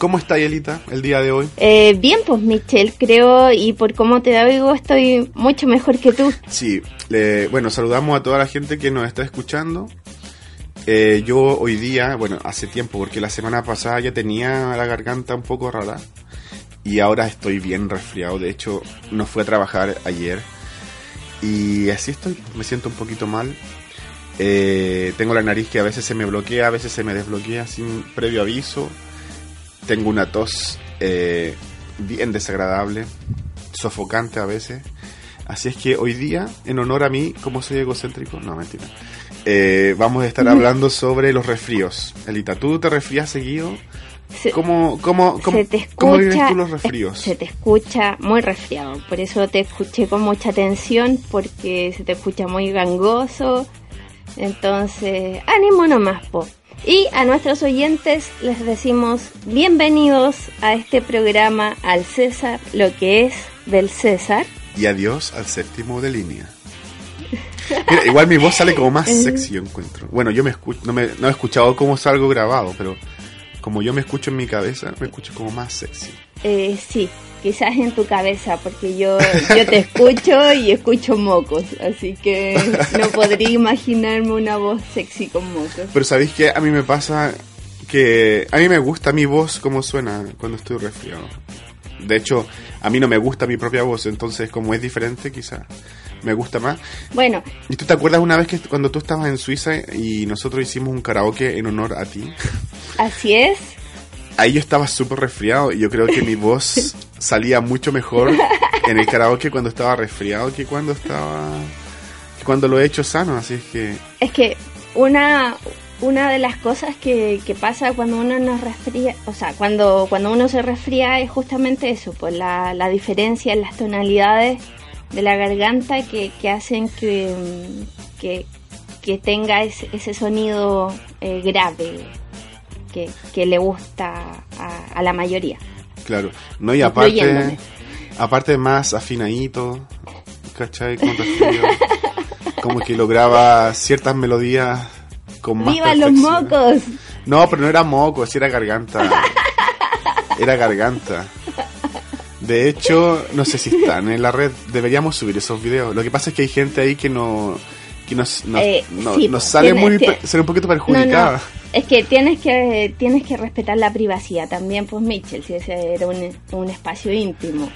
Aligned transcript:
¿Cómo 0.00 0.16
está 0.16 0.38
Yelita 0.38 0.80
el 0.90 1.02
día 1.02 1.20
de 1.20 1.30
hoy? 1.30 1.46
Eh, 1.58 1.94
bien, 2.00 2.20
pues 2.26 2.40
Michelle, 2.40 2.90
creo, 2.96 3.52
y 3.52 3.74
por 3.74 3.92
cómo 3.92 4.22
te 4.22 4.42
oigo, 4.42 4.74
estoy 4.74 5.30
mucho 5.34 5.66
mejor 5.66 5.98
que 5.98 6.14
tú. 6.14 6.32
Sí, 6.48 6.80
bueno, 7.50 7.68
saludamos 7.68 8.18
a 8.18 8.22
toda 8.22 8.38
la 8.38 8.46
gente 8.46 8.78
que 8.78 8.90
nos 8.90 9.06
está 9.06 9.22
escuchando. 9.22 9.88
Eh, 10.86 11.22
yo 11.26 11.36
hoy 11.36 11.76
día, 11.76 12.16
bueno, 12.16 12.38
hace 12.44 12.66
tiempo, 12.66 12.98
porque 12.98 13.20
la 13.20 13.28
semana 13.28 13.62
pasada 13.62 14.00
ya 14.00 14.14
tenía 14.14 14.74
la 14.74 14.86
garganta 14.86 15.34
un 15.34 15.42
poco 15.42 15.70
rara 15.70 15.98
y 16.82 17.00
ahora 17.00 17.26
estoy 17.26 17.58
bien 17.58 17.90
resfriado. 17.90 18.38
De 18.38 18.48
hecho, 18.48 18.80
no 19.10 19.26
fui 19.26 19.42
a 19.42 19.44
trabajar 19.44 19.98
ayer 20.06 20.40
y 21.42 21.90
así 21.90 22.12
estoy, 22.12 22.38
me 22.56 22.64
siento 22.64 22.88
un 22.88 22.94
poquito 22.94 23.26
mal. 23.26 23.54
Eh, 24.38 25.12
tengo 25.18 25.34
la 25.34 25.42
nariz 25.42 25.68
que 25.68 25.78
a 25.78 25.82
veces 25.82 26.06
se 26.06 26.14
me 26.14 26.24
bloquea, 26.24 26.68
a 26.68 26.70
veces 26.70 26.90
se 26.90 27.04
me 27.04 27.12
desbloquea 27.12 27.66
sin 27.66 28.02
previo 28.14 28.40
aviso 28.40 28.88
tengo 29.86 30.08
una 30.08 30.30
tos 30.30 30.78
eh, 31.00 31.54
bien 31.98 32.32
desagradable, 32.32 33.04
sofocante 33.72 34.40
a 34.40 34.46
veces. 34.46 34.82
Así 35.46 35.68
es 35.68 35.76
que 35.76 35.96
hoy 35.96 36.14
día, 36.14 36.48
en 36.64 36.78
honor 36.78 37.02
a 37.02 37.08
mí, 37.08 37.34
como 37.42 37.60
soy 37.60 37.78
egocéntrico, 37.78 38.38
no, 38.38 38.54
mentira, 38.54 38.84
eh, 39.44 39.96
vamos 39.98 40.22
a 40.22 40.26
estar 40.26 40.46
hablando 40.48 40.90
sobre 40.90 41.32
los 41.32 41.46
resfríos. 41.46 42.14
Elita, 42.26 42.54
¿tú 42.54 42.78
te 42.78 42.88
resfrías 42.88 43.30
seguido? 43.30 43.72
¿Cómo, 44.54 44.98
cómo, 45.02 45.40
cómo, 45.42 45.58
¿Cómo 45.96 46.16
vives 46.16 46.48
tú 46.48 46.54
los 46.54 46.70
resfríos? 46.70 47.18
Se 47.18 47.34
te 47.34 47.46
escucha 47.46 48.16
muy 48.20 48.40
resfriado, 48.40 49.00
por 49.08 49.18
eso 49.18 49.48
te 49.48 49.60
escuché 49.60 50.06
con 50.06 50.22
mucha 50.22 50.50
atención, 50.50 51.18
porque 51.30 51.92
se 51.96 52.04
te 52.04 52.12
escucha 52.12 52.46
muy 52.46 52.70
gangoso. 52.70 53.66
Entonces, 54.36 55.42
ánimo 55.46 55.86
nomás, 55.88 56.24
po. 56.28 56.46
Y 56.84 57.08
a 57.12 57.24
nuestros 57.24 57.62
oyentes 57.62 58.30
les 58.40 58.64
decimos 58.64 59.20
bienvenidos 59.44 60.36
a 60.62 60.72
este 60.72 61.02
programa 61.02 61.76
al 61.82 62.04
César, 62.04 62.58
lo 62.72 62.94
que 62.96 63.26
es 63.26 63.34
del 63.66 63.90
César. 63.90 64.46
Y 64.76 64.86
adiós 64.86 65.34
al 65.34 65.44
séptimo 65.44 66.00
de 66.00 66.10
línea. 66.10 66.48
igual 68.06 68.26
mi 68.28 68.38
voz 68.38 68.56
sale 68.56 68.74
como 68.74 68.90
más 68.90 69.08
sexy, 69.24 69.54
yo 69.54 69.60
encuentro. 69.60 70.08
Bueno, 70.10 70.30
yo 70.30 70.42
me 70.42 70.50
escucho, 70.50 70.80
no, 70.84 70.94
me, 70.94 71.10
no 71.18 71.28
he 71.28 71.30
escuchado 71.30 71.76
cómo 71.76 71.98
salgo 71.98 72.28
grabado, 72.28 72.74
pero 72.78 72.96
como 73.60 73.82
yo 73.82 73.92
me 73.92 74.00
escucho 74.00 74.30
en 74.30 74.38
mi 74.38 74.46
cabeza, 74.46 74.94
me 74.98 75.06
escucho 75.06 75.34
como 75.34 75.50
más 75.50 75.74
sexy. 75.74 76.10
Eh, 76.42 76.78
sí, 76.88 77.08
quizás 77.42 77.76
en 77.76 77.92
tu 77.92 78.06
cabeza, 78.06 78.56
porque 78.58 78.96
yo, 78.96 79.18
yo 79.56 79.66
te 79.66 79.78
escucho 79.78 80.52
y 80.52 80.72
escucho 80.72 81.16
mocos, 81.16 81.64
así 81.80 82.14
que 82.14 82.58
no 82.98 83.08
podría 83.08 83.50
imaginarme 83.50 84.32
una 84.32 84.56
voz 84.56 84.82
sexy 84.94 85.26
con 85.26 85.52
mocos. 85.52 85.86
Pero 85.92 86.04
sabéis 86.04 86.32
que 86.32 86.50
a 86.50 86.60
mí 86.60 86.70
me 86.70 86.82
pasa 86.82 87.32
que 87.88 88.46
a 88.52 88.58
mí 88.58 88.68
me 88.68 88.78
gusta 88.78 89.12
mi 89.12 89.24
voz 89.24 89.58
como 89.58 89.82
suena 89.82 90.24
cuando 90.38 90.56
estoy 90.56 90.78
resfriado. 90.78 91.28
De 92.06 92.16
hecho, 92.16 92.46
a 92.80 92.88
mí 92.88 92.98
no 93.00 93.08
me 93.08 93.18
gusta 93.18 93.46
mi 93.46 93.56
propia 93.56 93.82
voz, 93.82 94.06
entonces 94.06 94.48
como 94.50 94.72
es 94.72 94.80
diferente, 94.80 95.30
quizás 95.30 95.60
me 96.22 96.32
gusta 96.34 96.58
más. 96.58 96.78
Bueno. 97.12 97.42
¿Y 97.68 97.76
tú 97.76 97.84
te 97.84 97.92
acuerdas 97.92 98.20
una 98.20 98.36
vez 98.36 98.46
que 98.46 98.58
cuando 98.58 98.90
tú 98.90 99.00
estabas 99.00 99.28
en 99.28 99.38
Suiza 99.38 99.74
y 99.92 100.24
nosotros 100.26 100.62
hicimos 100.62 100.90
un 100.90 101.02
karaoke 101.02 101.58
en 101.58 101.66
honor 101.66 101.94
a 101.98 102.04
ti? 102.04 102.32
Así 102.96 103.34
es 103.34 103.58
ahí 104.36 104.52
yo 104.52 104.60
estaba 104.60 104.86
súper 104.86 105.20
resfriado 105.20 105.72
y 105.72 105.78
yo 105.78 105.90
creo 105.90 106.06
que 106.06 106.22
mi 106.22 106.34
voz 106.34 106.94
salía 107.18 107.60
mucho 107.60 107.92
mejor 107.92 108.30
en 108.88 108.98
el 108.98 109.06
karaoke 109.06 109.50
cuando 109.50 109.68
estaba 109.68 109.96
resfriado 109.96 110.52
que 110.52 110.66
cuando 110.66 110.92
estaba 110.92 111.50
que 112.38 112.44
cuando 112.44 112.68
lo 112.68 112.80
he 112.80 112.84
hecho 112.84 113.04
sano, 113.04 113.36
así 113.36 113.54
es 113.54 113.62
que 113.64 113.96
es 114.20 114.32
que 114.32 114.56
una 114.94 115.56
una 116.00 116.30
de 116.30 116.38
las 116.38 116.56
cosas 116.56 116.96
que, 116.96 117.40
que 117.44 117.54
pasa 117.54 117.92
cuando 117.92 118.18
uno 118.18 118.38
nos 118.38 118.60
resfría, 118.60 119.14
o 119.26 119.34
sea, 119.34 119.52
cuando, 119.52 120.06
cuando 120.08 120.32
uno 120.32 120.48
se 120.48 120.62
resfría 120.62 121.20
es 121.20 121.30
justamente 121.30 121.90
eso, 121.90 122.14
pues 122.14 122.34
la, 122.34 122.74
la 122.74 122.88
diferencia 122.88 123.52
en 123.52 123.60
las 123.60 123.76
tonalidades 123.76 124.62
de 125.12 125.22
la 125.22 125.36
garganta 125.36 126.02
que, 126.06 126.30
que 126.40 126.48
hacen 126.48 126.88
que, 126.88 127.66
que, 128.20 128.46
tenga 129.18 129.64
ese, 129.64 129.88
ese 129.92 130.14
sonido 130.14 130.94
eh, 131.20 131.42
grave, 131.44 132.06
que, 132.92 133.46
le 133.46 133.58
gusta 133.58 134.44
a, 134.94 135.02
la 135.02 135.12
mayoría. 135.12 135.58
Claro, 136.04 136.30
no, 136.58 136.74
y 136.74 136.82
aparte, 136.82 137.58
aparte 138.18 138.56
más 138.56 138.94
afinadito, 138.94 139.86
¿cachai? 140.56 140.98
como 142.62 142.80
que 142.80 142.94
lograba 142.96 143.72
ciertas 143.74 144.14
melodías 144.14 144.80
con 145.40 145.58
más 145.58 145.74
¡Viva 145.74 145.94
los 145.94 146.12
mocos! 146.12 146.82
No, 147.26 147.48
pero 147.48 147.62
no 147.62 147.68
era 147.68 147.82
mocos, 147.82 148.34
era 148.36 148.48
garganta. 148.48 149.10
Era 150.38 150.56
garganta. 150.56 151.26
De 152.40 152.68
hecho, 152.68 153.26
no 153.34 153.44
sé 153.44 153.58
si 153.58 153.76
están 153.76 154.10
en 154.10 154.22
la 154.22 154.32
red, 154.32 154.50
deberíamos 154.72 155.16
subir 155.16 155.36
esos 155.36 155.62
videos. 155.62 155.94
Lo 155.94 156.02
que 156.02 156.10
pasa 156.10 156.30
es 156.30 156.36
que 156.36 156.42
hay 156.42 156.48
gente 156.48 156.80
ahí 156.80 156.96
que 156.96 157.08
no 157.08 157.58
que 158.08 158.16
nos, 158.16 158.42
eh, 158.56 158.84
sale 159.38 159.72
muy 159.72 159.92
un 159.94 160.46
poquito 160.46 160.66
perjudicada. 160.66 161.40
Es 161.72 161.84
que 161.84 162.02
tienes 162.02 162.40
que 162.40 162.94
tienes 162.98 163.22
que 163.22 163.36
respetar 163.36 163.76
la 163.78 163.92
privacidad 163.92 164.48
también, 164.48 164.86
pues 164.86 165.02
Mitchell, 165.02 165.44
si 165.44 165.54
ese 165.54 165.94
era 165.94 166.06
un, 166.06 166.68
espacio 166.68 167.12
íntimo. 167.12 167.70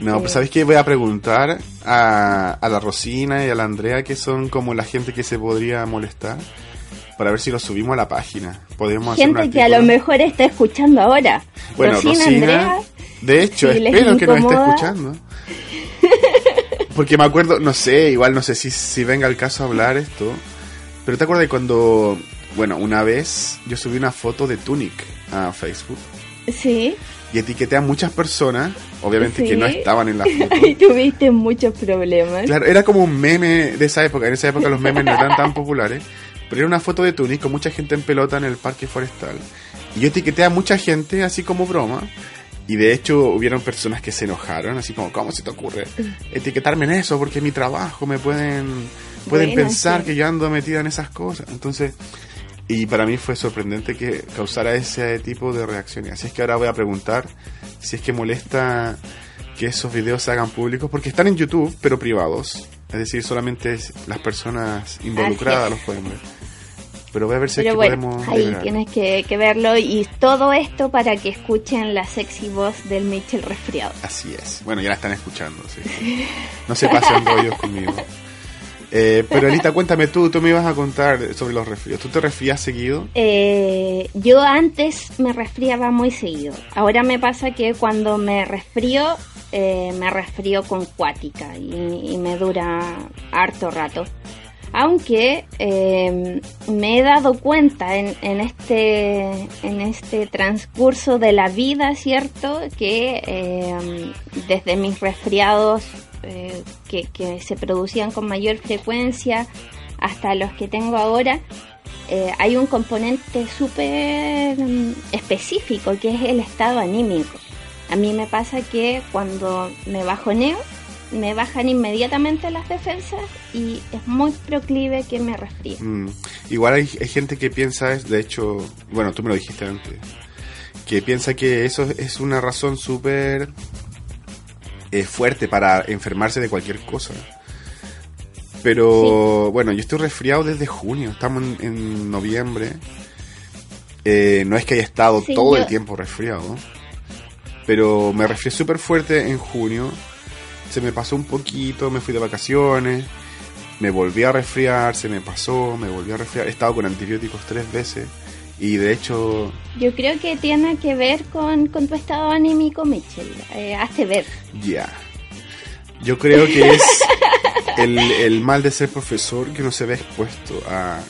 no, 0.00 0.20
pues 0.20 0.32
sabes 0.32 0.48
que 0.48 0.62
voy 0.62 0.76
a 0.76 0.84
preguntar 0.84 1.58
a, 1.84 2.52
a 2.52 2.68
la 2.68 2.78
Rosina 2.78 3.44
y 3.44 3.50
a 3.50 3.54
la 3.54 3.64
Andrea, 3.64 4.04
que 4.04 4.14
son 4.14 4.48
como 4.48 4.74
la 4.74 4.84
gente 4.84 5.12
que 5.12 5.24
se 5.24 5.38
podría 5.38 5.84
molestar, 5.86 6.38
para 7.18 7.30
ver 7.30 7.40
si 7.40 7.50
lo 7.50 7.58
subimos 7.58 7.94
a 7.94 7.96
la 7.96 8.08
página. 8.08 8.60
Podemos 8.76 9.16
gente 9.16 9.50
que 9.50 9.62
a 9.62 9.68
lo 9.68 9.82
mejor 9.82 10.20
está 10.20 10.44
escuchando 10.44 11.00
ahora. 11.00 11.42
Bueno, 11.76 11.94
Rosina, 11.94 12.24
Andrea, 12.26 12.78
de 13.22 13.42
hecho, 13.42 13.70
espero 13.70 14.16
que 14.16 14.26
nos 14.26 14.38
esté 14.38 14.54
escuchando. 14.54 15.16
Porque 16.94 17.16
me 17.16 17.24
acuerdo, 17.24 17.58
no 17.58 17.72
sé, 17.72 18.10
igual 18.10 18.34
no 18.34 18.42
sé 18.42 18.54
si, 18.54 18.70
si 18.70 19.02
venga 19.02 19.26
el 19.26 19.36
caso 19.36 19.64
a 19.64 19.66
hablar 19.66 19.96
esto, 19.96 20.30
pero 21.06 21.16
te 21.16 21.24
acuerdas 21.24 21.42
de 21.42 21.48
cuando 21.48 22.18
bueno, 22.56 22.76
una 22.76 23.02
vez 23.02 23.58
yo 23.66 23.76
subí 23.76 23.96
una 23.96 24.12
foto 24.12 24.46
de 24.46 24.56
Tunic 24.56 24.92
a 25.32 25.52
Facebook. 25.52 25.98
Sí. 26.52 26.96
Y 27.32 27.38
etiqueté 27.38 27.76
a 27.76 27.80
muchas 27.80 28.12
personas, 28.12 28.72
obviamente 29.02 29.42
que 29.44 29.56
no 29.56 29.66
estaban 29.66 30.08
en 30.08 30.18
la 30.18 30.24
foto. 30.38 30.66
y 30.66 30.74
tuviste 30.74 31.30
muchos 31.30 31.74
problemas. 31.78 32.44
Claro, 32.44 32.66
era 32.66 32.82
como 32.82 33.02
un 33.02 33.18
meme 33.18 33.72
de 33.76 33.84
esa 33.86 34.04
época. 34.04 34.26
En 34.26 34.34
esa 34.34 34.48
época 34.48 34.68
los 34.68 34.80
memes 34.80 35.04
no 35.04 35.12
eran 35.12 35.36
tan 35.36 35.54
populares. 35.54 36.02
Pero 36.50 36.60
era 36.60 36.66
una 36.66 36.80
foto 36.80 37.02
de 37.02 37.14
Tunic 37.14 37.40
con 37.40 37.50
mucha 37.50 37.70
gente 37.70 37.94
en 37.94 38.02
pelota 38.02 38.36
en 38.36 38.44
el 38.44 38.56
parque 38.56 38.86
forestal. 38.86 39.36
Y 39.96 40.00
yo 40.00 40.08
etiqueté 40.08 40.44
a 40.44 40.50
mucha 40.50 40.76
gente 40.76 41.22
así 41.22 41.42
como 41.42 41.66
broma. 41.66 42.02
Y 42.68 42.76
de 42.76 42.92
hecho 42.92 43.24
hubieron 43.24 43.60
personas 43.60 44.02
que 44.02 44.12
se 44.12 44.26
enojaron, 44.26 44.76
así 44.78 44.92
como, 44.92 45.10
¿cómo 45.10 45.32
se 45.32 45.42
te 45.42 45.50
ocurre 45.50 45.84
etiquetarme 46.30 46.84
en 46.84 46.92
eso? 46.92 47.18
Porque 47.18 47.40
mi 47.40 47.50
trabajo 47.50 48.06
me 48.06 48.18
pueden, 48.18 48.66
pueden 49.28 49.54
pensar 49.54 50.04
que 50.04 50.14
yo 50.14 50.26
ando 50.26 50.48
metida 50.48 50.80
en 50.80 50.86
esas 50.86 51.08
cosas. 51.10 51.48
Entonces, 51.50 51.94
y 52.74 52.86
para 52.86 53.04
mí 53.04 53.18
fue 53.18 53.36
sorprendente 53.36 53.94
que 53.94 54.22
causara 54.34 54.74
ese 54.74 55.18
tipo 55.18 55.52
de 55.52 55.66
reacciones. 55.66 56.14
Así 56.14 56.28
es 56.28 56.32
que 56.32 56.40
ahora 56.40 56.56
voy 56.56 56.68
a 56.68 56.72
preguntar 56.72 57.26
si 57.78 57.96
es 57.96 58.02
que 58.02 58.14
molesta 58.14 58.96
que 59.58 59.66
esos 59.66 59.92
videos 59.92 60.22
se 60.22 60.32
hagan 60.32 60.48
públicos, 60.48 60.90
porque 60.90 61.10
están 61.10 61.26
en 61.26 61.36
YouTube, 61.36 61.76
pero 61.82 61.98
privados. 61.98 62.66
Es 62.88 62.98
decir, 62.98 63.22
solamente 63.22 63.78
las 64.06 64.18
personas 64.20 64.98
involucradas 65.04 65.68
los 65.68 65.80
pueden 65.80 66.04
ver. 66.04 66.18
Pero 67.12 67.26
voy 67.26 67.36
a 67.36 67.40
ver 67.40 67.50
si 67.50 67.60
es 67.60 67.66
que 67.66 67.74
podemos. 67.74 68.26
Ahí 68.26 68.56
tienes 68.62 68.90
que, 68.90 69.36
verlo 69.36 69.76
y 69.76 70.08
todo 70.18 70.54
esto 70.54 70.90
para 70.90 71.14
que 71.16 71.28
escuchen 71.28 71.92
la 71.92 72.06
sexy 72.06 72.48
voz 72.48 72.88
del 72.88 73.04
Mitchell 73.04 73.42
resfriado. 73.42 73.92
Así 74.02 74.34
es. 74.34 74.62
Bueno, 74.64 74.80
ya 74.80 74.88
la 74.88 74.94
están 74.94 75.12
escuchando. 75.12 75.62
¿sí? 75.68 76.26
No 76.66 76.74
se 76.74 76.88
pasen 76.88 77.22
rollos 77.26 77.58
conmigo. 77.58 77.94
Eh, 78.94 79.24
pero 79.26 79.48
Anita, 79.48 79.72
cuéntame 79.72 80.06
tú, 80.06 80.30
tú 80.30 80.42
me 80.42 80.50
ibas 80.50 80.66
a 80.66 80.74
contar 80.74 81.32
sobre 81.32 81.54
los 81.54 81.66
resfríos. 81.66 81.98
¿Tú 81.98 82.08
te 82.08 82.20
resfrías 82.20 82.60
seguido? 82.60 83.08
Eh, 83.14 84.10
yo 84.12 84.40
antes 84.42 85.18
me 85.18 85.32
resfriaba 85.32 85.90
muy 85.90 86.10
seguido. 86.10 86.54
Ahora 86.74 87.02
me 87.02 87.18
pasa 87.18 87.52
que 87.52 87.72
cuando 87.72 88.18
me 88.18 88.44
resfrío, 88.44 89.16
eh, 89.50 89.94
me 89.98 90.10
resfrío 90.10 90.62
con 90.62 90.84
cuática 90.84 91.56
y, 91.56 92.18
me 92.18 92.36
dura 92.36 92.80
harto 93.32 93.70
rato. 93.70 94.04
Aunque 94.74 95.44
me 96.68 96.98
he 96.98 97.02
dado 97.02 97.34
cuenta 97.34 97.96
en, 97.96 98.14
en, 98.22 98.40
este, 98.40 99.48
en 99.62 99.80
este 99.80 100.26
transcurso 100.26 101.18
de 101.18 101.32
la 101.32 101.48
vida, 101.48 101.94
¿cierto? 101.94 102.60
Que 102.78 104.12
desde 104.48 104.76
mis 104.76 105.00
resfriados 105.00 105.84
eh, 106.22 106.62
que, 106.88 107.40
se 107.40 107.56
producían 107.56 108.10
con 108.10 108.26
mayor 108.26 108.58
frecuencia 108.58 109.46
hasta 109.98 110.34
los 110.34 110.52
que 110.52 110.68
tengo 110.68 110.96
ahora, 110.96 111.40
eh, 112.08 112.32
hay 112.38 112.56
un 112.56 112.66
componente 112.66 113.46
súper 113.46 114.58
mm, 114.58 114.94
específico 115.12 115.96
que 116.00 116.14
es 116.14 116.22
el 116.22 116.40
estado 116.40 116.80
anímico. 116.80 117.38
A 117.90 117.96
mí 117.96 118.12
me 118.12 118.26
pasa 118.26 118.60
que 118.62 119.02
cuando 119.12 119.70
me 119.86 120.02
bajoneo, 120.02 120.58
me 121.12 121.34
bajan 121.34 121.68
inmediatamente 121.68 122.50
las 122.50 122.68
defensas 122.68 123.20
y 123.52 123.80
es 123.92 124.06
muy 124.06 124.32
proclive 124.32 125.04
que 125.04 125.20
me 125.20 125.36
resfríe. 125.36 125.76
Mm. 125.78 126.08
Igual 126.50 126.74
hay, 126.74 126.86
gente 126.86 127.36
que 127.36 127.50
piensa, 127.50 127.96
de 127.96 128.20
hecho, 128.20 128.58
bueno, 128.90 129.12
tú 129.12 129.22
me 129.22 129.28
lo 129.28 129.34
dijiste 129.34 129.64
antes, 129.64 129.98
que 130.86 131.02
piensa 131.02 131.34
que 131.34 131.64
eso 131.64 131.82
es 131.82 132.20
una 132.20 132.40
razón 132.40 132.76
súper 132.76 133.48
fuerte 135.06 135.48
para 135.48 135.84
enfermarse 135.88 136.40
de 136.40 136.48
cualquier 136.48 136.78
cosa. 136.80 137.14
Pero 138.62 139.50
bueno, 139.50 139.72
yo 139.72 139.80
estoy 139.80 139.98
resfriado 139.98 140.44
desde 140.44 140.66
junio, 140.66 141.10
estamos 141.10 141.42
en, 141.60 142.10
noviembre. 142.10 142.74
Eh, 144.04 144.44
no 144.46 144.56
es 144.56 144.64
que 144.64 144.74
haya 144.74 144.82
estado 144.82 145.22
todo 145.34 145.56
el 145.56 145.66
tiempo 145.66 145.96
resfriado, 145.96 146.56
pero 147.66 148.12
me 148.12 148.26
resfrié 148.26 148.50
súper 148.50 148.78
fuerte 148.78 149.28
en 149.28 149.38
junio. 149.38 149.90
Se 150.70 150.80
me 150.80 150.92
pasó 150.92 151.16
un 151.16 151.24
poquito, 151.24 151.90
me 151.90 152.00
fui 152.00 152.14
de 152.14 152.20
vacaciones, 152.20 153.04
me 153.80 153.90
volví 153.90 154.22
a 154.22 154.32
resfriar, 154.32 154.94
se 154.94 155.08
me 155.08 155.20
pasó, 155.20 155.76
me 155.76 155.88
volví 155.88 156.12
a 156.12 156.16
resfriar. 156.16 156.46
He 156.46 156.50
estado 156.50 156.74
con 156.74 156.86
antibióticos 156.86 157.40
tres 157.46 157.70
veces 157.72 158.06
y 158.58 158.76
de 158.76 158.92
hecho... 158.92 159.52
Yo 159.78 159.94
creo 159.94 160.18
que 160.20 160.36
tiene 160.36 160.76
que 160.76 160.94
ver 160.94 161.24
con, 161.24 161.68
tu 161.68 161.94
estado 161.94 162.30
anímico, 162.30 162.84
Mitchell. 162.84 163.32
Eh, 163.54 163.74
hace 163.74 164.04
ver. 164.04 164.24
Ya. 164.62 164.88
Yo 166.02 166.18
creo 166.18 166.46
que 166.46 166.70
es 166.74 166.82
el, 167.78 168.40
mal 168.40 168.62
de 168.62 168.70
ser 168.70 168.88
profesor 168.88 169.52
que 169.52 169.62
no 169.62 169.70
se 169.70 169.86
ve 169.86 169.94
expuesto 169.94 170.60
a, 170.68 171.00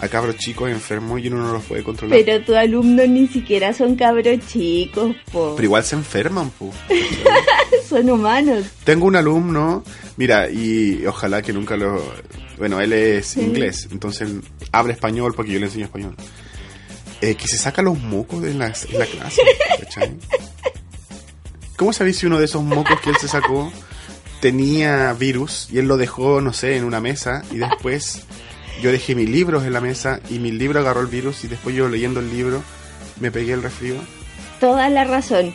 a 0.00 0.08
cabros 0.08 0.36
chicos 0.36 0.70
enfermos 0.70 1.20
y 1.20 1.28
uno 1.28 1.38
no 1.38 1.52
los 1.52 1.64
puede 1.64 1.82
controlar. 1.82 2.18
Pero 2.24 2.44
tus 2.44 2.54
alumnos 2.54 3.08
ni 3.08 3.26
siquiera 3.26 3.72
son 3.72 3.96
cabros 3.96 4.38
chicos, 4.46 5.14
po. 5.32 5.54
Pero 5.56 5.64
igual 5.64 5.84
se 5.84 5.96
enferman, 5.96 6.50
po. 6.50 6.72
son 7.88 8.08
humanos. 8.10 8.64
Tengo 8.84 9.06
un 9.06 9.16
alumno, 9.16 9.82
mira, 10.16 10.50
y 10.50 11.04
ojalá 11.06 11.42
que 11.42 11.52
nunca 11.52 11.76
lo... 11.76 12.02
Bueno, 12.58 12.80
él 12.80 12.92
es 12.92 13.36
inglés, 13.36 13.88
entonces 13.90 14.28
habla 14.72 14.92
español 14.92 15.32
porque 15.34 15.52
yo 15.52 15.58
le 15.58 15.66
enseño 15.66 15.84
español. 15.84 16.14
Eh, 17.20 17.34
que 17.34 17.48
se 17.48 17.58
saca 17.58 17.82
los 17.82 17.98
mocos 17.98 18.42
de 18.42 18.54
la, 18.54 18.72
la 18.92 19.06
clase, 19.06 19.42
¿Cómo 21.76 21.92
sabéis 21.92 22.18
si 22.18 22.26
uno 22.26 22.38
de 22.38 22.44
esos 22.44 22.62
mocos 22.62 23.00
que 23.00 23.10
él 23.10 23.16
se 23.20 23.28
sacó 23.28 23.72
tenía 24.40 25.12
virus 25.14 25.68
y 25.70 25.78
él 25.78 25.86
lo 25.86 25.96
dejó, 25.96 26.40
no 26.40 26.52
sé, 26.52 26.76
en 26.76 26.84
una 26.84 27.00
mesa 27.00 27.42
y 27.50 27.58
después 27.58 28.22
yo 28.82 28.92
dejé 28.92 29.14
mis 29.14 29.28
libros 29.28 29.64
en 29.64 29.72
la 29.72 29.80
mesa 29.80 30.20
y 30.30 30.38
mi 30.38 30.52
libro 30.52 30.80
agarró 30.80 31.00
el 31.00 31.08
virus 31.08 31.44
y 31.44 31.48
después 31.48 31.74
yo 31.74 31.88
leyendo 31.88 32.20
el 32.20 32.30
libro 32.30 32.62
me 33.20 33.30
pegué 33.30 33.52
el 33.52 33.62
resfrío. 33.62 33.96
Toda 34.60 34.88
la 34.88 35.04
razón. 35.04 35.52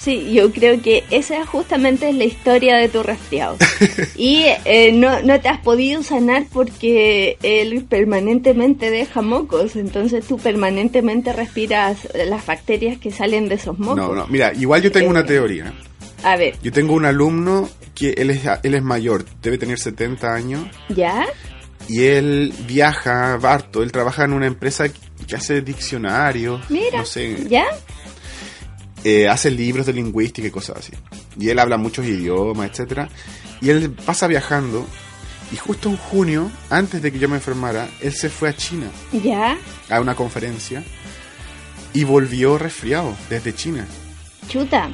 Sí, 0.00 0.32
yo 0.32 0.50
creo 0.50 0.80
que 0.80 1.04
esa 1.10 1.44
justamente 1.44 2.08
es 2.08 2.14
la 2.14 2.24
historia 2.24 2.76
de 2.76 2.88
tu 2.88 3.02
resfriado. 3.02 3.58
y 4.16 4.46
eh, 4.64 4.92
no, 4.92 5.20
no 5.20 5.38
te 5.40 5.48
has 5.50 5.60
podido 5.60 6.02
sanar 6.02 6.46
porque 6.50 7.36
él 7.42 7.84
permanentemente 7.84 8.90
deja 8.90 9.20
mocos, 9.20 9.76
entonces 9.76 10.26
tú 10.26 10.38
permanentemente 10.38 11.34
respiras 11.34 12.08
las 12.14 12.46
bacterias 12.46 12.96
que 12.96 13.10
salen 13.10 13.50
de 13.50 13.56
esos 13.56 13.78
mocos. 13.78 13.98
No, 13.98 14.14
no, 14.14 14.26
mira, 14.28 14.54
igual 14.54 14.80
yo 14.80 14.90
tengo 14.90 15.10
una 15.10 15.20
eh, 15.20 15.24
teoría. 15.24 15.74
A 16.22 16.36
ver. 16.36 16.56
Yo 16.62 16.72
tengo 16.72 16.94
un 16.94 17.04
alumno 17.04 17.68
que 17.94 18.12
él 18.12 18.30
es, 18.30 18.40
él 18.62 18.74
es 18.74 18.82
mayor, 18.82 19.26
debe 19.42 19.58
tener 19.58 19.78
70 19.78 20.32
años. 20.32 20.64
¿Ya? 20.88 21.26
Y 21.88 22.04
él 22.04 22.54
viaja 22.66 23.34
harto, 23.34 23.82
él 23.82 23.92
trabaja 23.92 24.24
en 24.24 24.32
una 24.32 24.46
empresa 24.46 24.86
que 24.88 25.36
hace 25.36 25.60
diccionarios. 25.60 26.70
Mira, 26.70 27.00
no 27.00 27.04
sé. 27.04 27.36
¿ya? 27.48 27.66
Eh, 29.02 29.28
hace 29.28 29.50
libros 29.50 29.86
de 29.86 29.94
lingüística 29.94 30.46
y 30.46 30.50
cosas 30.50 30.78
así. 30.78 30.92
Y 31.38 31.48
él 31.48 31.58
habla 31.58 31.76
muchos 31.78 32.06
idiomas, 32.06 32.70
etcétera. 32.70 33.08
Y 33.60 33.70
él 33.70 33.90
pasa 33.90 34.26
viajando. 34.26 34.86
Y 35.52 35.56
justo 35.56 35.88
en 35.88 35.96
junio, 35.96 36.50
antes 36.68 37.02
de 37.02 37.10
que 37.10 37.18
yo 37.18 37.28
me 37.28 37.36
enfermara, 37.36 37.88
él 38.00 38.12
se 38.12 38.28
fue 38.28 38.48
a 38.50 38.56
China. 38.56 38.88
¿Ya? 39.12 39.58
A 39.88 40.00
una 40.00 40.14
conferencia. 40.14 40.84
Y 41.92 42.04
volvió 42.04 42.56
resfriado 42.58 43.16
desde 43.28 43.54
China. 43.54 43.86
Chuta. 44.48 44.90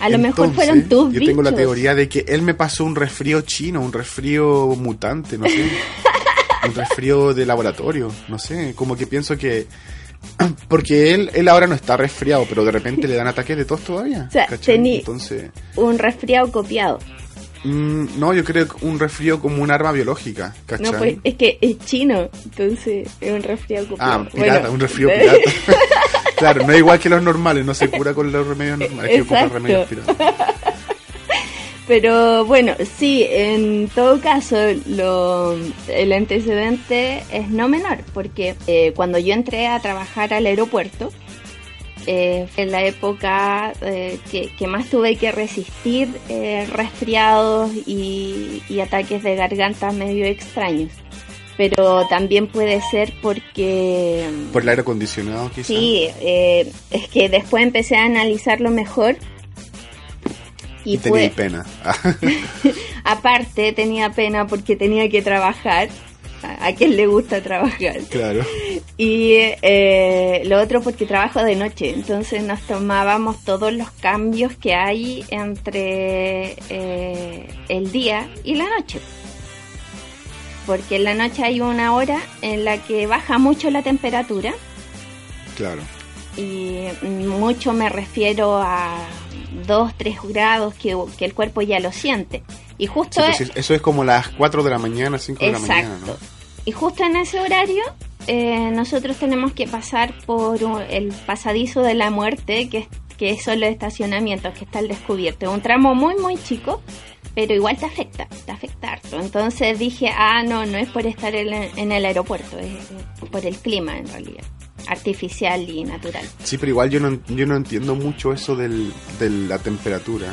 A 0.00 0.08
lo 0.08 0.18
mejor 0.18 0.54
fueron 0.54 0.88
tus 0.88 1.12
Yo 1.12 1.20
tengo 1.20 1.42
la 1.42 1.54
teoría 1.54 1.94
de 1.94 2.08
que 2.08 2.24
él 2.28 2.42
me 2.42 2.54
pasó 2.54 2.84
un 2.84 2.94
resfrío 2.94 3.40
chino, 3.42 3.80
un 3.80 3.92
resfrío 3.92 4.68
mutante, 4.78 5.36
no 5.36 5.46
sé. 5.48 5.68
un 6.66 6.74
resfrío 6.74 7.34
de 7.34 7.44
laboratorio, 7.44 8.12
no 8.28 8.38
sé. 8.38 8.74
Como 8.74 8.96
que 8.96 9.06
pienso 9.06 9.36
que. 9.36 9.66
Porque 10.68 11.14
él, 11.14 11.30
él 11.34 11.48
ahora 11.48 11.66
no 11.66 11.74
está 11.74 11.96
resfriado, 11.96 12.46
pero 12.48 12.64
de 12.64 12.72
repente 12.72 13.08
le 13.08 13.14
dan 13.14 13.26
ataques 13.28 13.56
de 13.56 13.64
tos 13.64 13.80
todavía. 13.80 14.26
O 14.28 14.32
sea, 14.32 14.46
Entonces, 14.50 15.50
un 15.76 15.98
resfriado 15.98 16.50
copiado. 16.50 16.98
Mm, 17.64 18.20
no, 18.20 18.32
yo 18.34 18.44
creo 18.44 18.68
que 18.68 18.86
un 18.86 18.98
resfrío 19.00 19.40
como 19.40 19.62
un 19.62 19.70
arma 19.70 19.90
biológica, 19.90 20.54
¿cachai? 20.64 20.92
No, 20.92 20.98
pues 20.98 21.16
es 21.24 21.34
que 21.34 21.58
es 21.60 21.78
chino, 21.80 22.30
entonces 22.44 23.08
es 23.20 23.32
un 23.32 23.42
resfriado 23.42 23.86
ah, 23.86 23.88
copiado. 23.88 24.22
Ah, 24.22 24.28
pirata, 24.32 24.70
un 24.70 24.80
resfrío 24.80 25.08
pirata. 25.08 25.38
claro, 26.36 26.64
no 26.64 26.72
es 26.72 26.78
igual 26.78 27.00
que 27.00 27.08
los 27.08 27.22
normales, 27.22 27.64
no 27.64 27.74
se 27.74 27.88
cura 27.88 28.14
con 28.14 28.30
los 28.30 28.46
remedios 28.46 28.78
normales, 28.78 29.10
hay 29.10 29.16
que 29.16 29.22
ocupar 29.22 29.52
remedios 29.52 29.88
piratas. 29.88 30.16
Pero 31.88 32.44
bueno, 32.44 32.74
sí, 32.98 33.26
en 33.28 33.88
todo 33.88 34.20
caso, 34.20 34.56
lo, 34.86 35.56
el 35.88 36.12
antecedente 36.12 37.24
es 37.32 37.48
no 37.48 37.68
menor, 37.68 37.98
porque 38.14 38.54
eh, 38.66 38.92
cuando 38.94 39.18
yo 39.18 39.32
entré 39.32 39.66
a 39.66 39.80
trabajar 39.80 40.34
al 40.34 40.46
aeropuerto, 40.46 41.10
eh, 42.10 42.48
en 42.56 42.70
la 42.70 42.84
época 42.84 43.74
eh, 43.82 44.18
que, 44.30 44.66
más 44.66 44.88
tuve 44.88 45.16
que 45.16 45.30
resistir 45.30 46.08
eh, 46.30 46.66
resfriados 46.72 47.70
y, 47.86 48.62
ataques 48.80 49.22
de 49.22 49.36
garganta 49.36 49.92
medio 49.92 50.24
extraños. 50.24 50.90
Pero 51.58 52.06
también 52.08 52.46
puede 52.46 52.80
ser 52.90 53.12
porque... 53.20 54.26
¿Por 54.54 54.62
el 54.62 54.70
aire 54.70 54.80
acondicionado 54.80 55.50
quizás? 55.50 55.66
Sí, 55.66 56.08
es 56.18 57.08
que 57.12 57.28
después 57.28 57.62
empecé 57.62 57.96
a 57.96 58.04
analizarlo 58.04 58.70
mejor. 58.70 59.16
Y, 60.84 60.94
y 60.94 60.98
tenía 60.98 61.30
pena. 61.30 61.66
Aparte 63.04 63.72
tenía 63.72 64.10
pena 64.10 64.46
porque 64.46 64.76
tenía 64.76 65.08
que 65.08 65.22
trabajar 65.22 65.88
a 66.42 66.72
quien 66.72 66.96
le 66.96 67.06
gusta 67.06 67.40
trabajar. 67.42 68.00
Claro. 68.10 68.44
Y 68.96 69.34
eh, 69.62 70.42
lo 70.46 70.60
otro 70.60 70.82
porque 70.82 71.06
trabajo 71.06 71.42
de 71.42 71.56
noche, 71.56 71.90
entonces 71.90 72.42
nos 72.42 72.60
tomábamos 72.62 73.44
todos 73.44 73.72
los 73.72 73.90
cambios 73.90 74.56
que 74.56 74.74
hay 74.74 75.24
entre 75.30 76.56
eh, 76.68 77.48
el 77.68 77.90
día 77.92 78.28
y 78.44 78.54
la 78.54 78.68
noche. 78.78 79.00
Porque 80.66 80.96
en 80.96 81.04
la 81.04 81.14
noche 81.14 81.44
hay 81.44 81.60
una 81.60 81.94
hora 81.94 82.20
en 82.42 82.64
la 82.64 82.78
que 82.78 83.06
baja 83.06 83.38
mucho 83.38 83.70
la 83.70 83.82
temperatura. 83.82 84.52
Claro. 85.56 85.82
Y 86.36 86.84
mucho 87.02 87.72
me 87.72 87.88
refiero 87.88 88.58
a 88.58 88.98
2, 89.66 89.94
3 89.96 90.16
grados 90.24 90.74
que, 90.74 90.96
que 91.16 91.24
el 91.24 91.34
cuerpo 91.34 91.62
ya 91.62 91.80
lo 91.80 91.92
siente. 91.92 92.42
Y 92.78 92.86
justo 92.86 93.20
pues, 93.20 93.50
eso 93.54 93.74
es 93.74 93.80
como 93.80 94.04
las 94.04 94.28
4 94.28 94.62
de 94.62 94.70
la 94.70 94.78
mañana, 94.78 95.18
5 95.18 95.44
de 95.44 95.52
la 95.52 95.58
mañana, 95.58 95.98
¿no? 96.06 96.16
Y 96.64 96.72
justo 96.72 97.02
en 97.04 97.16
ese 97.16 97.40
horario 97.40 97.82
eh, 98.26 98.70
nosotros 98.72 99.16
tenemos 99.16 99.52
que 99.52 99.66
pasar 99.66 100.12
por 100.26 100.58
el 100.90 101.12
pasadizo 101.26 101.82
de 101.82 101.94
la 101.94 102.10
muerte, 102.10 102.68
que, 102.68 102.86
que 103.18 103.38
son 103.38 103.60
los 103.60 103.68
estacionamientos, 103.68 104.54
que 104.54 104.64
está 104.64 104.78
al 104.78 104.88
descubierto. 104.88 105.50
Un 105.50 105.60
tramo 105.60 105.94
muy, 105.94 106.14
muy 106.16 106.36
chico, 106.36 106.80
pero 107.34 107.52
igual 107.52 107.76
te 107.76 107.86
afecta, 107.86 108.26
te 108.46 108.52
afecta 108.52 108.92
harto. 108.92 109.20
Entonces 109.20 109.78
dije, 109.78 110.10
ah, 110.16 110.42
no, 110.44 110.64
no 110.64 110.78
es 110.78 110.88
por 110.88 111.04
estar 111.06 111.34
en, 111.34 111.92
el 111.92 112.04
aeropuerto, 112.04 112.58
es, 112.58 113.28
por 113.30 113.44
el 113.44 113.56
clima 113.56 113.98
en 113.98 114.06
realidad 114.06 114.44
artificial 114.86 115.68
y 115.68 115.84
natural. 115.84 116.24
Sí, 116.42 116.56
pero 116.56 116.70
igual 116.70 116.88
yo 116.88 116.98
no, 116.98 117.20
yo 117.28 117.44
no 117.44 117.56
entiendo 117.56 117.94
mucho 117.94 118.32
eso 118.32 118.56
del, 118.56 118.90
de 119.18 119.28
la 119.28 119.58
temperatura. 119.58 120.28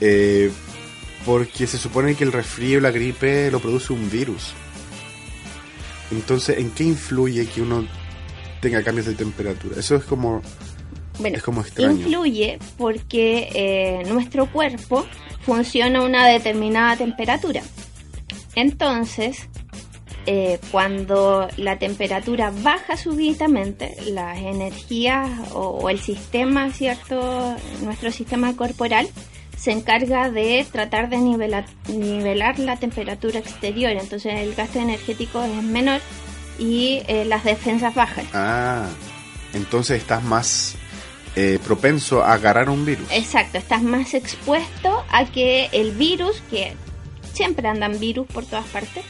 Eh, 0.00 0.50
porque 1.24 1.66
se 1.66 1.78
supone 1.78 2.14
que 2.14 2.24
el 2.24 2.32
resfrío 2.32 2.80
la 2.80 2.90
gripe 2.90 3.50
lo 3.50 3.60
produce 3.60 3.92
un 3.92 4.10
virus. 4.10 4.52
Entonces, 6.10 6.58
¿en 6.58 6.70
qué 6.70 6.84
influye 6.84 7.46
que 7.46 7.62
uno 7.62 7.86
tenga 8.60 8.82
cambios 8.82 9.06
de 9.06 9.14
temperatura? 9.14 9.78
Eso 9.78 9.96
es 9.96 10.04
como, 10.04 10.42
bueno, 11.18 11.36
es 11.36 11.42
como 11.42 11.60
extraño. 11.60 11.92
Influye 11.92 12.58
porque 12.76 13.48
eh, 13.54 14.02
nuestro 14.08 14.46
cuerpo 14.46 15.06
funciona 15.42 16.00
a 16.00 16.02
una 16.02 16.26
determinada 16.26 16.96
temperatura. 16.96 17.62
Entonces, 18.54 19.48
eh, 20.26 20.58
cuando 20.70 21.48
la 21.56 21.78
temperatura 21.78 22.52
baja 22.62 22.96
súbitamente, 22.96 23.96
las 24.10 24.38
energías 24.38 25.30
o, 25.54 25.88
el 25.88 26.00
sistema, 26.00 26.70
¿cierto? 26.70 27.56
Nuestro 27.82 28.12
sistema 28.12 28.54
corporal 28.54 29.08
se 29.56 29.72
encarga 29.72 30.30
de 30.30 30.66
tratar 30.70 31.08
de 31.08 31.18
nivelar, 31.18 31.64
nivelar 31.88 32.58
la 32.58 32.76
temperatura 32.76 33.38
exterior, 33.38 33.92
entonces 33.92 34.34
el 34.34 34.54
gasto 34.54 34.78
energético 34.78 35.42
es 35.42 35.62
menor 35.62 36.00
y 36.58 37.02
eh, 37.08 37.24
las 37.24 37.44
defensas 37.44 37.94
bajan. 37.94 38.26
Ah, 38.34 38.86
entonces 39.54 39.98
estás 40.02 40.22
más 40.22 40.76
eh, 41.40 41.58
propenso 41.60 42.24
a 42.24 42.32
agarrar 42.32 42.68
un 42.68 42.84
virus. 42.84 43.06
Exacto, 43.12 43.58
estás 43.58 43.82
más 43.82 44.12
expuesto 44.12 45.04
a 45.08 45.24
que 45.26 45.68
el 45.70 45.92
virus, 45.92 46.42
que 46.50 46.74
siempre 47.32 47.68
andan 47.68 48.00
virus 48.00 48.26
por 48.26 48.44
todas 48.44 48.66
partes, 48.66 49.04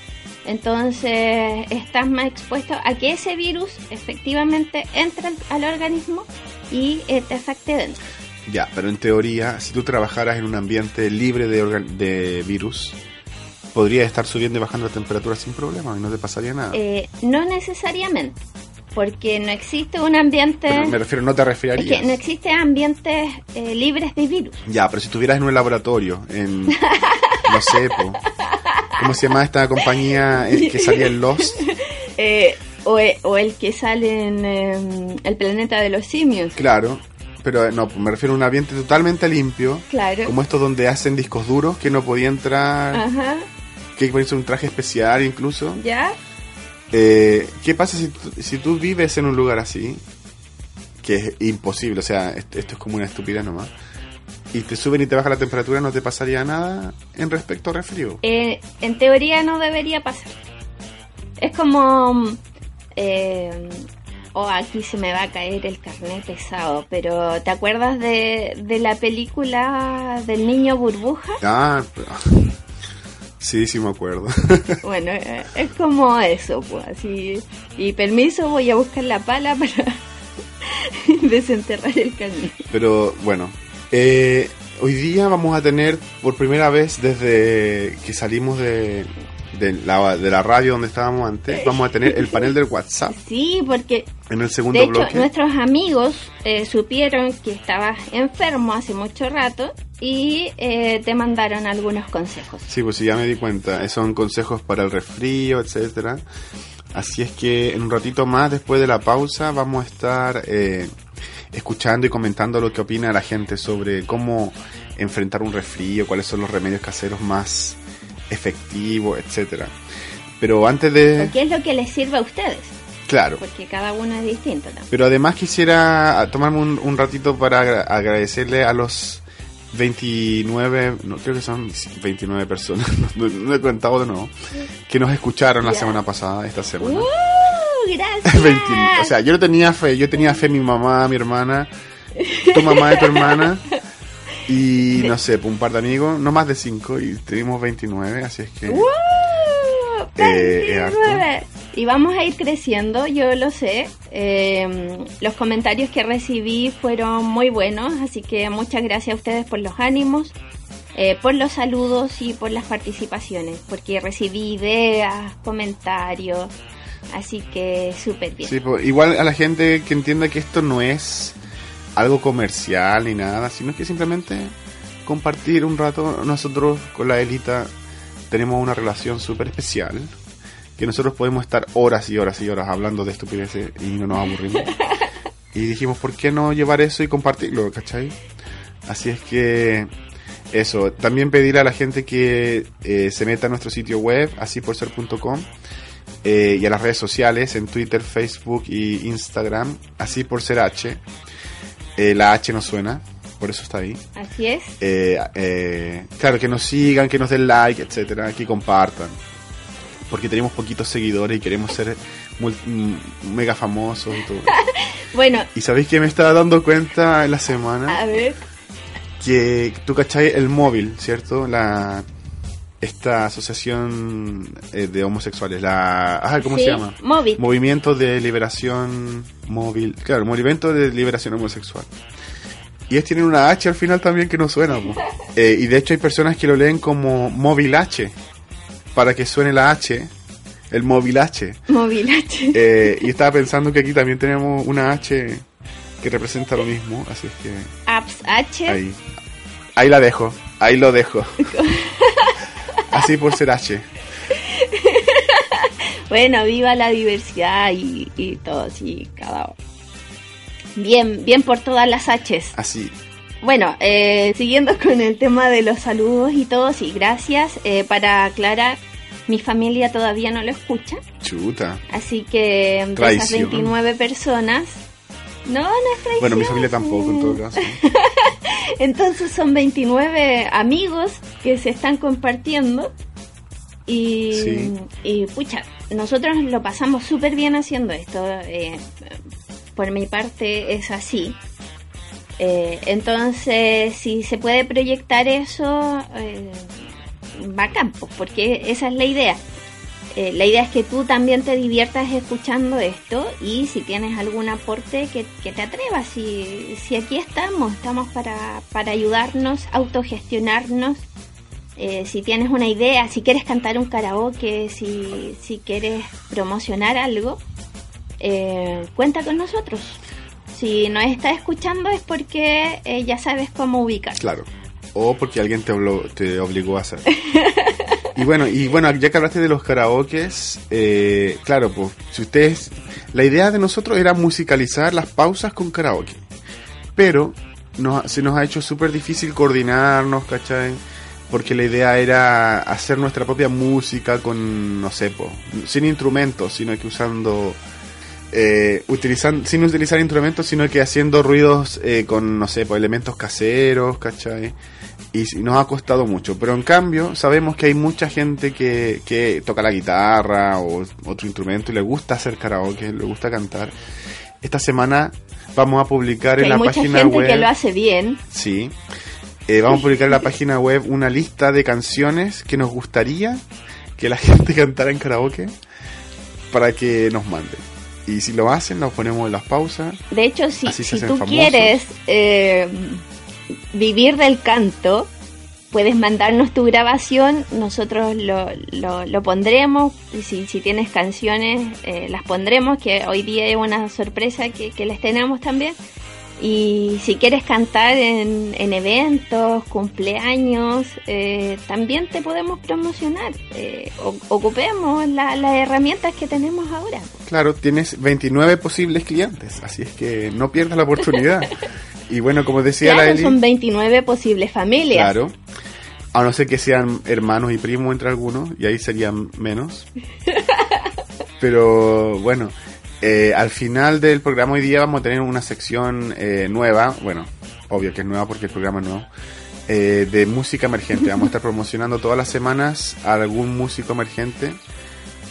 Entonces 0.45 1.67
estás 1.71 2.07
más 2.09 2.27
expuesto 2.27 2.75
a 2.85 2.95
que 2.95 3.13
ese 3.13 3.35
virus 3.35 3.71
efectivamente 3.91 4.87
entre 4.95 5.31
al 5.49 5.65
organismo 5.65 6.25
y 6.71 7.01
eh, 7.09 7.23
te 7.27 7.35
afecte 7.35 7.77
dentro. 7.77 8.03
Ya, 8.53 8.69
pero 8.75 8.89
en 8.89 8.99
teoría, 8.99 9.59
si 9.61 9.73
tú 9.73 9.83
trabajaras 9.83 10.37
en 10.37 10.45
un 10.45 10.55
ambiente 10.55 11.11
libre 11.11 11.49
de, 11.49 11.81
de 11.81 12.43
virus, 12.47 12.93
podría 13.73 14.05
estar 14.05 14.27
subiendo 14.27 14.59
y 14.59 14.61
bajando 14.61 14.87
la 14.89 14.93
temperatura 14.93 15.37
sin 15.37 15.53
problema 15.53 15.97
y 15.97 16.01
no 16.01 16.11
te 16.11 16.19
pasaría 16.19 16.53
nada. 16.53 16.73
Eh, 16.75 17.09
no 17.23 17.45
necesariamente, 17.45 18.41
porque 18.99 19.39
no 19.39 19.53
existe 19.53 20.01
un 20.01 20.17
ambiente... 20.17 20.69
me 20.89 20.99
refiero, 20.99 21.23
no 21.23 21.33
te 21.33 21.45
resfriarías. 21.45 21.89
Es 21.89 22.01
que 22.01 22.05
no 22.05 22.13
existe 22.13 22.51
ambientes 22.51 23.33
eh, 23.55 23.73
libres 23.73 24.13
de 24.17 24.27
virus. 24.27 24.57
Ya, 24.67 24.89
pero 24.89 24.99
si 24.99 25.07
estuvieras 25.07 25.37
en 25.37 25.45
un 25.45 25.55
laboratorio, 25.55 26.27
en... 26.29 26.67
no 27.53 27.61
sé, 27.61 27.89
¿cómo 28.99 29.15
se 29.15 29.29
llama 29.29 29.45
esta 29.45 29.69
compañía 29.69 30.51
eh, 30.51 30.69
que 30.69 30.81
salía 30.81 31.07
en 31.07 31.21
Lost? 31.21 31.61
o, 32.85 32.99
o, 33.23 33.39
el 33.39 33.55
que 33.55 33.71
sale 33.71 34.27
en 34.27 34.45
em, 34.45 35.17
El 35.23 35.37
planeta 35.37 35.81
de 35.81 35.91
los 35.91 36.05
simios. 36.05 36.55
Claro, 36.55 36.99
pero 37.45 37.71
no, 37.71 37.87
me 37.99 38.11
refiero 38.11 38.33
a 38.33 38.37
un 38.37 38.43
ambiente 38.43 38.75
totalmente 38.75 39.29
limpio. 39.29 39.81
Claro. 39.91 40.25
Como 40.25 40.43
estos 40.43 40.61
donde 40.61 40.89
hacen 40.89 41.15
discos 41.15 41.47
duros 41.47 41.79
que 41.79 41.89
no 41.89 42.03
podía 42.03 42.27
entrar. 42.27 42.97
Ajá. 42.97 43.37
Que 43.97 44.07
hay 44.07 44.09
que 44.09 44.13
ponerse 44.13 44.35
un 44.35 44.43
traje 44.43 44.67
especial 44.67 45.23
incluso. 45.23 45.77
¿Ya? 45.85 46.13
Eh, 46.93 47.49
¿Qué 47.65 47.75
pasa 47.75 47.97
si, 47.97 48.11
si 48.43 48.59
tú 48.59 48.79
vives 48.79 49.19
en 49.19 49.27
un 49.27 49.37
lugar 49.37 49.59
así? 49.59 49.97
Que 51.03 51.17
es 51.17 51.35
imposible, 51.41 52.01
o 52.01 52.03
sea, 52.03 52.31
esto, 52.31 52.59
es 52.59 52.67
como 52.77 52.97
una 52.97 53.07
estupidez 53.07 53.45
nomás. 53.45 53.69
Y 54.55 54.63
te 54.63 54.77
suben 54.77 55.03
y 55.03 55.07
te 55.07 55.15
baja 55.15 55.29
la 55.29 55.37
temperatura, 55.37 55.81
¿no 55.81 55.93
te 55.93 56.01
pasaría 56.01 56.43
nada 56.45 56.95
en 57.15 57.31
respecto 57.31 57.71
a 57.71 57.75
resfrío? 57.75 58.19
Eh, 58.23 58.61
en 58.81 58.99
teoría 58.99 59.43
no 59.43 59.59
debería 59.59 60.03
pasar. 60.03 60.33
Es 61.41 61.57
como... 61.57 62.25
Eh, 62.97 63.69
oh, 64.33 64.49
aquí 64.49 64.83
se 64.83 64.97
me 64.97 65.13
va 65.13 65.25
a 65.25 65.31
caer 65.31 65.65
el 65.67 65.79
carnet 65.79 66.25
pesado, 66.25 66.87
pero 66.89 67.41
¿te 67.43 67.51
acuerdas 67.51 67.99
de, 67.99 68.61
de 68.65 68.79
la 68.79 68.97
película 68.97 70.23
del 70.27 70.47
niño 70.47 70.77
burbuja? 70.77 71.33
Ah, 71.43 71.83
sí, 73.49 73.67
sí 73.67 73.79
me 73.79 73.91
acuerdo. 73.91 74.27
bueno, 74.83 75.11
eh, 75.11 75.45
es 75.55 75.71
como 75.73 76.19
eso, 76.21 76.61
pues 76.61 76.87
así. 76.87 77.41
Y 77.77 77.93
permiso, 77.93 78.49
voy 78.49 78.71
a 78.71 78.75
buscar 78.75 79.05
la 79.05 79.19
pala 79.21 79.57
para 79.57 79.95
desenterrar 81.23 81.99
el 81.99 82.15
carnet. 82.15 82.53
Pero 82.71 83.15
bueno, 83.23 83.49
eh, 83.91 84.51
hoy 84.83 84.93
día 84.95 85.29
vamos 85.29 85.57
a 85.57 85.63
tener 85.63 85.99
por 86.23 86.37
primera 86.37 86.69
vez 86.69 87.01
desde 87.01 87.97
que 88.05 88.13
salimos 88.13 88.59
de, 88.59 89.07
de 89.59 89.73
la, 89.73 90.17
de 90.17 90.31
la 90.31 90.43
radio 90.43 90.73
donde 90.73 90.89
estábamos 90.89 91.29
antes, 91.29 91.65
vamos 91.65 91.89
a 91.89 91.93
tener 91.93 92.19
el 92.19 92.29
panel 92.29 92.55
del 92.55 92.65
WhatsApp. 92.65 93.15
Sí, 93.29 93.63
porque 93.67 94.05
en 94.31 94.41
el 94.41 94.51
segundo 94.51 94.79
de 94.79 94.87
hecho, 94.87 95.07
nuestros 95.15 95.53
amigos 95.53 96.31
eh, 96.45 96.65
supieron 96.65 97.33
que 97.33 97.53
estabas 97.53 97.99
enfermo 98.13 98.73
hace 98.73 98.95
mucho 98.95 99.29
rato 99.29 99.73
y 100.01 100.53
eh, 100.57 101.01
te 101.05 101.15
mandaron 101.15 101.67
algunos 101.67 102.09
consejos. 102.11 102.63
Sí, 102.67 102.83
pues 102.83 102.97
sí, 102.97 103.05
ya 103.07 103.17
me 103.17 103.27
di 103.27 103.37
cuenta. 103.37 103.87
Son 103.89 104.15
consejos 104.15 104.63
para 104.63 104.85
el 104.85 104.91
resfrío, 104.91 105.61
etcétera. 105.61 106.19
Así 106.95 107.23
es 107.23 107.31
que 107.33 107.75
en 107.75 107.83
un 107.83 107.91
ratito 107.91 108.25
más, 108.27 108.51
después 108.51 108.81
de 108.81 108.87
la 108.87 109.01
pausa, 109.01 109.51
vamos 109.53 109.85
a 109.85 109.89
estar 109.89 110.43
eh, 110.47 110.89
escuchando 111.53 112.07
y 112.07 112.11
comentando 112.11 112.61
lo 112.61 112.73
que 112.73 112.81
opina 112.81 113.13
la 113.13 113.21
gente 113.21 113.57
sobre 113.57 114.07
cómo 114.07 114.53
enfrentar 114.97 115.43
un 115.43 115.53
resfrío, 115.53 116.07
cuáles 116.07 116.27
son 116.27 116.41
los 116.41 116.51
remedios 116.51 116.81
caseros 116.81 117.21
más 117.21 117.77
efectivo, 118.31 119.17
etcétera. 119.17 119.67
Pero 120.41 120.67
antes 120.67 120.93
de... 120.93 121.29
¿Qué 121.33 121.43
es 121.43 121.51
lo 121.51 121.63
que 121.63 121.75
les 121.75 121.91
sirve 121.91 122.19
a 122.19 122.21
ustedes? 122.21 122.59
Claro. 123.09 123.39
Porque 123.39 123.67
cada 123.67 123.93
uno 123.93 124.15
es 124.15 124.25
distinto. 124.25 124.69
Pero 124.91 125.07
además 125.07 125.35
quisiera 125.35 126.29
tomarme 126.31 126.59
un, 126.59 126.99
ratito 126.99 127.37
para 127.37 127.81
agradecerle 127.83 128.65
a 128.65 128.73
los 128.73 129.23
29, 129.73 130.97
no 131.05 131.17
creo 131.17 131.35
que 131.35 131.41
son 131.41 131.71
29 132.03 132.47
personas, 132.47 132.87
no, 133.17 133.55
he 133.55 133.61
contado 133.61 134.01
de 134.01 134.07
nuevo, 134.07 134.29
que 134.89 134.99
nos 134.99 135.13
escucharon 135.13 135.65
la 135.65 135.75
semana 135.75 136.03
pasada, 136.03 136.47
esta 136.47 136.63
semana. 136.63 137.01
¡Uh! 137.01 137.05
Gracias. 138.23 138.35
o 139.01 139.05
sea, 139.05 139.21
yo 139.21 139.33
no 139.33 139.39
tenía 139.39 139.73
fe, 139.73 139.97
yo 139.97 140.11
tenía 140.11 140.35
fe 140.35 140.49
mi 140.49 140.61
mamá, 140.61 141.09
mi 141.09 141.17
hermana, 141.17 141.69
tu 142.53 142.63
mamá 142.63 142.93
y 142.93 142.99
tu 142.99 143.07
hermana. 143.07 143.59
Y 144.49 145.03
no 145.07 145.19
sé, 145.19 145.39
un 145.43 145.59
par 145.59 145.73
de 145.73 145.79
amigos, 145.79 146.19
no 146.19 146.33
más 146.33 146.47
de 146.49 146.55
cinco, 146.55 146.99
y 146.99 147.15
tuvimos 147.17 147.61
29, 147.61 148.25
así 148.25 148.43
es 148.43 148.51
que... 148.51 148.73
Eh, 150.19 151.43
y 151.75 151.85
vamos 151.85 152.17
a 152.17 152.25
ir 152.25 152.35
creciendo, 152.37 153.07
yo 153.07 153.35
lo 153.35 153.51
sé. 153.51 153.89
Em, 154.11 155.05
los 155.21 155.35
comentarios 155.35 155.91
que 155.91 156.03
recibí 156.03 156.71
fueron 156.71 157.25
muy 157.25 157.51
buenos, 157.51 157.93
así 158.01 158.23
que 158.23 158.51
muchas 158.51 158.83
gracias 158.83 159.15
a 159.15 159.17
ustedes 159.17 159.47
por 159.47 159.61
los 159.61 159.79
ánimos, 159.79 160.33
eh, 160.97 161.17
por 161.23 161.35
los 161.35 161.53
saludos 161.53 162.21
y 162.21 162.33
por 162.33 162.51
las 162.51 162.65
participaciones, 162.65 163.61
porque 163.69 164.01
recibí 164.01 164.55
ideas, 164.55 165.35
comentarios, 165.45 166.49
así 167.15 167.41
que 167.41 167.95
súper 167.97 168.35
bien. 168.35 168.51
Sí, 168.51 168.61
pues, 168.61 168.85
igual 168.85 169.17
a 169.17 169.23
la 169.23 169.33
gente 169.33 169.83
que 169.87 169.95
entienda 169.95 170.29
que 170.29 170.41
esto 170.41 170.63
no 170.63 170.81
es 170.81 171.35
algo 171.95 172.21
comercial 172.21 173.05
ni 173.05 173.15
nada, 173.15 173.51
sino 173.51 173.77
que 173.77 173.85
simplemente 173.85 174.37
compartir 175.05 175.65
un 175.65 175.79
rato. 175.79 176.23
Nosotros 176.25 176.79
con 176.97 177.09
la 177.09 177.21
Elita 177.21 177.67
tenemos 178.31 178.63
una 178.63 178.75
relación 178.75 179.21
súper 179.21 179.49
especial, 179.49 179.99
que 180.77 180.87
nosotros 180.87 181.15
podemos 181.15 181.43
estar 181.43 181.67
horas 181.75 182.09
y 182.11 182.19
horas 182.19 182.41
y 182.41 182.49
horas 182.49 182.69
hablando 182.69 183.05
de 183.05 183.13
estupideces 183.13 183.73
y 183.81 183.87
no 183.99 184.07
nos 184.07 184.19
aburrimos. 184.19 184.63
y 185.55 185.61
dijimos, 185.61 185.99
¿por 185.99 186.15
qué 186.15 186.31
no 186.31 186.53
llevar 186.53 186.81
eso 186.81 187.03
y 187.03 187.09
compartirlo, 187.09 187.71
cachai? 187.73 188.11
Así 188.89 189.11
es 189.11 189.21
que 189.21 189.87
eso, 190.53 190.93
también 190.93 191.31
pedir 191.31 191.59
a 191.59 191.65
la 191.65 191.73
gente 191.73 192.05
que 192.05 192.67
eh, 192.83 193.11
se 193.11 193.27
meta 193.27 193.47
a 193.47 193.51
nuestro 193.51 193.71
sitio 193.71 193.99
web, 193.99 194.31
así 194.39 194.61
por 194.61 194.77
ser.com, 194.77 195.41
eh, 196.25 196.59
y 196.61 196.65
a 196.65 196.71
las 196.71 196.81
redes 196.81 196.99
sociales, 196.99 197.55
en 197.55 197.67
Twitter, 197.67 198.01
Facebook 198.01 198.65
y 198.67 199.09
Instagram, 199.09 199.77
así 199.99 200.25
por 200.25 200.41
ser 200.43 200.61
H. 200.61 200.97
Eh, 201.97 202.15
la 202.15 202.33
H 202.33 202.53
no 202.53 202.63
suena, 202.63 203.03
por 203.39 203.51
eso 203.51 203.63
está 203.63 203.79
ahí. 203.79 203.97
Así 204.15 204.47
es. 204.47 204.63
Eh, 204.81 205.19
eh, 205.35 206.07
claro, 206.19 206.39
que 206.39 206.49
nos 206.49 206.63
sigan, 206.63 207.09
que 207.09 207.19
nos 207.19 207.31
den 207.31 207.47
like, 207.47 207.83
etcétera, 207.83 208.33
que 208.33 208.47
compartan. 208.47 209.09
Porque 210.11 210.29
tenemos 210.29 210.53
poquitos 210.53 210.89
seguidores 210.89 211.37
y 211.37 211.41
queremos 211.41 211.73
ser 211.73 211.97
mm, 212.41 213.35
mega 213.35 213.55
famosos 213.55 214.15
y 214.17 214.23
todo. 214.27 214.41
bueno. 215.15 215.45
¿Y 215.55 215.61
sabéis 215.61 215.89
que 215.89 216.01
me 216.01 216.07
estaba 216.07 216.33
dando 216.33 216.63
cuenta 216.63 217.25
en 217.25 217.31
la 217.31 217.39
semana? 217.39 218.01
A 218.01 218.07
ver. 218.07 218.35
Que 219.25 219.73
tú 219.85 219.95
cachai 219.95 220.29
el 220.29 220.49
móvil, 220.49 220.95
¿cierto? 220.99 221.47
La 221.47 222.03
esta 222.81 223.27
asociación 223.27 224.55
de 224.71 225.03
homosexuales, 225.03 225.61
la 225.61 226.21
ah, 226.23 226.41
¿cómo 226.41 226.57
se 226.57 226.67
llama? 226.67 226.95
Movimiento 227.03 227.97
de 227.97 228.21
Liberación 228.21 229.25
Móvil, 229.49 229.97
claro, 229.97 230.25
Movimiento 230.25 230.73
de 230.73 230.91
Liberación 230.93 231.35
Homosexual. 231.35 231.85
Y 232.91 232.95
ellos 232.97 233.05
tienen 233.05 233.25
una 233.27 233.51
H 233.51 233.69
al 233.69 233.75
final 233.75 234.01
también 234.01 234.29
que 234.29 234.39
no 234.39 234.49
suena. 234.49 234.81
Eh, 235.37 235.57
y 235.59 235.67
de 235.67 235.77
hecho 235.77 235.95
hay 235.95 235.99
personas 235.99 236.37
que 236.37 236.47
lo 236.47 236.57
leen 236.57 236.79
como 236.79 237.31
móvil 237.31 237.75
H, 237.75 238.11
para 238.95 239.15
que 239.15 239.27
suene 239.27 239.53
la 239.53 239.71
H, 239.71 240.09
el 240.71 240.83
móvil 240.83 241.19
H. 241.19 241.55
Móvil 241.69 242.09
H. 242.11 242.53
Eh, 242.55 242.99
y 243.01 243.11
estaba 243.11 243.33
pensando 243.33 243.73
que 243.73 243.81
aquí 243.81 243.93
también 243.93 244.19
tenemos 244.19 244.67
una 244.67 244.93
H 244.93 245.39
que 246.03 246.11
representa 246.11 246.57
lo 246.57 246.65
mismo, 246.65 247.05
así 247.11 247.27
es 247.27 247.33
que... 247.43 247.53
Apps 247.87 248.19
H. 248.25 248.69
Ahí, 248.69 248.95
ahí 249.75 249.89
la 249.89 250.01
dejo, 250.01 250.33
ahí 250.59 250.77
lo 250.77 250.93
dejo. 250.93 251.25
así 252.91 253.17
por 253.17 253.35
ser 253.35 253.51
H. 253.51 253.81
bueno, 256.09 256.45
viva 256.45 256.75
la 256.75 256.91
diversidad 256.91 257.73
y, 257.73 258.11
y 258.17 258.37
todo, 258.37 258.71
sí, 258.71 259.09
cada 259.15 259.53
Bien, 260.83 261.25
bien 261.25 261.43
por 261.43 261.59
todas 261.59 261.89
las 261.89 262.07
Hs. 262.09 262.53
Así. 262.57 262.91
Bueno, 263.43 263.77
eh, 263.81 264.33
siguiendo 264.37 264.79
con 264.83 265.01
el 265.01 265.19
tema 265.19 265.49
de 265.49 265.63
los 265.63 265.81
saludos 265.81 266.33
y 266.33 266.45
todo, 266.45 266.73
sí, 266.73 266.93
gracias. 266.95 267.61
Eh, 267.65 267.85
para 267.85 268.25
aclarar, 268.25 268.79
mi 269.27 269.39
familia 269.39 269.93
todavía 269.93 270.31
no 270.31 270.43
lo 270.43 270.51
escucha. 270.51 270.97
Chuta. 271.23 271.79
Así 271.91 272.23
que 272.23 272.87
de 272.87 273.15
esas 273.15 273.31
29 273.31 273.95
personas... 273.95 274.65
No, 275.47 275.63
no 275.63 275.69
es 275.69 276.21
Bueno, 276.21 276.37
mi 276.37 276.45
familia 276.45 276.69
tampoco, 276.69 277.11
en 277.11 277.21
todo 277.21 277.39
caso. 277.39 277.61
Entonces 278.79 279.33
son 279.33 279.55
29 279.55 280.49
amigos 280.53 281.13
que 281.43 281.57
se 281.57 281.71
están 281.71 281.97
compartiendo. 281.97 282.93
Y, 283.87 284.73
y 285.03 285.27
pucha, 285.29 285.63
nosotros 285.91 286.37
lo 286.37 286.63
pasamos 286.63 287.05
súper 287.05 287.35
bien 287.35 287.57
haciendo 287.57 287.95
esto. 287.95 288.23
Eh, 288.43 288.79
por 289.79 289.93
mi 289.93 290.07
parte 290.07 290.75
es 290.75 290.91
así. 290.91 291.37
Eh, 292.41 292.81
entonces, 292.87 293.95
si 293.95 294.25
se 294.25 294.37
puede 294.37 294.65
proyectar 294.65 295.29
eso, 295.29 296.03
eh, 296.17 296.51
bacán, 297.55 297.93
pues, 297.93 298.13
porque 298.19 298.63
esa 298.67 298.89
es 298.89 298.95
la 298.95 299.05
idea. 299.05 299.37
Eh, 300.17 300.33
la 300.33 300.47
idea 300.47 300.65
es 300.65 300.71
que 300.71 300.83
tú 300.83 301.05
también 301.05 301.43
te 301.43 301.55
diviertas 301.55 302.11
escuchando 302.11 302.81
esto 302.81 303.25
y 303.41 303.69
si 303.69 303.83
tienes 303.83 304.19
algún 304.19 304.49
aporte 304.49 305.07
que, 305.13 305.25
te 305.53 305.63
atrevas. 305.63 306.09
Si, 306.09 306.75
si 306.83 306.97
aquí 306.97 307.17
estamos, 307.17 307.73
estamos 307.73 308.09
para, 308.09 308.61
para 308.73 308.91
ayudarnos, 308.91 309.69
autogestionarnos. 309.71 310.99
Eh, 311.77 312.05
si 312.05 312.23
tienes 312.23 312.51
una 312.51 312.67
idea, 312.67 313.07
si 313.07 313.23
quieres 313.23 313.45
cantar 313.45 313.79
un 313.79 313.85
karaoke, 313.85 314.69
si, 314.71 315.37
si 315.41 315.59
quieres 315.59 316.05
promocionar 316.31 316.97
algo, 316.97 317.39
eh, 318.21 318.87
cuenta 318.95 319.23
con 319.23 319.37
nosotros. 319.37 319.81
Si 320.57 320.89
no 320.89 321.01
estás 321.01 321.37
escuchando 321.37 321.89
es 321.89 322.01
porque 322.01 322.81
ya 323.07 323.19
sabes 323.19 323.51
cómo 323.51 323.83
ubicar. 323.83 324.19
Claro. 324.19 324.45
O 324.95 325.15
porque 325.15 325.41
alguien 325.41 325.63
te, 325.63 325.73
te 326.15 326.41
obligó 326.41 326.79
a 326.79 326.81
hacer. 326.81 327.01
Y 328.19 328.25
bueno, 328.25 328.49
y 328.49 328.67
bueno, 328.67 328.91
ya 328.91 329.11
que 329.11 329.17
hablaste 329.17 329.39
de 329.39 329.49
los 329.49 329.63
karaokes, 329.63 330.59
eh, 330.73 331.39
claro, 331.45 331.71
pues, 331.71 331.93
si 332.11 332.23
ustedes, 332.23 332.69
la 333.13 333.23
idea 333.23 333.53
de 333.53 333.61
nosotros 333.61 333.97
era 333.97 334.13
musicalizar 334.13 334.93
las 334.93 335.07
pausas 335.07 335.53
con 335.53 335.71
karaoke, 335.71 336.15
pero 336.97 337.33
se 338.07 338.23
nos 338.23 338.37
ha 338.37 338.43
hecho 338.43 338.61
súper 338.61 338.91
difícil 338.91 339.33
coordinarnos, 339.35 340.25
¿cachai? 340.25 340.73
Porque 341.31 341.55
la 341.55 341.63
idea 341.63 341.97
era 341.97 342.59
hacer 342.63 342.99
nuestra 342.99 343.25
propia 343.25 343.49
música 343.49 344.19
con, 344.19 344.81
no 344.81 344.91
sé, 344.91 345.11
pues, 345.11 345.31
sin 345.67 345.85
instrumentos, 345.85 346.53
sino 346.53 346.77
que 346.77 346.89
usando, 346.89 347.55
eh, 348.33 348.85
utilizando, 348.89 349.47
sin 349.47 349.65
utilizar 349.65 349.99
instrumentos, 350.01 350.47
sino 350.47 350.69
que 350.69 350.81
haciendo 350.81 351.23
ruidos 351.23 351.81
eh, 351.83 352.05
con, 352.07 352.39
no 352.39 352.47
sé, 352.47 352.67
pues, 352.67 352.79
elementos 352.79 353.17
caseros, 353.17 353.99
¿cachai? 353.99 354.55
y 355.13 355.25
nos 355.39 355.57
ha 355.57 355.65
costado 355.67 356.07
mucho. 356.07 356.39
Pero 356.39 356.55
en 356.55 356.63
cambio, 356.63 357.15
sabemos 357.15 357.57
que 357.57 357.67
hay 357.67 357.75
mucha 357.75 358.09
gente 358.09 358.53
que, 358.53 359.01
que 359.05 359.43
toca 359.45 359.63
la 359.63 359.71
guitarra 359.71 360.59
o 360.59 360.85
otro 361.07 361.27
instrumento 361.27 361.73
y 361.73 361.75
le 361.75 361.81
gusta 361.81 362.15
hacer 362.15 362.37
karaoke, 362.37 362.93
le 362.93 363.05
gusta 363.05 363.31
cantar. 363.31 363.71
Esta 364.41 364.59
semana 364.59 365.11
vamos 365.57 365.85
a 365.85 365.89
publicar 365.89 366.41
en 366.41 366.49
la 366.49 366.59
página 366.59 367.01
gente 367.01 367.17
web. 367.17 367.27
que 367.27 367.37
lo 367.37 367.49
hace 367.49 367.73
bien. 367.73 368.19
Sí. 368.31 368.71
Eh, 369.49 369.61
vamos 369.63 369.81
a 369.81 369.83
publicar 369.83 370.07
en 370.07 370.13
la 370.13 370.23
página 370.23 370.59
web 370.59 370.83
una 370.87 371.09
lista 371.09 371.53
de 371.53 371.65
canciones 371.65 372.45
que 372.45 372.57
nos 372.57 372.71
gustaría 372.71 373.39
que 373.97 374.09
la 374.09 374.17
gente 374.19 374.55
cantara 374.55 374.91
en 374.91 374.99
karaoke 374.99 375.47
para 376.53 376.73
que 376.73 377.09
nos 377.13 377.27
mande. 377.27 377.57
Y 378.09 378.21
si 378.23 378.33
lo 378.33 378.51
hacen, 378.51 378.81
nos 378.81 378.93
ponemos 378.95 379.27
en 379.27 379.33
las 379.33 379.45
pausas. 379.45 379.95
De 380.11 380.25
hecho, 380.25 380.51
si, 380.51 380.73
si 380.73 381.01
tú 381.01 381.19
quieres 381.19 381.87
eh, 382.07 382.67
vivir 383.75 384.17
del 384.17 384.41
canto, 384.41 385.07
puedes 385.71 385.95
mandarnos 385.95 386.53
tu 386.53 386.65
grabación, 386.65 387.45
nosotros 387.53 388.17
lo, 388.17 388.49
lo, 388.73 389.23
pondremos, 389.23 389.93
si, 390.23 390.47
si 390.47 390.61
tienes 390.61 390.91
canciones 390.91 391.79
eh, 391.85 392.09
las 392.09 392.23
pondremos, 392.23 392.79
que 392.79 393.05
hoy 393.07 393.23
día 393.23 393.47
es 393.47 393.57
una 393.57 393.89
sorpresa 393.89 394.49
que, 394.49 394.73
les 394.87 395.01
tenemos 395.01 395.41
también. 395.41 395.75
Y 396.41 397.01
si 397.03 397.17
quieres 397.17 397.43
cantar 397.43 397.97
en, 397.97 398.55
en 398.57 398.73
eventos, 398.73 399.65
cumpleaños, 399.65 400.87
eh, 401.07 401.59
también 401.67 402.09
te 402.09 402.23
podemos 402.23 402.59
promocionar. 402.61 403.33
Eh, 403.55 403.91
ocupemos 404.29 405.07
las 405.09 405.55
herramientas 405.57 406.15
que 406.15 406.29
tenemos 406.29 406.71
ahora. 406.71 407.01
Claro, 407.27 407.55
tienes 407.55 408.01
29 408.01 408.57
posibles 408.57 409.05
clientes, 409.05 409.61
así 409.63 409.83
es 409.83 409.91
que 409.91 410.31
no 410.31 410.53
pierdas 410.53 410.77
la 410.77 410.85
oportunidad. 410.85 411.43
Y 412.11 412.21
bueno, 412.21 412.43
como 412.43 412.63
decía 412.63 412.95
la 412.95 413.11
Eli, 413.11 413.23
son 413.23 413.39
29 413.39 414.03
posibles 414.03 414.51
familias. 414.51 415.13
Claro. 415.13 415.31
A 416.15 416.23
no 416.23 416.33
ser 416.33 416.47
que 416.47 416.57
sean 416.57 417.01
hermanos 417.05 417.53
y 417.53 417.59
primos 417.59 417.93
entre 417.93 418.09
algunos, 418.09 418.49
y 418.59 418.65
ahí 418.65 418.79
serían 418.79 419.31
menos. 419.37 419.87
Pero 421.41 422.19
bueno, 422.19 422.49
eh, 423.01 423.33
al 423.35 423.51
final 423.51 424.01
del 424.01 424.21
programa 424.21 424.55
hoy 424.55 424.61
día 424.61 424.81
vamos 424.81 425.01
a 425.01 425.03
tener 425.03 425.21
una 425.21 425.41
sección 425.41 426.15
eh, 426.17 426.49
nueva, 426.51 426.95
bueno, 427.03 427.25
obvio 427.69 427.93
que 427.95 428.01
es 428.01 428.07
nueva 428.07 428.27
porque 428.27 428.47
el 428.47 428.53
programa 428.53 428.81
es 428.81 428.87
nuevo, 428.87 429.07
eh, 429.69 430.09
de 430.11 430.27
música 430.27 430.67
emergente. 430.67 431.11
Vamos 431.11 431.25
a 431.25 431.27
estar 431.27 431.43
promocionando 431.43 431.99
todas 431.99 432.17
las 432.17 432.29
semanas 432.29 432.97
a 433.05 433.15
algún 433.15 433.57
músico 433.57 433.93
emergente. 433.93 434.53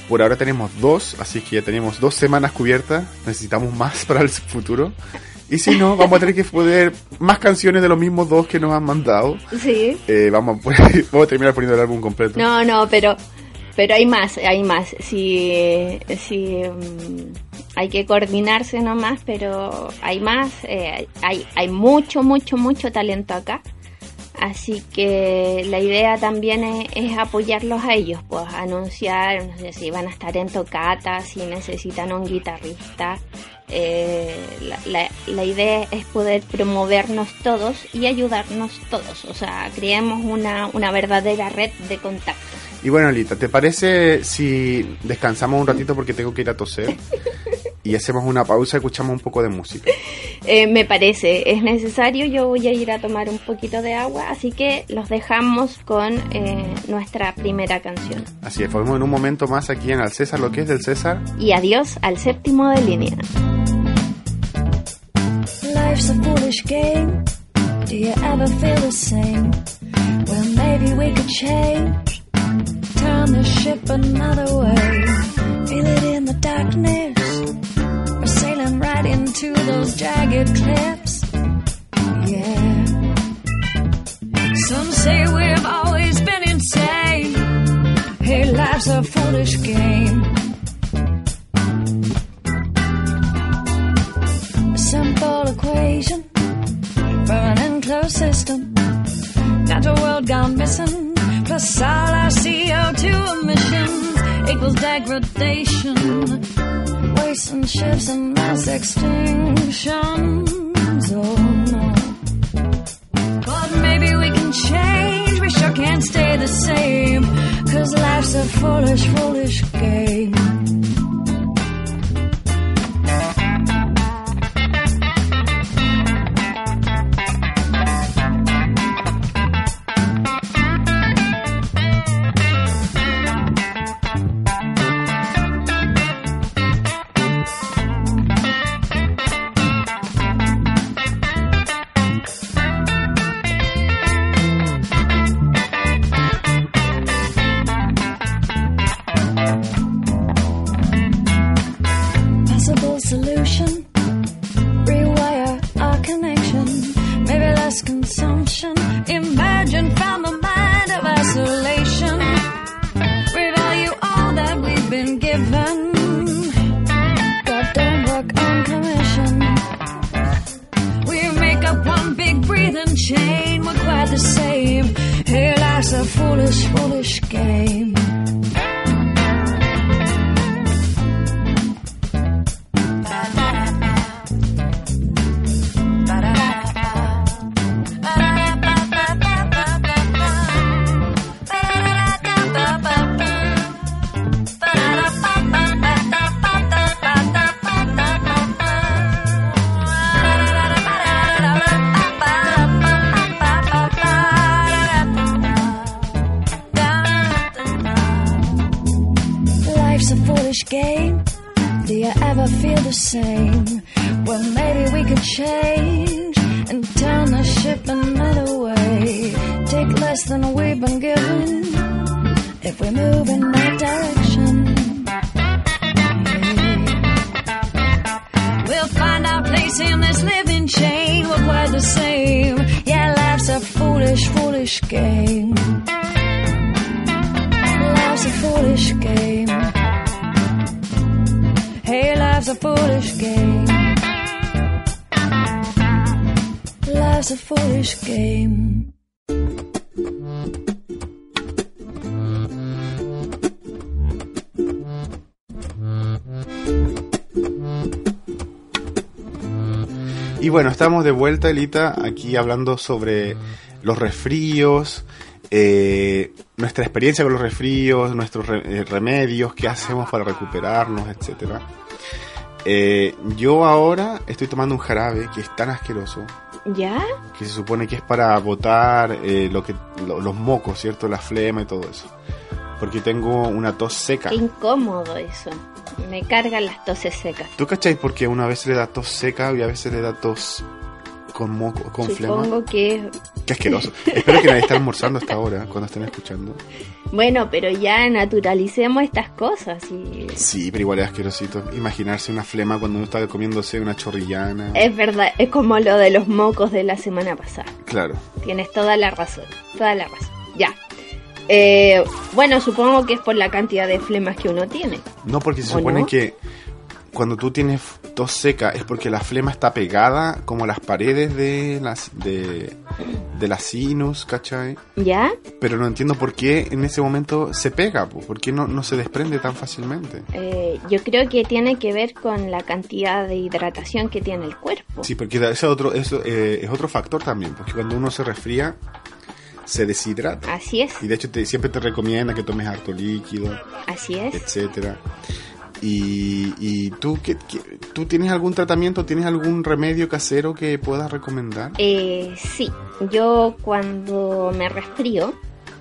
Por 0.08 0.22
ahora 0.22 0.38
tenemos 0.38 0.72
dos, 0.80 1.18
así 1.20 1.42
que 1.42 1.58
ya 1.58 1.62
tenemos 1.62 2.00
dos 2.00 2.16
semanas 2.16 2.52
cubiertas. 2.52 3.06
Necesitamos 3.26 3.76
más 3.76 4.06
para 4.06 4.22
el 4.22 4.30
futuro. 4.30 4.94
Y 5.50 5.60
si 5.60 5.78
no, 5.78 5.96
vamos 5.98 6.18
a 6.18 6.20
tener 6.20 6.36
que 6.36 6.44
poner 6.44 6.94
más 7.20 7.40
canciones 7.40 7.82
de 7.82 7.90
los 7.90 7.98
mismos 7.98 8.30
dos 8.30 8.48
que 8.48 8.60
nos 8.60 8.74
han 8.74 8.84
mandado. 8.84 9.38
Sí. 9.60 9.98
Eh, 10.08 10.30
vamos, 10.32 10.60
a, 10.68 11.26
terminar 11.28 11.54
poniendo 11.54 11.76
el 11.76 11.82
álbum 11.82 12.00
completo. 12.00 12.38
No, 12.38 12.64
no, 12.64 12.88
pero 12.88 13.18
pero 13.78 13.94
hay 13.94 14.08
más, 14.08 14.38
hay 14.40 14.64
más. 14.64 14.96
Si, 15.00 16.00
si 16.18 16.64
mm, 16.64 17.47
hay 17.78 17.90
que 17.90 18.08
coordinarse 18.08 18.80
nomás, 18.80 19.22
pero 19.24 19.90
hay 20.02 20.20
más. 20.20 20.52
Eh, 20.64 21.08
hay, 21.22 21.46
hay 21.54 21.70
mucho, 21.70 22.24
mucho, 22.24 22.58
mucho 22.58 22.92
talento 22.92 23.36
acá. 23.36 23.62
Así 24.34 24.82
que 24.92 25.64
la 25.70 25.80
idea 25.80 26.18
también 26.18 26.64
es, 26.64 27.18
apoyarlos 27.20 27.84
a 27.84 27.94
ellos, 27.94 28.20
pues 28.28 28.46
anunciar, 28.52 29.46
no 29.46 29.58
sé 29.60 29.74
si 29.74 29.92
van 29.92 30.08
a 30.08 30.10
estar 30.10 30.36
en 30.38 30.48
tocata, 30.48 31.22
si 31.22 31.42
necesitan 31.42 32.12
un 32.12 32.26
guitarrista, 32.26 33.20
eh, 33.70 34.36
la, 34.88 35.10
la, 35.28 35.44
idea 35.44 35.88
es 35.92 36.06
poder 36.06 36.42
promovernos 36.44 37.28
todos 37.44 37.78
y 37.94 38.08
ayudarnos 38.08 38.72
todos. 38.90 39.26
O 39.26 39.36
sea, 39.36 39.70
creemos 39.76 40.24
una, 40.24 40.68
una 40.74 40.92
verdadera 40.92 41.50
red 41.50 41.72
de 41.90 41.98
contactos. 41.98 42.60
Y 42.84 42.90
bueno, 42.90 43.08
Alita, 43.10 43.36
¿te 43.36 43.50
parece 43.50 44.24
si 44.24 44.98
descansamos 45.04 45.60
un 45.60 45.68
ratito 45.68 45.96
porque 45.96 46.14
tengo 46.14 46.34
que 46.34 46.42
ir 46.42 46.50
a 46.50 46.58
toser? 46.58 46.96
y 47.88 47.96
hacemos 47.96 48.26
una 48.26 48.44
pausa, 48.44 48.78
escuchamos 48.78 49.14
un 49.14 49.20
poco 49.20 49.42
de 49.42 49.50
música. 49.50 49.92
Eh, 50.50 50.66
me 50.66 50.86
parece, 50.86 51.52
es 51.52 51.62
necesario, 51.62 52.26
yo 52.26 52.48
voy 52.48 52.66
a 52.68 52.72
ir 52.72 52.90
a 52.90 53.02
tomar 53.02 53.28
un 53.28 53.38
poquito 53.38 53.82
de 53.82 53.96
agua, 53.96 54.30
así 54.30 54.54
que 54.54 54.86
los 54.88 55.10
dejamos 55.10 55.78
con 55.80 56.14
eh, 56.32 56.74
nuestra 56.88 57.36
primera 57.36 57.82
canción. 57.82 58.24
Así 58.44 58.64
es, 58.64 58.74
en 58.74 59.04
un 59.04 59.10
momento 59.10 59.48
más 59.48 59.70
aquí 59.70 59.92
en 59.92 60.00
Al 60.00 60.14
César, 60.14 60.40
lo 60.40 60.50
que 60.50 60.62
es 60.62 60.70
del 60.70 60.82
César. 60.82 61.22
Y 61.38 61.52
adiós 61.52 61.98
al 62.02 62.18
séptimo 62.18 62.70
de 62.70 62.82
línea. 62.82 63.18
Life's 65.64 66.10
a 66.12 66.14
foolish 66.24 66.64
game. 66.64 67.26
Do 67.88 67.96
you 67.98 68.14
ever 68.24 68.48
feel 68.48 68.76
the 68.76 68.92
same? 68.92 69.52
Well, 70.28 70.46
maybe 70.56 70.94
we 70.94 71.14
could 71.14 71.28
change. 71.28 72.24
Turn 72.96 73.34
the 73.34 73.44
ship 73.44 73.90
another 73.90 74.48
way. 74.56 75.68
Feel 75.68 75.86
it 75.86 76.04
in 76.04 76.26
the 76.26 76.38
darkness. 76.40 77.17
Right 78.98 79.06
into 79.06 79.54
those 79.54 79.96
jagged 79.96 80.56
cliffs. 80.56 81.24
Yeah. 82.32 82.86
Some 84.70 84.92
say 85.04 85.20
we've 85.38 85.66
always 85.66 86.20
been 86.22 86.44
insane. 86.50 87.34
Hey, 88.28 88.52
life's 88.52 88.88
a 88.88 89.04
foolish 89.04 89.62
game. 89.62 90.18
Simple 94.76 95.42
equation 95.54 96.24
from 97.28 97.44
an 97.52 97.58
enclosed 97.72 98.18
system. 98.18 98.74
The 99.88 99.94
world 100.02 100.28
gone 100.28 100.58
missing. 100.58 101.14
Plus 101.46 101.82
all 101.82 102.14
our 102.22 102.32
CO2 102.42 103.06
emissions 103.42 104.50
equals 104.50 104.76
degradation 104.76 105.98
and 107.52 107.70
shifts 107.70 108.10
and 108.10 108.37
mass 108.68 108.96
extinctions. 108.96 110.52
Oh 111.14 111.38
no. 111.72 111.94
But 113.46 113.70
maybe 113.82 114.16
we 114.16 114.32
can 114.32 114.52
change. 114.52 115.40
We 115.40 115.50
sure 115.50 115.72
can't 115.72 116.04
stay 116.04 116.38
the 116.38 116.48
same. 116.48 117.24
Cause 117.72 117.94
life's 117.94 118.36
a 118.36 118.44
foolish, 118.46 119.08
foolish 119.08 119.72
game. 119.74 120.57
Hey, 241.88 242.18
life's 242.18 242.50
a 242.50 242.56
foolish 242.56 243.18
game. 243.18 243.66
Life's 246.86 247.32
a 247.32 247.38
foolish 247.38 247.96
game. 248.06 248.92
Y 260.42 260.50
bueno, 260.50 260.70
estamos 260.70 261.06
de 261.06 261.12
vuelta, 261.12 261.50
Elita, 261.50 261.96
aquí 262.06 262.36
hablando 262.36 262.78
sobre 262.78 263.38
los 263.82 263.98
resfríos, 263.98 265.06
eh, 265.52 266.34
nuestra 266.58 266.84
experiencia 266.84 267.24
con 267.24 267.34
los 267.34 267.42
resfríos, 267.42 268.16
nuestros 268.16 268.46
re- 268.48 268.62
eh, 268.80 268.84
remedios, 268.84 269.54
qué 269.54 269.68
hacemos 269.68 270.10
para 270.10 270.24
recuperarnos, 270.24 271.08
etcétera. 271.10 271.62
Eh, 272.66 273.16
yo 273.38 273.64
ahora 273.66 274.22
estoy 274.28 274.48
tomando 274.48 274.76
un 274.76 274.80
jarabe 274.82 275.30
que 275.34 275.40
es 275.42 275.56
tan 275.56 275.70
asqueroso 275.70 276.26
¿Ya? 276.76 277.02
que 277.38 277.46
se 277.46 277.52
supone 277.52 277.88
que 277.88 277.96
es 277.96 278.02
para 278.02 278.38
botar 278.40 279.12
eh, 279.24 279.48
lo 279.52 279.64
que, 279.64 279.74
lo- 280.06 280.20
los 280.20 280.36
mocos, 280.36 280.78
¿cierto? 280.80 281.08
La 281.08 281.18
flema 281.18 281.62
y 281.62 281.66
todo 281.66 281.88
eso. 281.90 282.08
Porque 282.80 283.00
tengo 283.00 283.48
una 283.48 283.72
tos 283.78 283.94
seca. 283.94 284.30
Qué 284.30 284.36
incómodo 284.36 285.16
eso. 285.18 285.50
Me 286.12 286.22
cargan 286.24 286.66
las 286.66 286.84
toses 286.86 287.16
secas. 287.16 287.50
¿Tú 287.56 287.66
cacháis 287.66 287.98
por 287.98 288.14
qué 288.14 288.28
una 288.28 288.46
vez 288.46 288.68
le 288.68 288.76
da 288.76 288.86
tos 288.88 289.08
seca 289.08 289.52
y 289.54 289.62
a 289.62 289.68
veces 289.68 289.92
le 289.94 290.02
da 290.02 290.14
tos 290.14 290.64
con 291.38 291.52
moco, 291.52 291.84
con 291.92 292.10
flema? 292.10 292.34
Supongo 292.34 292.66
que... 292.66 293.12
Qué 293.46 293.54
asqueroso. 293.54 293.92
Espero 294.08 294.42
que 294.42 294.48
nadie 294.48 294.62
esté 294.62 294.74
almorzando 294.74 295.20
hasta 295.20 295.36
ahora, 295.36 295.68
cuando 295.70 295.86
estén 295.86 296.04
escuchando. 296.04 296.56
Bueno, 297.10 297.48
pero 297.50 297.70
ya 297.70 298.10
naturalicemos 298.10 299.02
estas 299.02 299.30
cosas 299.30 299.82
y... 299.90 300.28
Sí, 300.36 300.72
pero 300.72 300.82
igual 300.82 301.00
es 301.00 301.06
asquerosito. 301.06 301.64
Imaginarse 301.74 302.34
una 302.34 302.44
flema 302.44 302.78
cuando 302.78 302.98
uno 302.98 303.06
está 303.06 303.26
comiéndose 303.28 303.80
una 303.80 303.96
chorrillana. 303.96 304.72
Es 304.74 304.94
verdad, 304.94 305.30
es 305.38 305.48
como 305.48 305.80
lo 305.80 305.96
de 305.98 306.10
los 306.10 306.28
mocos 306.28 306.74
de 306.74 306.84
la 306.84 306.98
semana 306.98 307.38
pasada. 307.38 307.72
Claro. 307.86 308.16
Tienes 308.44 308.70
toda 308.74 308.98
la 308.98 309.10
razón, 309.12 309.46
toda 309.78 309.96
la 309.96 310.10
razón. 310.10 310.28
Ya. 310.58 310.76
Eh, 311.48 312.04
bueno, 312.34 312.60
supongo 312.60 313.06
que 313.06 313.14
es 313.14 313.22
por 313.22 313.36
la 313.36 313.50
cantidad 313.50 313.88
de 313.88 314.02
flemas 314.02 314.36
que 314.36 314.50
uno 314.50 314.68
tiene. 314.68 315.00
No, 315.24 315.40
porque 315.40 315.62
se 315.62 315.76
¿O 315.76 315.78
supone 315.78 316.02
no? 316.02 316.06
que 316.06 316.36
cuando 317.18 317.36
tú 317.36 317.50
tienes 317.50 317.82
tos 318.14 318.32
seca 318.32 318.70
es 318.70 318.84
porque 318.84 319.10
la 319.10 319.20
flema 319.20 319.50
está 319.50 319.74
pegada 319.74 320.42
como 320.46 320.66
a 320.66 320.68
las 320.68 320.80
paredes 320.80 321.36
de 321.36 321.80
las 321.82 322.12
de, 322.14 322.76
de 323.40 323.48
la 323.48 323.58
sinus, 323.58 324.24
¿cachai? 324.24 324.78
¿Ya? 324.96 325.32
Pero 325.60 325.78
no 325.78 325.88
entiendo 325.88 326.14
por 326.14 326.34
qué 326.34 326.68
en 326.70 326.86
ese 326.86 327.02
momento 327.02 327.56
se 327.56 327.72
pega, 327.72 328.08
po, 328.08 328.20
por 328.20 328.40
qué 328.40 328.52
no, 328.52 328.68
no 328.68 328.84
se 328.84 328.96
desprende 328.98 329.40
tan 329.40 329.56
fácilmente. 329.56 330.22
Eh, 330.32 330.80
yo 330.92 331.04
creo 331.04 331.28
que 331.28 331.44
tiene 331.44 331.80
que 331.80 331.92
ver 331.92 332.14
con 332.14 332.52
la 332.52 332.62
cantidad 332.62 333.28
de 333.28 333.36
hidratación 333.36 334.10
que 334.10 334.22
tiene 334.22 334.46
el 334.46 334.56
cuerpo. 334.56 335.04
Sí, 335.04 335.16
porque 335.16 335.38
ese 335.50 335.66
otro, 335.66 335.94
eso 335.94 336.22
eh, 336.24 336.60
es 336.62 336.70
otro 336.70 336.88
factor 336.88 337.24
también, 337.24 337.56
porque 337.56 337.74
cuando 337.74 337.98
uno 337.98 338.12
se 338.12 338.24
resfría 338.24 338.76
se 339.66 339.88
deshidrata. 339.88 340.54
Así 340.54 340.82
es, 340.82 340.94
Y 341.02 341.08
de 341.08 341.16
hecho 341.16 341.32
te, 341.32 341.48
siempre 341.48 341.72
te 341.72 341.80
recomienda 341.80 342.36
que 342.36 342.44
tomes 342.44 342.68
harto 342.68 342.94
líquido, 342.94 343.60
así 343.88 344.14
es. 344.14 344.36
etcétera. 344.36 345.00
Y, 345.82 346.54
y 346.60 346.90
tú, 346.92 347.20
qué, 347.22 347.38
qué- 347.48 347.78
¿tú 347.94 348.06
tienes 348.06 348.32
algún 348.32 348.54
tratamiento, 348.54 349.06
tienes 349.06 349.26
algún 349.26 349.64
remedio 349.64 350.10
casero 350.10 350.54
que 350.54 350.80
puedas 350.80 351.12
recomendar? 351.12 351.72
Eh, 351.78 352.34
sí, 352.38 352.70
yo 353.12 353.56
cuando 353.62 354.52
me 354.58 354.70
resfrío, 354.70 355.34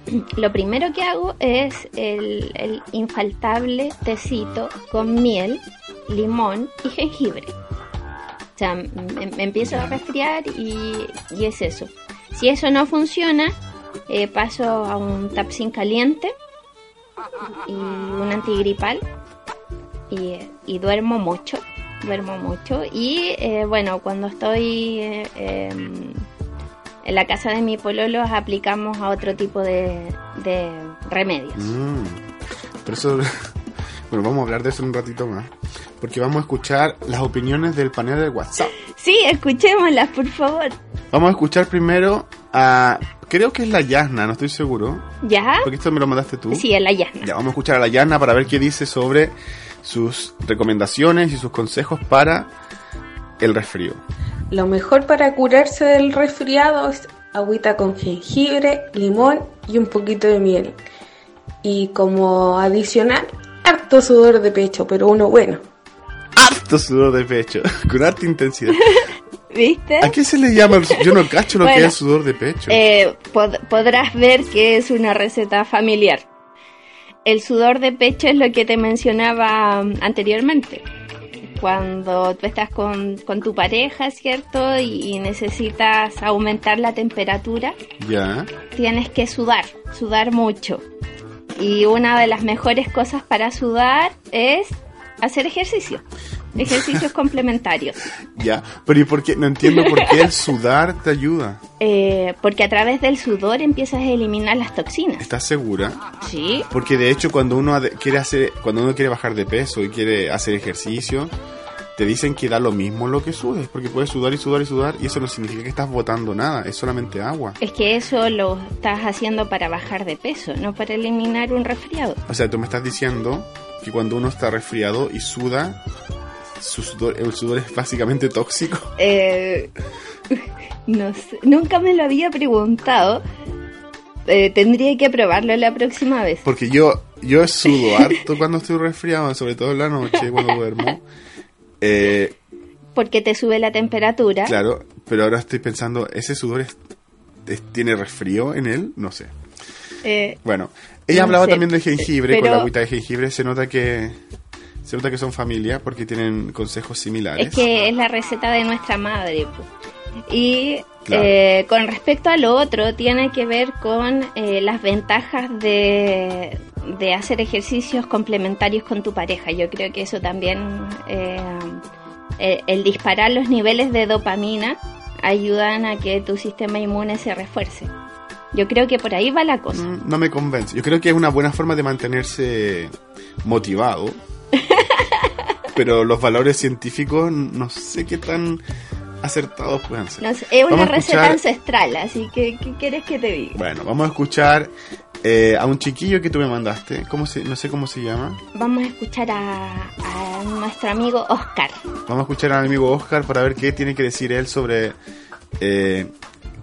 lo 0.36 0.52
primero 0.52 0.92
que 0.92 1.02
hago 1.02 1.34
es 1.40 1.88
el, 1.96 2.50
el 2.54 2.82
infaltable 2.92 3.88
tecito 4.04 4.68
con 4.92 5.14
miel, 5.22 5.60
limón 6.10 6.68
y 6.84 6.90
jengibre. 6.90 7.44
O 7.48 8.58
sea, 8.58 8.74
me, 8.74 9.26
me 9.34 9.42
empiezo 9.42 9.76
a 9.76 9.86
resfriar 9.86 10.46
y, 10.46 11.06
y 11.30 11.44
es 11.44 11.60
eso. 11.62 11.86
Si 12.34 12.48
eso 12.48 12.70
no 12.70 12.86
funciona, 12.86 13.46
eh, 14.08 14.28
paso 14.28 14.64
a 14.64 14.96
un 14.96 15.28
tapsin 15.34 15.70
caliente 15.70 16.30
y 17.66 17.72
un 17.72 18.30
antigripal 18.32 18.98
y, 20.10 20.38
y 20.66 20.78
duermo 20.78 21.18
mucho, 21.18 21.58
duermo 22.04 22.38
mucho 22.38 22.82
y 22.90 23.34
eh, 23.38 23.64
bueno, 23.66 23.98
cuando 24.00 24.28
estoy 24.28 25.00
eh, 25.00 25.28
em, 25.36 26.12
en 27.04 27.14
la 27.14 27.26
casa 27.26 27.50
de 27.50 27.62
mi 27.62 27.76
pololo 27.76 28.22
aplicamos 28.22 28.98
a 28.98 29.08
otro 29.10 29.34
tipo 29.34 29.60
de, 29.60 30.12
de 30.44 30.70
remedios. 31.10 31.56
Mm, 31.56 32.04
pero 32.84 32.96
eso, 32.96 33.18
bueno, 34.10 34.28
vamos 34.28 34.38
a 34.38 34.42
hablar 34.42 34.62
de 34.62 34.70
eso 34.70 34.82
un 34.82 34.92
ratito 34.92 35.26
más, 35.26 35.44
porque 36.00 36.20
vamos 36.20 36.36
a 36.36 36.40
escuchar 36.40 36.96
las 37.06 37.20
opiniones 37.20 37.76
del 37.76 37.90
panel 37.90 38.20
de 38.20 38.28
WhatsApp. 38.28 38.68
Sí, 38.96 39.18
escuchémoslas, 39.30 40.08
por 40.08 40.26
favor. 40.26 40.68
Vamos 41.12 41.28
a 41.28 41.30
escuchar 41.30 41.66
primero 41.66 42.26
a, 42.52 42.98
creo 43.28 43.52
que 43.52 43.62
es 43.62 43.68
la 43.68 43.80
Yasna, 43.80 44.26
no 44.26 44.32
estoy 44.32 44.48
seguro, 44.48 45.00
¿Ya? 45.22 45.58
porque 45.62 45.76
esto 45.76 45.92
me 45.92 46.00
lo 46.00 46.06
mandaste 46.06 46.36
tú. 46.36 46.54
Sí, 46.54 46.72
en 46.72 46.84
la 46.84 46.92
llana. 46.92 47.24
Ya, 47.24 47.34
vamos 47.34 47.46
a 47.46 47.50
escuchar 47.50 47.76
a 47.76 47.78
la 47.80 47.88
Yasna 47.88 48.18
para 48.18 48.32
ver 48.34 48.46
qué 48.46 48.58
dice 48.58 48.84
sobre 48.86 49.30
sus 49.86 50.34
recomendaciones 50.48 51.32
y 51.32 51.36
sus 51.36 51.50
consejos 51.52 52.00
para 52.08 52.48
el 53.40 53.54
resfrío. 53.54 53.92
Lo 54.50 54.66
mejor 54.66 55.06
para 55.06 55.34
curarse 55.36 55.84
del 55.84 56.12
resfriado 56.12 56.90
es 56.90 57.08
agüita 57.32 57.76
con 57.76 57.96
jengibre, 57.96 58.82
limón 58.94 59.40
y 59.68 59.78
un 59.78 59.86
poquito 59.86 60.26
de 60.26 60.40
miel. 60.40 60.74
Y 61.62 61.88
como 61.88 62.58
adicional, 62.58 63.26
harto 63.62 64.00
sudor 64.00 64.40
de 64.40 64.50
pecho, 64.50 64.86
pero 64.86 65.06
uno 65.08 65.28
bueno. 65.30 65.58
Harto 66.36 66.78
sudor 66.78 67.12
de 67.12 67.24
pecho, 67.24 67.60
con 67.90 68.02
harta 68.02 68.26
intensidad. 68.26 68.72
¿Viste? 69.54 69.98
¿A 70.02 70.10
qué 70.10 70.22
se 70.24 70.36
le 70.36 70.52
llama? 70.54 70.80
Yo 71.04 71.14
no 71.14 71.26
cacho 71.30 71.58
lo 71.58 71.64
que 71.66 71.72
Bueno, 71.72 71.86
es 71.86 71.94
sudor 71.94 72.24
de 72.24 72.34
pecho. 72.34 72.70
Eh, 72.70 73.16
pod- 73.32 73.58
podrás 73.68 74.12
ver 74.14 74.42
que 74.44 74.76
es 74.76 74.90
una 74.90 75.14
receta 75.14 75.64
familiar. 75.64 76.20
El 77.26 77.42
sudor 77.42 77.80
de 77.80 77.90
pecho 77.92 78.28
es 78.28 78.36
lo 78.36 78.50
que 78.52 78.64
te 78.64 78.76
mencionaba 78.76 79.80
anteriormente. 80.00 80.80
Cuando 81.60 82.34
tú 82.36 82.46
estás 82.46 82.70
con, 82.70 83.16
con 83.18 83.40
tu 83.40 83.52
pareja, 83.54 84.10
¿cierto? 84.10 84.78
Y, 84.78 85.02
y 85.14 85.18
necesitas 85.18 86.22
aumentar 86.22 86.78
la 86.78 86.92
temperatura, 86.94 87.74
Ya. 88.08 88.46
tienes 88.76 89.08
que 89.08 89.26
sudar, 89.26 89.64
sudar 89.92 90.32
mucho. 90.32 90.80
Y 91.60 91.84
una 91.86 92.20
de 92.20 92.26
las 92.28 92.42
mejores 92.44 92.92
cosas 92.92 93.22
para 93.24 93.50
sudar 93.50 94.12
es 94.30 94.68
hacer 95.20 95.46
ejercicio, 95.46 96.02
ejercicios 96.56 97.12
complementarios. 97.12 97.96
Ya, 98.38 98.62
pero 98.84 99.00
¿y 99.00 99.04
por 99.04 99.22
qué? 99.22 99.34
No 99.34 99.46
entiendo 99.46 99.82
por 99.88 99.98
qué 100.06 100.20
el 100.20 100.30
sudar 100.30 101.02
te 101.02 101.10
ayuda. 101.10 101.60
Eh, 101.80 102.34
porque 102.42 102.62
a 102.62 102.68
través 102.68 103.00
del 103.00 103.16
sudor 103.18 103.60
empiezas 103.60 104.00
a 104.00 104.04
eliminar 104.04 104.56
las 104.56 104.74
toxinas. 104.74 105.20
¿Estás 105.20 105.44
segura? 105.44 106.12
Sí, 106.28 106.62
Porque 106.70 106.96
de 106.96 107.10
hecho 107.10 107.30
cuando 107.30 107.56
uno 107.56 107.80
quiere 107.98 108.18
hacer, 108.18 108.52
cuando 108.62 108.82
uno 108.82 108.94
quiere 108.94 109.08
bajar 109.08 109.34
de 109.34 109.46
peso 109.46 109.82
y 109.82 109.88
quiere 109.88 110.30
hacer 110.30 110.54
ejercicio, 110.54 111.28
te 111.96 112.04
dicen 112.04 112.34
que 112.34 112.48
da 112.48 112.60
lo 112.60 112.72
mismo 112.72 113.08
lo 113.08 113.24
que 113.24 113.32
sudes, 113.32 113.68
porque 113.68 113.88
puedes 113.88 114.10
sudar 114.10 114.34
y 114.34 114.36
sudar 114.36 114.60
y 114.60 114.66
sudar 114.66 114.96
y 115.00 115.06
eso 115.06 115.18
no 115.18 115.26
significa 115.26 115.62
que 115.62 115.70
estás 115.70 115.88
botando 115.90 116.34
nada, 116.34 116.62
es 116.62 116.76
solamente 116.76 117.22
agua. 117.22 117.54
Es 117.60 117.72
que 117.72 117.96
eso 117.96 118.28
lo 118.28 118.58
estás 118.70 119.00
haciendo 119.00 119.48
para 119.48 119.68
bajar 119.68 120.04
de 120.04 120.16
peso, 120.16 120.52
no 120.54 120.74
para 120.74 120.94
eliminar 120.94 121.52
un 121.54 121.64
resfriado. 121.64 122.14
O 122.28 122.34
sea, 122.34 122.50
tú 122.50 122.58
me 122.58 122.64
estás 122.66 122.84
diciendo 122.84 123.42
que 123.86 123.92
cuando 123.92 124.16
uno 124.16 124.28
está 124.28 124.50
resfriado 124.50 125.08
y 125.12 125.20
suda, 125.20 125.82
su 126.60 126.82
sudor, 126.82 127.16
el 127.18 127.32
sudor 127.32 127.58
es 127.58 127.74
básicamente 127.74 128.28
tóxico. 128.28 128.78
Eh, 128.98 129.70
no 130.88 131.14
sé, 131.14 131.38
nunca 131.42 131.78
me 131.80 131.94
lo 131.94 132.02
había 132.04 132.30
preguntado. 132.30 133.22
Eh, 134.26 134.50
tendría 134.50 134.96
que 134.96 135.08
probarlo 135.08 135.54
la 135.56 135.72
próxima 135.72 136.24
vez. 136.24 136.40
Porque 136.42 136.68
yo, 136.68 137.00
yo 137.22 137.46
sudo 137.46 137.96
harto 137.96 138.36
cuando 138.36 138.58
estoy 138.58 138.76
resfriado, 138.78 139.32
sobre 139.34 139.54
todo 139.54 139.70
en 139.70 139.78
la 139.78 139.88
noche, 139.88 140.30
cuando 140.32 140.54
duermo. 140.56 141.00
Eh, 141.80 142.34
Porque 142.94 143.20
te 143.22 143.34
sube 143.36 143.58
la 143.60 143.70
temperatura. 143.70 144.44
claro, 144.46 144.84
pero 145.08 145.22
ahora 145.24 145.38
estoy 145.38 145.60
pensando, 145.60 146.08
¿ese 146.12 146.34
sudor 146.34 146.62
es- 146.62 146.76
es- 147.46 147.62
tiene 147.72 147.94
resfrío 147.94 148.52
en 148.54 148.66
él? 148.66 148.92
No 148.96 149.12
sé. 149.12 149.26
Eh, 150.06 150.38
Bueno, 150.44 150.70
ella 151.06 151.20
No 151.20 151.24
hablaba 151.24 151.44
sé, 151.46 151.50
también 151.50 151.70
de 151.70 151.80
jengibre, 151.80 152.34
con 152.34 152.42
pero- 152.42 152.54
la 152.54 152.60
agüita 152.60 152.80
de 152.80 152.86
jengibre 152.86 153.30
se 153.30 153.44
nota 153.44 153.66
que 153.68 154.10
se 154.84 154.96
nota 154.96 155.10
que 155.10 155.18
son 155.18 155.32
familia 155.32 155.80
porque 155.80 156.06
tienen 156.06 156.52
consejos 156.52 156.98
similares. 156.98 157.48
es 157.48 157.54
que 157.54 157.88
es 157.88 157.94
la 157.94 158.06
receta 158.08 158.50
de 158.52 158.62
nuestra 158.64 158.96
madre. 158.96 159.46
Y 160.30 160.76
Claro. 161.04 161.22
eh, 161.24 161.66
con 161.68 161.86
respecto 161.88 162.30
a 162.30 162.36
lo 162.36 162.54
otro, 162.54 162.94
tiene 162.94 163.30
que 163.32 163.46
ver 163.46 163.72
con 163.82 164.24
eh, 164.34 164.60
las 164.60 164.80
ventajas 164.82 165.50
de, 165.60 166.56
de 166.98 167.14
hacer 167.14 167.40
ejercicios 167.40 168.06
complementarios 168.06 168.84
con 168.84 169.02
tu 169.02 169.12
pareja. 169.12 169.50
Yo 169.52 169.68
creo 169.70 169.92
que 169.92 170.02
eso 170.02 170.20
también, 170.20 170.58
eh, 171.08 171.36
eh, 172.38 172.62
el 172.66 172.82
disparar 172.84 173.30
los 173.32 173.48
niveles 173.48 173.92
de 173.92 174.06
dopamina 174.06 174.76
ayudan 175.22 175.84
a 175.84 175.96
que 175.96 176.20
tu 176.20 176.36
sistema 176.36 176.78
inmune 176.78 177.18
se 177.18 177.34
refuerce. 177.34 177.86
Yo 178.52 178.66
creo 178.68 178.86
que 178.86 178.98
por 178.98 179.14
ahí 179.14 179.30
va 179.30 179.44
la 179.44 179.60
cosa. 179.60 179.82
Mm, 179.82 180.02
No 180.08 180.18
me 180.18 180.30
convence. 180.30 180.76
Yo 180.76 180.82
creo 180.82 181.00
que 181.00 181.08
es 181.10 181.14
una 181.14 181.28
buena 181.28 181.52
forma 181.52 181.74
de 181.76 181.82
mantenerse 181.82 182.88
motivado. 183.44 184.10
pero 185.74 186.04
los 186.04 186.20
valores 186.20 186.56
científicos 186.56 187.30
no 187.30 187.68
sé 187.68 188.06
qué 188.06 188.16
tan 188.18 188.62
acertados 189.22 189.82
puedan 189.82 190.08
ser. 190.08 190.22
No 190.22 190.34
sé, 190.34 190.46
es 190.50 190.64
una 190.64 190.86
receta 190.86 191.26
escuchar- 191.26 191.30
ancestral, 191.32 191.96
así 191.96 192.28
que 192.34 192.56
¿qué 192.58 192.72
quieres 192.78 193.04
que 193.04 193.18
te 193.18 193.30
diga? 193.32 193.54
Bueno, 193.56 193.82
vamos 193.84 194.06
a 194.06 194.08
escuchar 194.10 194.70
eh, 195.22 195.56
a 195.58 195.66
un 195.66 195.78
chiquillo 195.78 196.20
que 196.22 196.30
tú 196.30 196.38
me 196.38 196.46
mandaste. 196.46 197.04
¿Cómo 197.10 197.26
se, 197.26 197.44
no 197.44 197.56
sé 197.56 197.68
cómo 197.68 197.86
se 197.86 198.00
llama. 198.02 198.38
Vamos 198.54 198.84
a 198.84 198.86
escuchar 198.86 199.30
a, 199.30 199.72
a 199.74 200.44
nuestro 200.44 200.90
amigo 200.90 201.26
Oscar. 201.28 201.70
Vamos 202.08 202.18
a 202.18 202.20
escuchar 202.22 202.52
al 202.52 202.64
amigo 202.66 202.90
Oscar 202.92 203.24
para 203.24 203.42
ver 203.42 203.54
qué 203.54 203.72
tiene 203.72 203.94
que 203.94 204.02
decir 204.04 204.32
él 204.32 204.46
sobre 204.46 204.92
eh, 205.60 206.06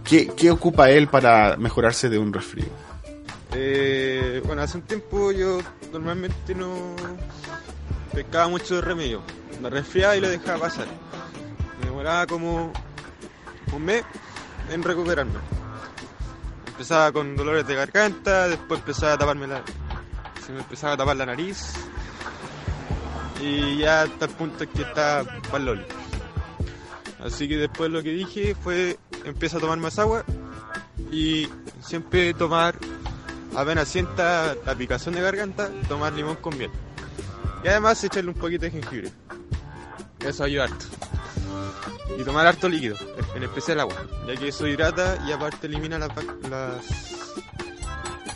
qué, 0.03 0.27
qué 0.35 0.51
ocupa 0.51 0.89
él 0.89 1.07
para 1.07 1.57
mejorarse 1.57 2.09
de 2.09 2.17
un 2.17 2.33
resfrío. 2.33 2.65
Eh, 3.55 4.41
bueno, 4.45 4.63
hace 4.63 4.77
un 4.77 4.83
tiempo 4.83 5.31
yo 5.31 5.59
normalmente 5.91 6.55
no 6.55 6.95
pescaba 8.13 8.47
mucho 8.47 8.75
de 8.75 8.81
remedio. 8.81 9.21
Me 9.61 9.69
resfriaba 9.69 10.15
y 10.15 10.21
lo 10.21 10.29
dejaba 10.29 10.61
pasar. 10.61 10.87
Me 11.79 11.85
demoraba 11.87 12.25
como 12.25 12.73
un 13.71 13.85
mes 13.85 14.03
en 14.71 14.83
recuperarme. 14.83 15.39
Empezaba 16.67 17.11
con 17.11 17.35
dolores 17.35 17.67
de 17.67 17.75
garganta, 17.75 18.47
después 18.47 18.79
empezaba 18.79 19.13
a 19.13 19.17
taparme 19.17 19.47
la... 19.47 19.61
Se 20.45 20.51
me 20.51 20.59
empezaba 20.59 20.93
a 20.93 20.97
tapar 20.97 21.15
la 21.15 21.27
nariz. 21.27 21.73
Y 23.39 23.77
ya 23.77 24.03
hasta 24.03 24.25
el 24.25 24.31
punto 24.31 24.67
que 24.69 24.81
estaba 24.81 25.25
paloli. 25.51 25.85
Así 27.23 27.47
que 27.47 27.57
después 27.57 27.91
lo 27.91 28.01
que 28.01 28.09
dije 28.09 28.55
fue 28.55 28.97
empieza 29.25 29.57
a 29.57 29.59
tomar 29.59 29.77
más 29.77 29.99
agua 29.99 30.23
y 31.11 31.47
siempre 31.81 32.33
tomar 32.33 32.75
apenas 33.55 33.87
sienta 33.87 34.55
la 34.65 34.75
picazón 34.75 35.13
de 35.13 35.21
garganta, 35.21 35.69
tomar 35.87 36.13
limón 36.13 36.35
con 36.37 36.57
miel. 36.57 36.71
Y 37.63 37.67
además 37.67 38.03
echarle 38.03 38.31
un 38.31 38.37
poquito 38.37 38.65
de 38.65 38.71
jengibre. 38.71 39.11
Eso 40.19 40.43
ayuda 40.43 40.65
harto. 40.65 40.85
Y 42.17 42.23
tomar 42.23 42.45
harto 42.45 42.69
líquido, 42.69 42.97
en 43.35 43.43
especial 43.43 43.79
agua, 43.79 43.95
ya 44.27 44.35
que 44.35 44.49
eso 44.49 44.67
hidrata 44.67 45.17
y 45.27 45.31
aparte 45.31 45.67
elimina 45.67 45.97
las, 45.97 46.11
las 46.49 47.23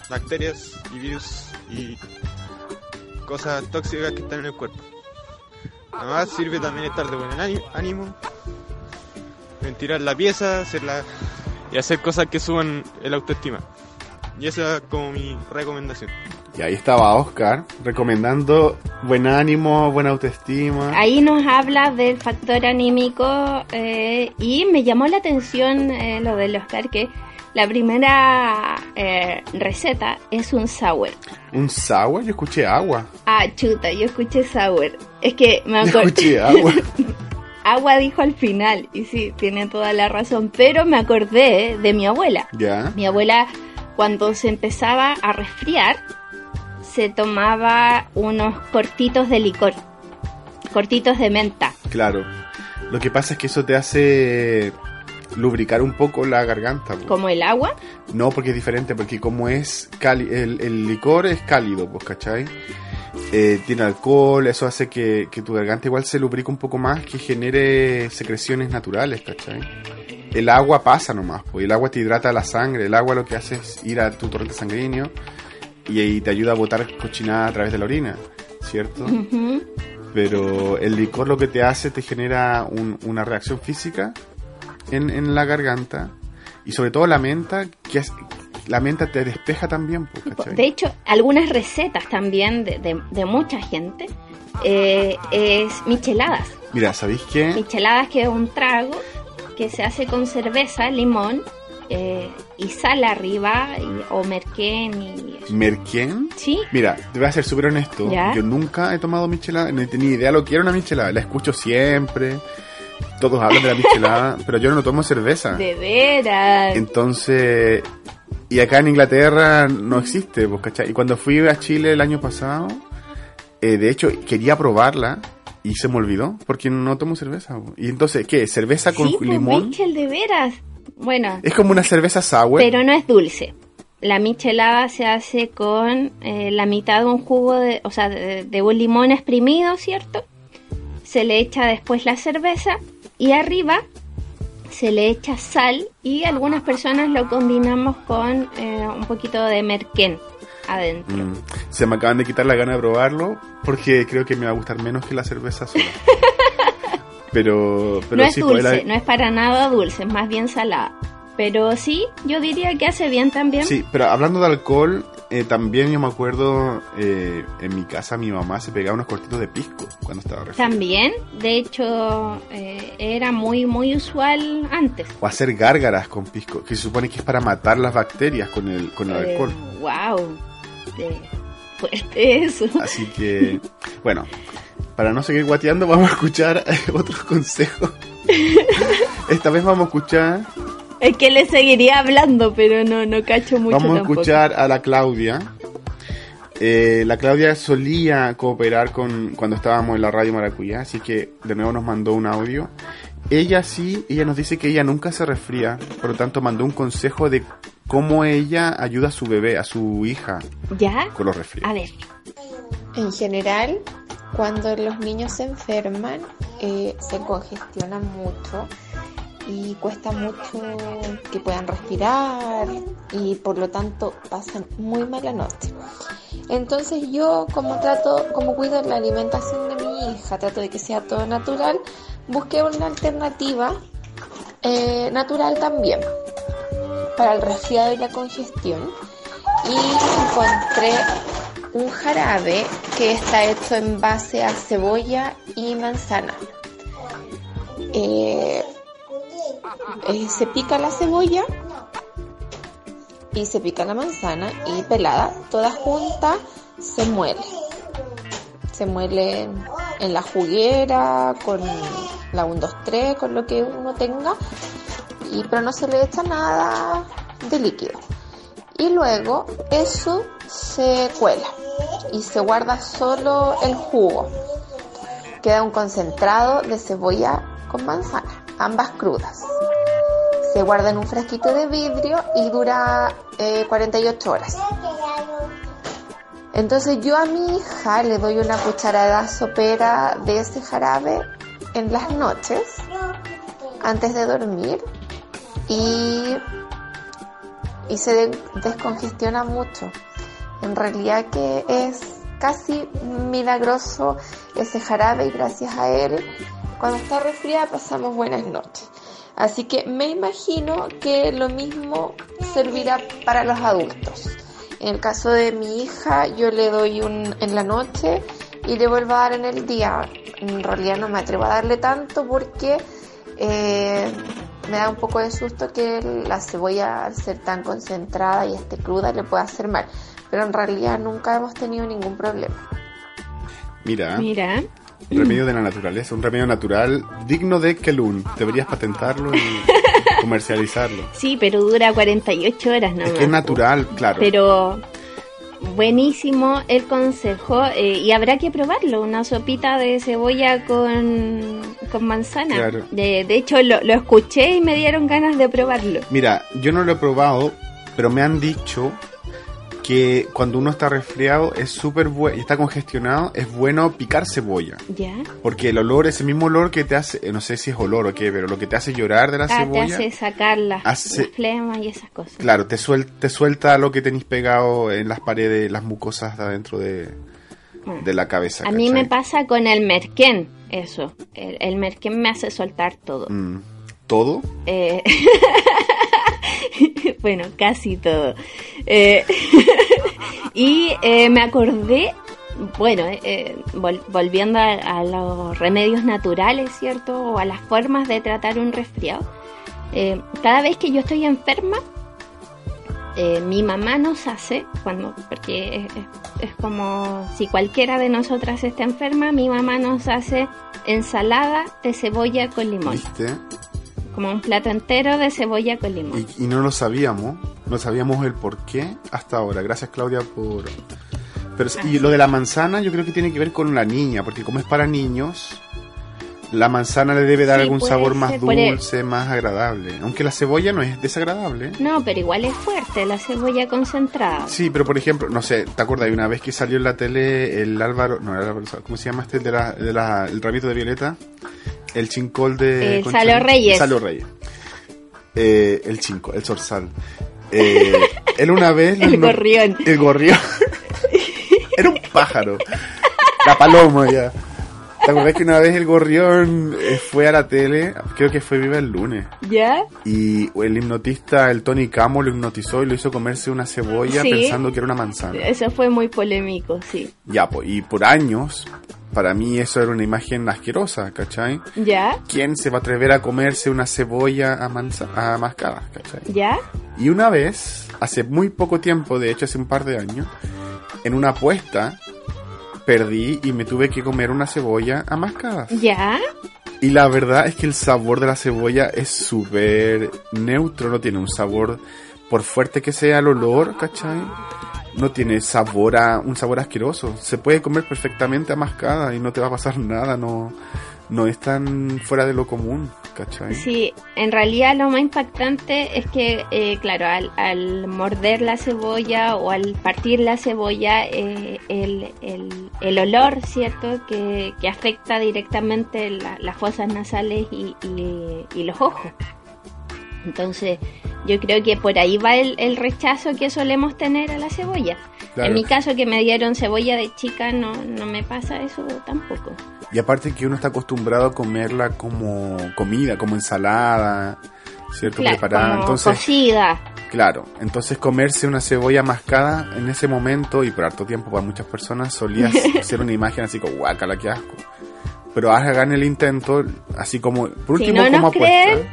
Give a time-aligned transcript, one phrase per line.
[0.09, 1.97] bacterias y virus y
[3.25, 4.77] cosas tóxicas que están en el cuerpo.
[5.91, 7.31] Además sirve también estar de buen
[7.73, 8.15] ánimo,
[9.67, 11.03] ventilar la pieza, hacerla
[11.71, 13.59] y hacer cosas que suban el autoestima.
[14.39, 16.09] Y esa es como mi recomendación.
[16.57, 20.91] Y ahí estaba Oscar recomendando buen ánimo, buena autoestima.
[20.97, 23.25] Ahí nos habla del factor anímico
[23.71, 27.09] eh, y me llamó la atención eh, lo del Oscar que
[27.53, 31.09] la primera eh, receta es un sour.
[31.53, 33.05] Un sour, yo escuché agua.
[33.25, 34.97] Ah, chuta, yo escuché sour.
[35.21, 36.07] Es que me Yo acordé.
[36.07, 36.73] escuché agua.
[37.73, 42.05] Agua dijo al final y sí, tiene toda la razón, pero me acordé de mi
[42.05, 42.47] abuela.
[42.57, 42.91] ya.
[42.95, 43.47] Mi abuela
[43.95, 45.97] cuando se empezaba a resfriar
[46.83, 49.73] se tomaba unos cortitos de licor,
[50.73, 51.73] cortitos de menta.
[51.89, 52.25] Claro.
[52.91, 54.71] Lo que pasa es que eso te hace
[55.35, 56.95] lubricar un poco la garganta.
[56.95, 57.05] po.
[57.05, 57.75] Como el agua,
[58.13, 62.45] No, porque es diferente, porque como es cali el, el licor es cálido, pues, ¿cachai?
[63.31, 67.03] Eh, tiene alcohol, eso hace que, que tu garganta igual se lubrique un poco más,
[67.05, 69.59] que genere secreciones naturales, ¿cachai?
[70.33, 73.35] El agua pasa nomás, pues, el agua te hidrata la sangre, el agua lo que
[73.35, 75.11] hace es ir a tu torrente sanguíneo
[75.89, 78.15] y, ahí te ayuda a botar cochinada a través de la orina,
[78.61, 79.05] ¿cierto?
[80.13, 84.13] Pero el licor lo que te hace te genera un- una reacción física
[84.91, 86.11] en, en la garganta
[86.65, 87.99] y sobre todo la menta, que
[88.67, 93.61] la menta te despeja también, pues, de hecho, algunas recetas también de, de- de mucha
[93.61, 94.07] gente
[94.63, 96.47] eh, es micheladas.
[96.73, 97.47] Mira, ¿sabéis qué?
[97.53, 98.91] Micheladas que es un trago
[99.57, 101.41] que se hace con cerveza, limón
[101.89, 105.53] eh, y sal arriba y- o merquén y eso.
[105.53, 106.29] ¿Merquén?
[106.35, 108.11] Sí, Mira, te voy a ser súper honesto.
[108.11, 108.33] ¿Ya?
[108.35, 111.11] Yo nunca he tomado michelada, no tenía idea lo que era una michelada.
[111.13, 112.37] La escucho siempre.
[113.21, 115.53] Todos hablan de la michelada, pero yo no tomo cerveza.
[115.53, 116.75] de veras.
[116.75, 117.81] Entonces,
[118.49, 120.89] y acá en Inglaterra no existe, pues, ¿cachai?
[120.89, 122.67] Y cuando fui a Chile el año pasado,
[123.61, 125.19] eh, de hecho, quería probarla
[125.63, 127.59] y se me olvidó, porque no tomo cerveza.
[127.59, 127.73] pues.
[127.77, 128.47] Y entonces, ¿qué?
[128.47, 129.69] ¿Cerveza con sí, pues, limón?
[129.69, 130.53] Michel, de veras.
[130.95, 132.59] Bueno, Es como una cerveza sour.
[132.59, 133.53] pero no es dulce.
[133.99, 138.43] La michelada se hace con eh, la mitad de un jugo, de, o sea, de,
[138.45, 140.23] de un limón exprimido, ¿cierto?
[141.03, 142.77] Se le echa después la cerveza
[143.17, 143.81] y arriba
[144.77, 150.19] se le echa sal y algunas personas lo combinamos con eh, un poquito de merquén
[150.67, 151.15] adentro.
[151.15, 151.33] Mm,
[151.69, 154.55] Se me acaban de quitar la gana de probarlo porque creo que me va a
[154.55, 155.83] gustar menos que la cerveza sola.
[157.31, 160.27] Pero, pero no es sí, pues, dulce, la- no es para nada dulce, es más
[160.27, 160.93] bien salada.
[161.35, 163.65] Pero sí, yo diría que hace bien también.
[163.65, 168.31] Sí, pero hablando de alcohol, eh, también yo me acuerdo eh, en mi casa mi
[168.31, 170.69] mamá se pegaba unos cortitos de pisco cuando estaba resfriada.
[170.69, 175.07] También, de hecho, eh, era muy, muy usual antes.
[175.19, 178.69] O hacer gárgaras con pisco, que se supone que es para matar las bacterias con
[178.69, 179.51] el, con el alcohol.
[179.81, 180.37] wow,
[181.77, 182.65] fuerte eso.
[182.81, 183.59] Así que,
[184.03, 184.25] bueno,
[184.95, 186.63] para no seguir guateando, vamos a escuchar
[186.93, 187.91] otros consejos.
[189.29, 190.41] Esta vez vamos a escuchar,
[190.99, 194.21] Es que le seguiría hablando, pero no, no cacho mucho vamos a tampoco.
[194.21, 195.39] escuchar a la Claudia.
[196.59, 201.55] Eh, la Claudia solía cooperar con cuando estábamos en la radio Maracuyá, así que de
[201.55, 202.69] nuevo nos mandó un audio.
[203.29, 206.71] Ella sí, ella nos dice que ella nunca se resfría, por lo tanto mandó un
[206.71, 207.43] consejo de
[207.87, 210.39] cómo ella ayuda a su bebé, a su hija,
[210.79, 211.09] ¿Ya?
[211.13, 211.69] con los resfríos.
[211.69, 211.89] A ver,
[212.95, 213.77] En general,
[214.35, 216.21] cuando los niños se enferman,
[216.61, 218.67] eh, se congestionan mucho
[219.47, 220.61] y cuesta mucho
[221.31, 222.67] que puedan respirar
[223.11, 225.73] y por lo tanto pasan muy mala noche.
[226.49, 231.01] Entonces yo como trato, como cuido la alimentación de mi hija, trato de que sea
[231.01, 231.79] todo natural,
[232.27, 233.73] busqué una alternativa
[234.61, 236.01] eh, natural también
[237.15, 238.91] para el resfriado y la congestión
[239.65, 240.93] y encontré
[241.73, 242.65] un jarabe
[242.97, 246.33] que está hecho en base a cebolla y manzana.
[247.93, 248.63] Eh,
[250.07, 251.43] eh, se pica la cebolla
[253.33, 256.37] y se pica la manzana y pelada, toda junta
[256.79, 257.41] se muele.
[258.71, 259.49] Se muele
[259.99, 261.61] en, la juguera, con
[262.33, 264.35] la 1, 2, 3, con lo que uno tenga,
[265.31, 267.05] y, pero no se le echa nada
[267.49, 267.99] de líquido.
[268.77, 271.47] Y luego eso se cuela
[272.11, 274.27] y se guarda solo el jugo.
[275.41, 279.43] Queda un concentrado de cebolla con manzana, ambas crudas.
[280.57, 284.57] Se guarda en un frasquito de vidrio y dura eh, 48 horas.
[286.53, 291.21] Entonces yo a mi hija le doy una cucharada sopera de ese jarabe
[291.75, 292.63] en las noches
[293.83, 294.83] antes de dormir
[295.67, 296.35] y,
[297.89, 299.91] y se de- descongestiona mucho.
[300.63, 301.99] En realidad que es
[302.39, 302.89] casi
[303.29, 304.17] milagroso
[304.55, 306.25] ese jarabe y gracias a él
[306.79, 308.89] cuando está resfriada pasamos buenas noches.
[309.37, 312.15] Así que me imagino que lo mismo
[312.55, 314.35] servirá para los adultos.
[314.79, 318.23] En el caso de mi hija, yo le doy un en la noche
[318.67, 320.09] y le vuelvo a dar en el día.
[320.41, 322.77] En realidad no me atrevo a darle tanto porque
[323.37, 324.11] eh,
[324.71, 328.77] me da un poco de susto que la cebolla, al ser tan concentrada y esté
[328.77, 329.85] cruda, le pueda hacer mal.
[330.31, 332.55] Pero en realidad nunca hemos tenido ningún problema.
[333.85, 334.63] Mira, mira.
[335.09, 338.23] Remedio de la naturaleza, un remedio natural digno de Kelun.
[338.37, 339.39] Deberías patentarlo y
[340.21, 341.03] comercializarlo.
[341.13, 343.11] Sí, pero dura 48 horas Es nomás.
[343.13, 344.17] que es natural, claro.
[344.19, 344.81] Pero
[345.75, 352.55] buenísimo el consejo eh, y habrá que probarlo, una sopita de cebolla con, con manzana.
[352.55, 352.85] Claro.
[352.91, 356.01] De, de hecho lo, lo escuché y me dieron ganas de probarlo.
[356.09, 357.51] Mira, yo no lo he probado,
[357.95, 358.91] pero me han dicho
[359.87, 364.75] que cuando uno está resfriado es súper bueno y está congestionado, es bueno picar cebolla.
[364.95, 365.15] ¿Ya?
[365.41, 368.05] Porque el olor, ese mismo olor que te hace, eh, no sé si es olor
[368.05, 370.57] o qué, pero lo que te hace llorar de la Ah, te cebolla, hace sacar
[370.57, 372.33] las, hace- las flemas y esas cosas.
[372.37, 376.43] claro, te, suel- te suelta lo que tenéis pegado en las paredes, las mucosas de
[376.43, 377.07] adentro de,
[378.03, 378.67] de la cabeza.
[378.67, 379.03] A mí ¿cachai?
[379.03, 381.13] me pasa con el merquén, eso.
[381.33, 383.27] El, el merquén me hace soltar todo.
[383.29, 383.61] Mm,
[384.05, 384.41] ¿Todo?
[384.65, 385.01] Eh,
[387.21, 388.33] bueno, casi todo.
[388.85, 389.25] Eh,
[390.53, 392.13] y eh, me acordé,
[392.77, 397.19] bueno, eh, vol- volviendo a, los remedios naturales, ¿cierto?
[397.21, 399.21] O a las formas de tratar un resfriado.
[399.93, 401.77] Eh, cada vez que yo estoy enferma,
[403.15, 408.63] eh, mi mamá nos hace, cuando, porque es, es- es como si cualquiera de nosotras
[408.63, 410.47] está enferma, mi mamá nos hace
[410.85, 413.25] ensalada de cebolla con limón ¿Viste?
[414.17, 416.25] Como un plato entero de cebolla con limón.
[416.39, 417.37] Y, y no lo sabíamos,
[417.67, 419.61] no sabíamos el por qué hasta ahora.
[419.61, 420.63] Gracias Claudia por...
[421.55, 424.23] Pero, y lo de la manzana yo creo que tiene que ver con la niña,
[424.23, 425.61] porque como es para niños,
[426.51, 429.93] la manzana le debe dar Sí, algún sabor más ser dulce, más agradable.
[430.01, 431.73] Aunque la cebolla no es desagradable.
[431.79, 434.47] No, pero igual es fuerte la cebolla concentrada.
[434.47, 436.09] Sí, pero por ejemplo, no sé, ¿te acuerdas?
[436.09, 439.21] Una vez que salió en la tele el Álvaro, no, el Álvaro, ¿cómo se llama
[439.21, 439.37] este?
[439.37, 441.15] El, de la, de la- el rabito de Violeta.
[441.93, 443.01] El chincol de...
[443.03, 443.77] Concha- Salo Reyes.
[443.77, 444.25] Salo Reyes.
[445.35, 446.89] Eh, el chinco, el zorzal.
[447.51, 447.93] Eh,
[448.37, 448.99] él una vez...
[449.01, 449.77] El no- gorrión.
[449.85, 450.37] El gorrión.
[451.77, 452.57] Era un pájaro.
[453.45, 454.31] La paloma ya.
[455.05, 457.93] ¿Te acuerdas que una vez el gorrión eh, fue a la tele?
[458.17, 459.25] Creo que fue Viva el lunes.
[459.49, 459.83] ¿Ya?
[460.03, 464.29] Y el hipnotista, el Tony Camo, lo hipnotizó y lo hizo comerse una cebolla Sí.
[464.31, 465.39] pensando que era una manzana.
[465.47, 467.09] Eso fue muy polémico, sí.
[467.25, 468.67] Ya, pues, y por años,
[469.13, 471.59] para mí eso era una imagen asquerosa, ¿cachai?
[471.75, 472.19] ¿Ya?
[472.27, 476.21] ¿Quién se va a atrever a comerse una cebolla a, manza a mascada, ¿cachai?
[476.33, 476.59] ¿Ya?
[476.97, 480.27] Y una vez, hace muy poco tiempo, de hecho hace un par de años,
[481.03, 481.99] en una apuesta,
[482.85, 485.69] perdí y me tuve que comer una cebolla a mascadas.
[485.69, 486.19] ¿Ya?
[486.79, 491.17] Y la verdad es que el sabor de la cebolla es súper neutro, no tiene
[491.17, 491.79] un sabor,
[492.29, 494.21] por fuerte que sea el olor, ¿cachai?
[494.97, 497.15] No tiene sabor a, un sabor asqueroso.
[497.17, 500.51] Se puede comer perfectamente a mascada y no te va a pasar nada, no,
[501.09, 503.53] no es tan fuera de lo común, ¿cachai?
[503.53, 509.35] Sí, en realidad lo más impactante es que, eh, claro, al, al morder la cebolla
[509.35, 516.09] o al partir la cebolla, eh, el, el, el olor, ¿cierto?, que, que afecta directamente
[516.09, 519.11] la- las fosas nasales y, y- y los ojos.
[520.25, 520.79] Entonces,
[521.25, 524.97] yo creo que por ahí va el, el rechazo que solemos tener a la cebolla.
[525.33, 525.49] Claro.
[525.49, 529.53] En mi caso, que me dieron cebolla de chica, no, no me pasa eso tampoco.
[529.91, 534.37] Y aparte que uno está acostumbrado a comerla como comida, como ensalada,
[534.93, 535.17] ¿cierto?
[535.21, 535.69] Claro, Preparada.
[535.69, 536.81] como Entonces, cocida.
[537.11, 541.65] Claro, entonces comerse una cebolla mascada en ese momento y por harto tiempo para muchas
[541.65, 542.49] personas solía
[542.81, 544.55] ser una imagen así como guácala, qué asco.
[545.33, 546.65] Pero hagan el intento,
[546.97, 548.63] así como, por Si último, no como nos apuesta.
[548.73, 548.87] creen,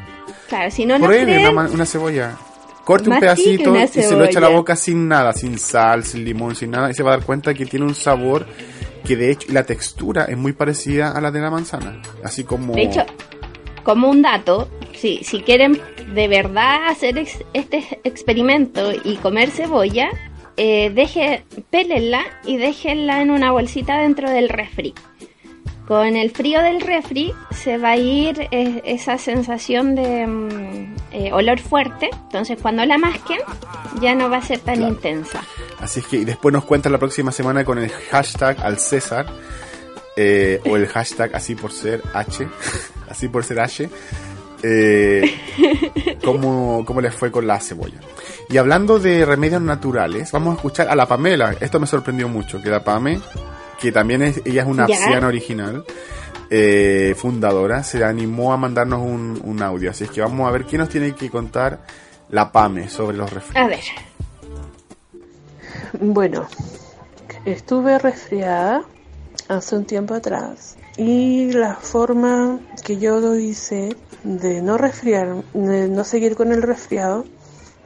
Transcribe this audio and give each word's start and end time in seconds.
Claro, 0.49 0.71
si 0.71 0.85
no 0.87 0.99
nos 0.99 1.07
Pruebe 1.07 1.25
creen, 1.25 1.57
una, 1.57 1.87
cebolla. 1.87 2.37
Corte 2.85 3.09
un 3.09 3.19
pedacito 3.19 3.75
y 3.77 3.87
se 3.89 4.15
lo 4.15 4.25
echa 4.25 4.39
a 4.39 4.43
la 4.43 4.49
boca 4.49 4.77
sin 4.77 5.09
nada, 5.09 5.33
sin 5.33 5.59
sal, 5.59 6.05
sin 6.05 6.25
limón, 6.25 6.55
sin 6.55 6.71
nada, 6.71 6.91
y 6.91 6.95
se 6.95 7.03
va 7.03 7.15
a 7.15 7.17
dar 7.17 7.27
cuenta 7.27 7.55
que 7.55 7.65
tiene 7.65 7.87
un 7.87 7.95
sabor 7.95 8.47
que 9.05 9.17
de 9.17 9.31
hecho, 9.31 9.53
la 9.53 9.65
textura 9.65 10.25
es 10.25 10.37
muy 10.37 10.53
parecida 10.53 11.11
a 11.11 11.21
la 11.21 11.31
de 11.31 11.41
la 11.41 11.51
manzana. 11.51 12.01
Así 12.23 12.45
como... 12.45 12.75
De 12.75 12.83
hecho, 12.83 13.05
como 13.83 14.09
un 14.11 14.23
dato, 14.23 14.71
si, 14.95 15.23
si 15.25 15.41
quieren 15.41 15.81
de 16.15 16.29
verdad 16.29 16.89
hacer 16.89 17.19
ex- 17.19 17.45
este 17.53 18.01
experimento 18.05 18.93
y 19.05 19.17
comer 19.17 19.51
cebolla, 19.51 20.09
eh, 20.57 20.91
deje, 20.95 21.45
pélenla 21.71 22.23
y 22.45 22.57
déjenla 22.57 23.21
en 23.21 23.31
una 23.31 23.51
bolsita 23.51 23.99
dentro 23.99 24.31
del 24.31 24.49
refri. 24.49 24.95
Con 25.87 26.17
el 26.17 26.31
frío 26.31 26.63
del 26.63 26.81
refri 26.81 27.33
se 27.51 27.77
va 27.77 27.91
a 27.91 27.97
ir 27.97 28.49
eh, 28.51 28.81
esa 28.87 29.19
sensación 29.19 29.95
de 29.95 30.27
mm, 30.27 30.95
eh, 31.13 31.33
olor 31.33 31.59
fuerte, 31.61 32.09
entonces 32.25 32.59
cuando 32.61 32.87
la 32.87 32.97
masquen 32.97 33.39
ya 34.01 34.15
no 34.15 34.31
va 34.31 34.39
a 34.39 34.43
ser 34.43 34.61
tan 34.61 34.77
Claro. 34.77 34.93
intensa. 34.95 35.43
Así 35.81 36.01
es 36.01 36.07
que 36.07 36.17
y 36.17 36.25
después 36.25 36.53
nos 36.55 36.65
cuentan 36.65 36.93
la 36.93 36.99
próxima 36.99 37.33
semana 37.33 37.65
con 37.65 37.79
el 37.79 37.91
hashtag 37.91 38.59
al 38.63 38.79
César 38.79 39.27
eh, 40.17 40.61
o 40.65 40.77
el 40.77 40.87
hashtag 40.87 41.35
así 41.37 41.55
por 41.55 41.71
ser 41.71 42.01
H, 42.15 42.49
así 43.11 43.29
por 43.29 43.45
ser 43.45 43.61
H, 43.61 43.91
eh, 44.63 46.17
cómo, 46.25 46.83
cómo 46.87 47.03
les 47.03 47.15
fue 47.15 47.31
con 47.31 47.47
la 47.47 47.61
cebolla. 47.61 48.01
Y 48.49 48.57
hablando 48.57 48.99
de 48.99 49.27
remedios 49.27 49.61
naturales, 49.61 50.33
vamos 50.33 50.53
a 50.55 50.57
escuchar 50.57 50.89
a 50.89 50.97
la 50.97 51.07
Pamela. 51.07 51.55
Esto 51.61 51.79
me 51.79 51.87
sorprendió 51.87 52.29
mucho, 52.29 52.63
que 52.63 52.71
la 52.71 52.83
Pame, 52.83 53.21
que 53.81 53.93
también 53.93 54.23
es, 54.23 54.41
ella 54.45 54.63
es 54.63 54.69
una 54.69 54.87
Ya. 54.87 54.97
arciana 54.97 55.27
original, 55.29 55.85
eh, 56.51 57.15
fundadora, 57.17 57.83
se 57.83 58.05
animó 58.05 58.53
a 58.53 58.57
mandarnos 58.57 59.01
un, 59.03 59.41
un 59.45 59.63
audio. 59.63 59.91
Así 59.91 60.05
es 60.05 60.11
que 60.11 60.21
vamos 60.21 60.47
a 60.49 60.51
ver 60.53 60.65
qué 60.65 60.79
nos 60.79 60.89
tiene 60.89 61.13
que 61.15 61.31
contar 61.31 61.81
la 62.31 62.51
Pame 62.53 62.89
sobre 62.89 63.17
los 63.17 63.33
resfriados. 63.33 63.67
A 63.67 63.69
ver, 63.71 63.85
Bueno, 66.01 66.47
estuve 67.45 67.99
resfriada 67.99 68.83
hace 69.49 69.77
un 69.77 69.85
tiempo 69.85 70.15
atrás 70.15 70.77
y 70.97 71.53
la 71.53 71.75
forma 71.77 72.59
que 72.85 72.99
yo 72.99 73.21
lo 73.21 73.37
hice 73.37 73.97
de 74.23 74.63
no 74.63 74.79
resfriar, 74.79 75.35
de 75.53 75.89
no 75.89 76.05
seguir 76.05 76.35
con 76.35 76.53
el 76.53 76.63
resfriado, 76.63 77.25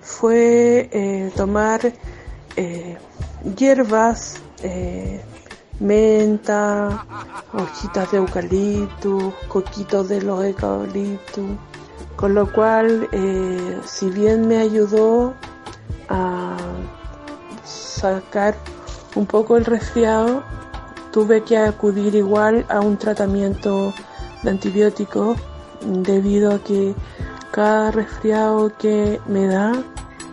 fue 0.01 0.89
eh, 0.93 1.31
tomar 1.37 1.93
eh, 2.57 2.97
hierbas, 3.57 4.37
eh, 4.63 5.21
menta, 5.81 7.07
hojitas 7.53 8.11
de 8.11 8.19
eucalipto, 8.19 9.33
coquitos 9.49 10.09
de 10.09 10.23
los 10.23 10.45
con 12.17 12.35
lo 12.35 12.53
cual, 12.53 13.09
eh, 13.13 13.81
si 13.85 14.11
bien 14.11 14.49
me 14.49 14.59
ayudó 14.59 15.35
a 16.09 16.57
sacar 17.65 18.57
un 19.15 19.25
poco 19.25 19.57
el 19.57 19.65
resfriado, 19.65 20.43
tuve 21.13 21.43
que 21.45 21.57
acudir 21.57 22.17
igual 22.17 22.67
a 22.69 22.81
un 22.81 22.97
tratamiento 22.97 23.95
de 24.43 24.51
antibióticos 24.51 25.39
debido 25.81 26.53
a 26.53 26.59
que 26.59 26.95
cada 27.53 27.93
resfriado 27.93 28.77
que 28.77 29.21
me 29.27 29.47
da 29.47 29.73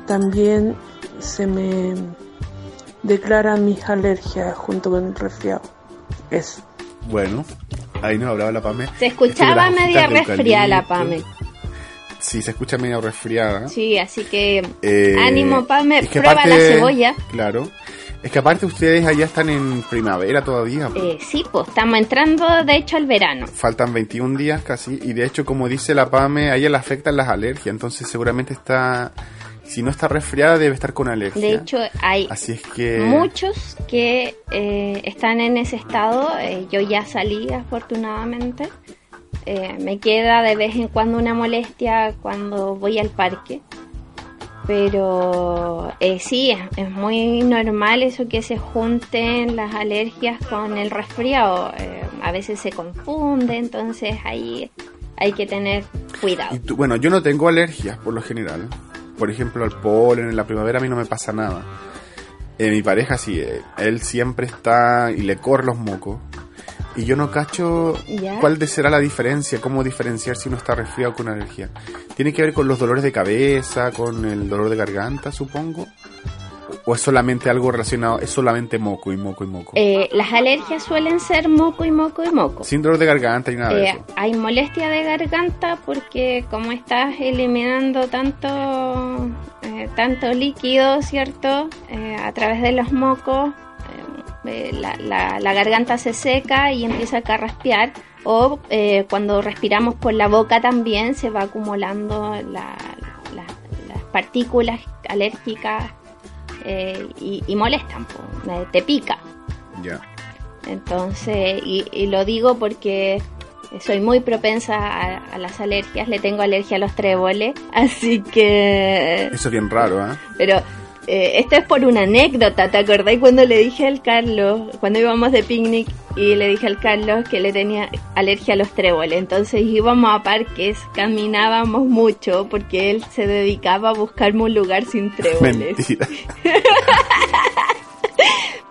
también 0.08 0.76
se 1.20 1.46
me 1.48 1.94
declaran 3.06 3.66
mis 3.66 3.84
alergias 3.88 4.56
junto 4.56 4.92
con 4.92 5.06
el 5.08 5.16
resfriado. 5.16 5.62
Eso. 6.32 6.62
Bueno, 7.10 7.46
ahí 8.02 8.18
nos 8.18 8.30
hablaba 8.30 8.52
la 8.52 8.62
Pame. 8.62 8.88
se 8.98 9.08
escuchaba 9.08 9.70
media 9.70 10.08
resfriada 10.08 10.68
la. 10.68 10.88
Pame. 10.88 11.22
Sí, 12.20 12.42
se 12.42 12.52
escucha 12.52 12.78
medio 12.80 13.00
resfriada. 13.02 13.68
Sí, 13.68 13.98
así 14.00 14.24
que 14.24 14.68
Eh, 14.82 15.16
ánimo, 15.20 15.66
Pame, 15.66 16.00
es 16.00 16.10
que 16.10 16.20
prueba 16.22 16.46
la 16.46 16.56
cebolla. 16.58 17.16
Claro. 17.32 17.70
Es 18.24 18.32
que 18.32 18.40
aparte 18.40 18.66
ustedes 18.66 19.06
allá 19.06 19.26
están 19.26 19.50
en 19.50 19.84
primavera 19.84 20.44
todavía. 20.44 20.90
Eh, 20.96 21.20
sí, 21.22 21.46
pues 21.52 21.68
estamos 21.68 21.96
entrando 22.00 22.48
de 22.66 22.76
hecho 22.78 22.98
al 22.98 23.06
verano. 23.06 23.46
Faltan 23.46 23.94
21 23.94 24.36
días 24.40 24.64
casi. 24.64 25.00
Y 25.04 25.14
de 25.14 25.26
hecho, 25.28 25.46
como 25.46 25.70
dice 25.70 25.94
la 25.94 26.10
PAME, 26.10 26.50
a 26.50 26.56
ella 26.56 26.70
le 26.72 26.78
afectan 26.78 27.16
las 27.18 27.28
alergias. 27.30 27.68
Entonces 27.68 28.10
seguramente 28.10 28.54
está... 28.54 29.12
Si 29.66 29.82
no 29.84 29.90
está 29.92 30.08
resfriada, 30.08 30.58
debe 30.58 30.76
estar 30.76 30.94
con 30.94 31.08
alergia. 31.10 31.42
De 31.42 31.54
hecho, 31.56 31.80
hay 32.02 32.28
Así 32.30 32.54
es 32.54 32.62
que... 32.62 33.00
muchos 33.00 33.76
que 33.88 34.36
eh, 34.52 35.02
están 35.06 35.42
en 35.42 35.58
ese 35.58 35.76
estado. 35.76 36.38
Eh, 36.40 36.68
yo 36.72 36.80
ya 36.82 37.06
salí, 37.06 37.52
afortunadamente. 37.52 38.70
Eh, 39.48 39.76
me 39.80 40.00
queda 40.00 40.42
de 40.44 40.56
vez 40.56 40.76
en 40.76 40.88
cuando 40.88 41.18
una 41.18 41.34
molestia 41.34 42.14
cuando 42.22 42.76
voy 42.76 43.00
al 43.00 43.10
parque. 43.10 43.62
Pero 44.68 45.92
eh, 46.00 46.20
sí, 46.20 46.52
es, 46.52 46.60
es 46.78 46.90
muy 46.90 47.42
normal 47.44 48.02
eso 48.02 48.28
que 48.28 48.42
se 48.42 48.58
junten 48.58 49.56
las 49.56 49.76
alergias 49.76 50.44
con 50.48 50.78
el 50.78 50.90
resfriado. 50.90 51.72
A 52.24 52.32
veces 52.32 52.60
se 52.60 52.72
confunde, 52.72 53.58
entonces 53.58 54.16
ahí 54.26 54.72
hay 55.18 55.34
que 55.34 55.46
tener 55.46 55.84
cuidado. 56.20 56.56
Y 56.56 56.60
tú- 56.60 56.76
bueno, 56.76 56.96
yo 56.96 57.10
no 57.12 57.22
tengo 57.22 57.48
alergias 57.48 57.98
por 58.00 58.14
lo 58.14 58.22
general. 58.24 58.68
Por 59.18 59.32
ejemplo, 59.32 59.64
al 59.64 59.80
polen, 59.80 60.30
en 60.30 60.36
la 60.36 60.46
primavera 60.46 60.80
a 60.80 60.82
mí 60.82 60.90
no 60.90 60.96
me 60.96 61.06
pasa 61.06 61.32
nada. 61.32 61.64
Eh, 62.58 62.72
mi 62.72 62.82
pareja 62.82 63.18
sí, 63.18 63.40
eh, 63.40 63.62
él 63.78 64.02
siempre 64.02 64.48
está 64.48 65.12
y 65.12 65.22
le 65.22 65.38
corre 65.38 65.66
los 65.66 65.78
mocos. 65.78 66.18
Y 66.96 67.04
yo 67.04 67.18
no 67.18 67.30
cacho 67.30 67.94
cuál 68.40 68.58
de 68.58 68.68
será 68.68 68.90
la 68.90 69.00
diferencia, 69.00 69.60
cómo 69.60 69.84
diferenciar 69.84 70.38
si 70.38 70.48
uno 70.48 70.58
está 70.58 70.76
resfriado 70.76 71.14
con 71.14 71.28
alergia. 71.28 71.70
¿Tiene 72.16 72.32
que 72.32 72.42
ver 72.42 72.54
con 72.54 72.70
los 72.70 72.80
dolores 72.80 73.04
de 73.04 73.12
cabeza, 73.12 73.92
con 73.92 74.24
el 74.24 74.48
dolor 74.48 74.70
de 74.70 74.78
garganta, 74.78 75.34
supongo? 75.34 75.88
¿O 76.88 76.94
es 76.94 77.02
solamente 77.02 77.50
algo 77.50 77.72
relacionado, 77.72 78.20
es 78.20 78.30
solamente 78.30 78.78
moco 78.78 79.12
y 79.12 79.18
moco 79.18 79.44
y 79.44 79.48
moco? 79.48 79.72
Eh, 79.76 80.08
las 80.12 80.32
alergias 80.32 80.84
suelen 80.84 81.20
ser 81.20 81.50
moco 81.50 81.84
y 81.84 81.90
moco 81.92 82.24
y 82.24 82.30
moco. 82.32 82.64
Sin 82.64 82.84
dolor 82.84 83.00
de 83.00 83.08
garganta 83.08 83.52
y 83.52 83.56
nada 83.56 83.74
de 83.74 83.84
Eh, 83.86 83.90
eso. 83.90 84.06
hay 84.16 84.34
molestia 84.36 84.90
de 84.90 85.04
garganta 85.04 85.80
porque 85.84 86.46
como 86.52 86.72
estás 86.72 87.16
eliminando 87.20 88.08
tanto 88.08 89.30
eh, 89.64 89.90
tanto 89.96 90.32
líquido, 90.32 91.02
¿cierto? 91.02 91.70
Eh, 91.90 92.16
a 92.24 92.32
través 92.34 92.62
de 92.62 92.72
los 92.72 92.92
mocos, 92.92 93.52
la, 94.44 94.96
la- 94.98 95.40
la 95.40 95.54
garganta 95.54 95.98
se 95.98 96.14
seca 96.14 96.72
y 96.72 96.86
empieza 96.86 97.18
a 97.18 97.22
carraspear. 97.22 97.94
O 98.26 98.60
cuando 99.10 99.42
respiramos 99.42 99.96
por 99.96 100.14
la 100.14 100.28
boca 100.28 100.62
también 100.62 101.16
se 101.16 101.30
va 101.32 101.42
acumulando 101.44 102.32
la- 102.52 102.76
la- 103.36 103.46
las 103.88 104.02
partículas 104.12 104.80
alérgicas 105.10 105.84
eh, 106.66 107.08
y, 107.20 107.44
y 107.48 107.56
molestan, 107.56 108.06
eh, 108.50 108.66
te 108.72 108.82
pica. 108.82 109.18
Ya. 109.82 110.02
Entonces, 110.68 111.62
y, 111.64 111.86
y 111.92 112.08
lo 112.08 112.26
digo 112.26 112.58
porque 112.58 113.22
soy 113.80 114.00
muy 114.00 114.20
propensa 114.20 114.76
a, 114.76 115.18
a 115.18 115.38
las 115.38 115.60
alergias, 115.60 116.08
le 116.08 116.20
tengo 116.20 116.42
alergia 116.42 116.78
a 116.78 116.80
los 116.80 116.96
tréboles, 116.96 117.54
así 117.74 118.22
que... 118.22 119.30
Eso 119.32 119.48
es 119.48 119.52
bien 119.52 119.70
raro, 119.70 120.02
¿ah? 120.02 120.18
Pero 120.38 120.62
eh, 121.08 121.40
esto 121.40 121.56
es 121.56 121.66
por 121.66 121.84
una 121.86 122.02
anécdota, 122.02 122.70
¿te 122.70 122.78
acordás 122.78 123.18
cuando 123.20 123.46
le 123.46 123.58
dije 123.60 123.88
al 123.88 124.02
Carlos, 124.02 124.62
cuando 124.80 125.00
íbamos 125.00 125.32
de 125.32 125.44
picnic 125.44 125.88
y 126.16 126.36
le 126.36 126.48
dije 126.48 126.68
al 126.68 126.80
Carlos 126.80 127.28
que 127.30 127.40
le 127.40 127.52
tenía 127.54 127.90
alergia 128.16 128.56
a 128.56 128.58
los 128.58 128.70
tréboles? 128.72 129.20
Entonces 129.20 129.62
íbamos 129.62 130.10
a 130.14 130.24
parques, 130.24 130.78
caminábamos 130.94 131.86
mucho 131.86 132.48
porque 132.50 132.92
él 132.92 133.04
se 133.12 133.28
dedicaba 133.28 133.90
a 133.90 133.94
buscarme 133.94 134.44
un 134.44 134.54
lugar 134.54 134.86
sin 134.86 135.12
tréboles. 135.16 135.78
Mentira. 135.78 136.08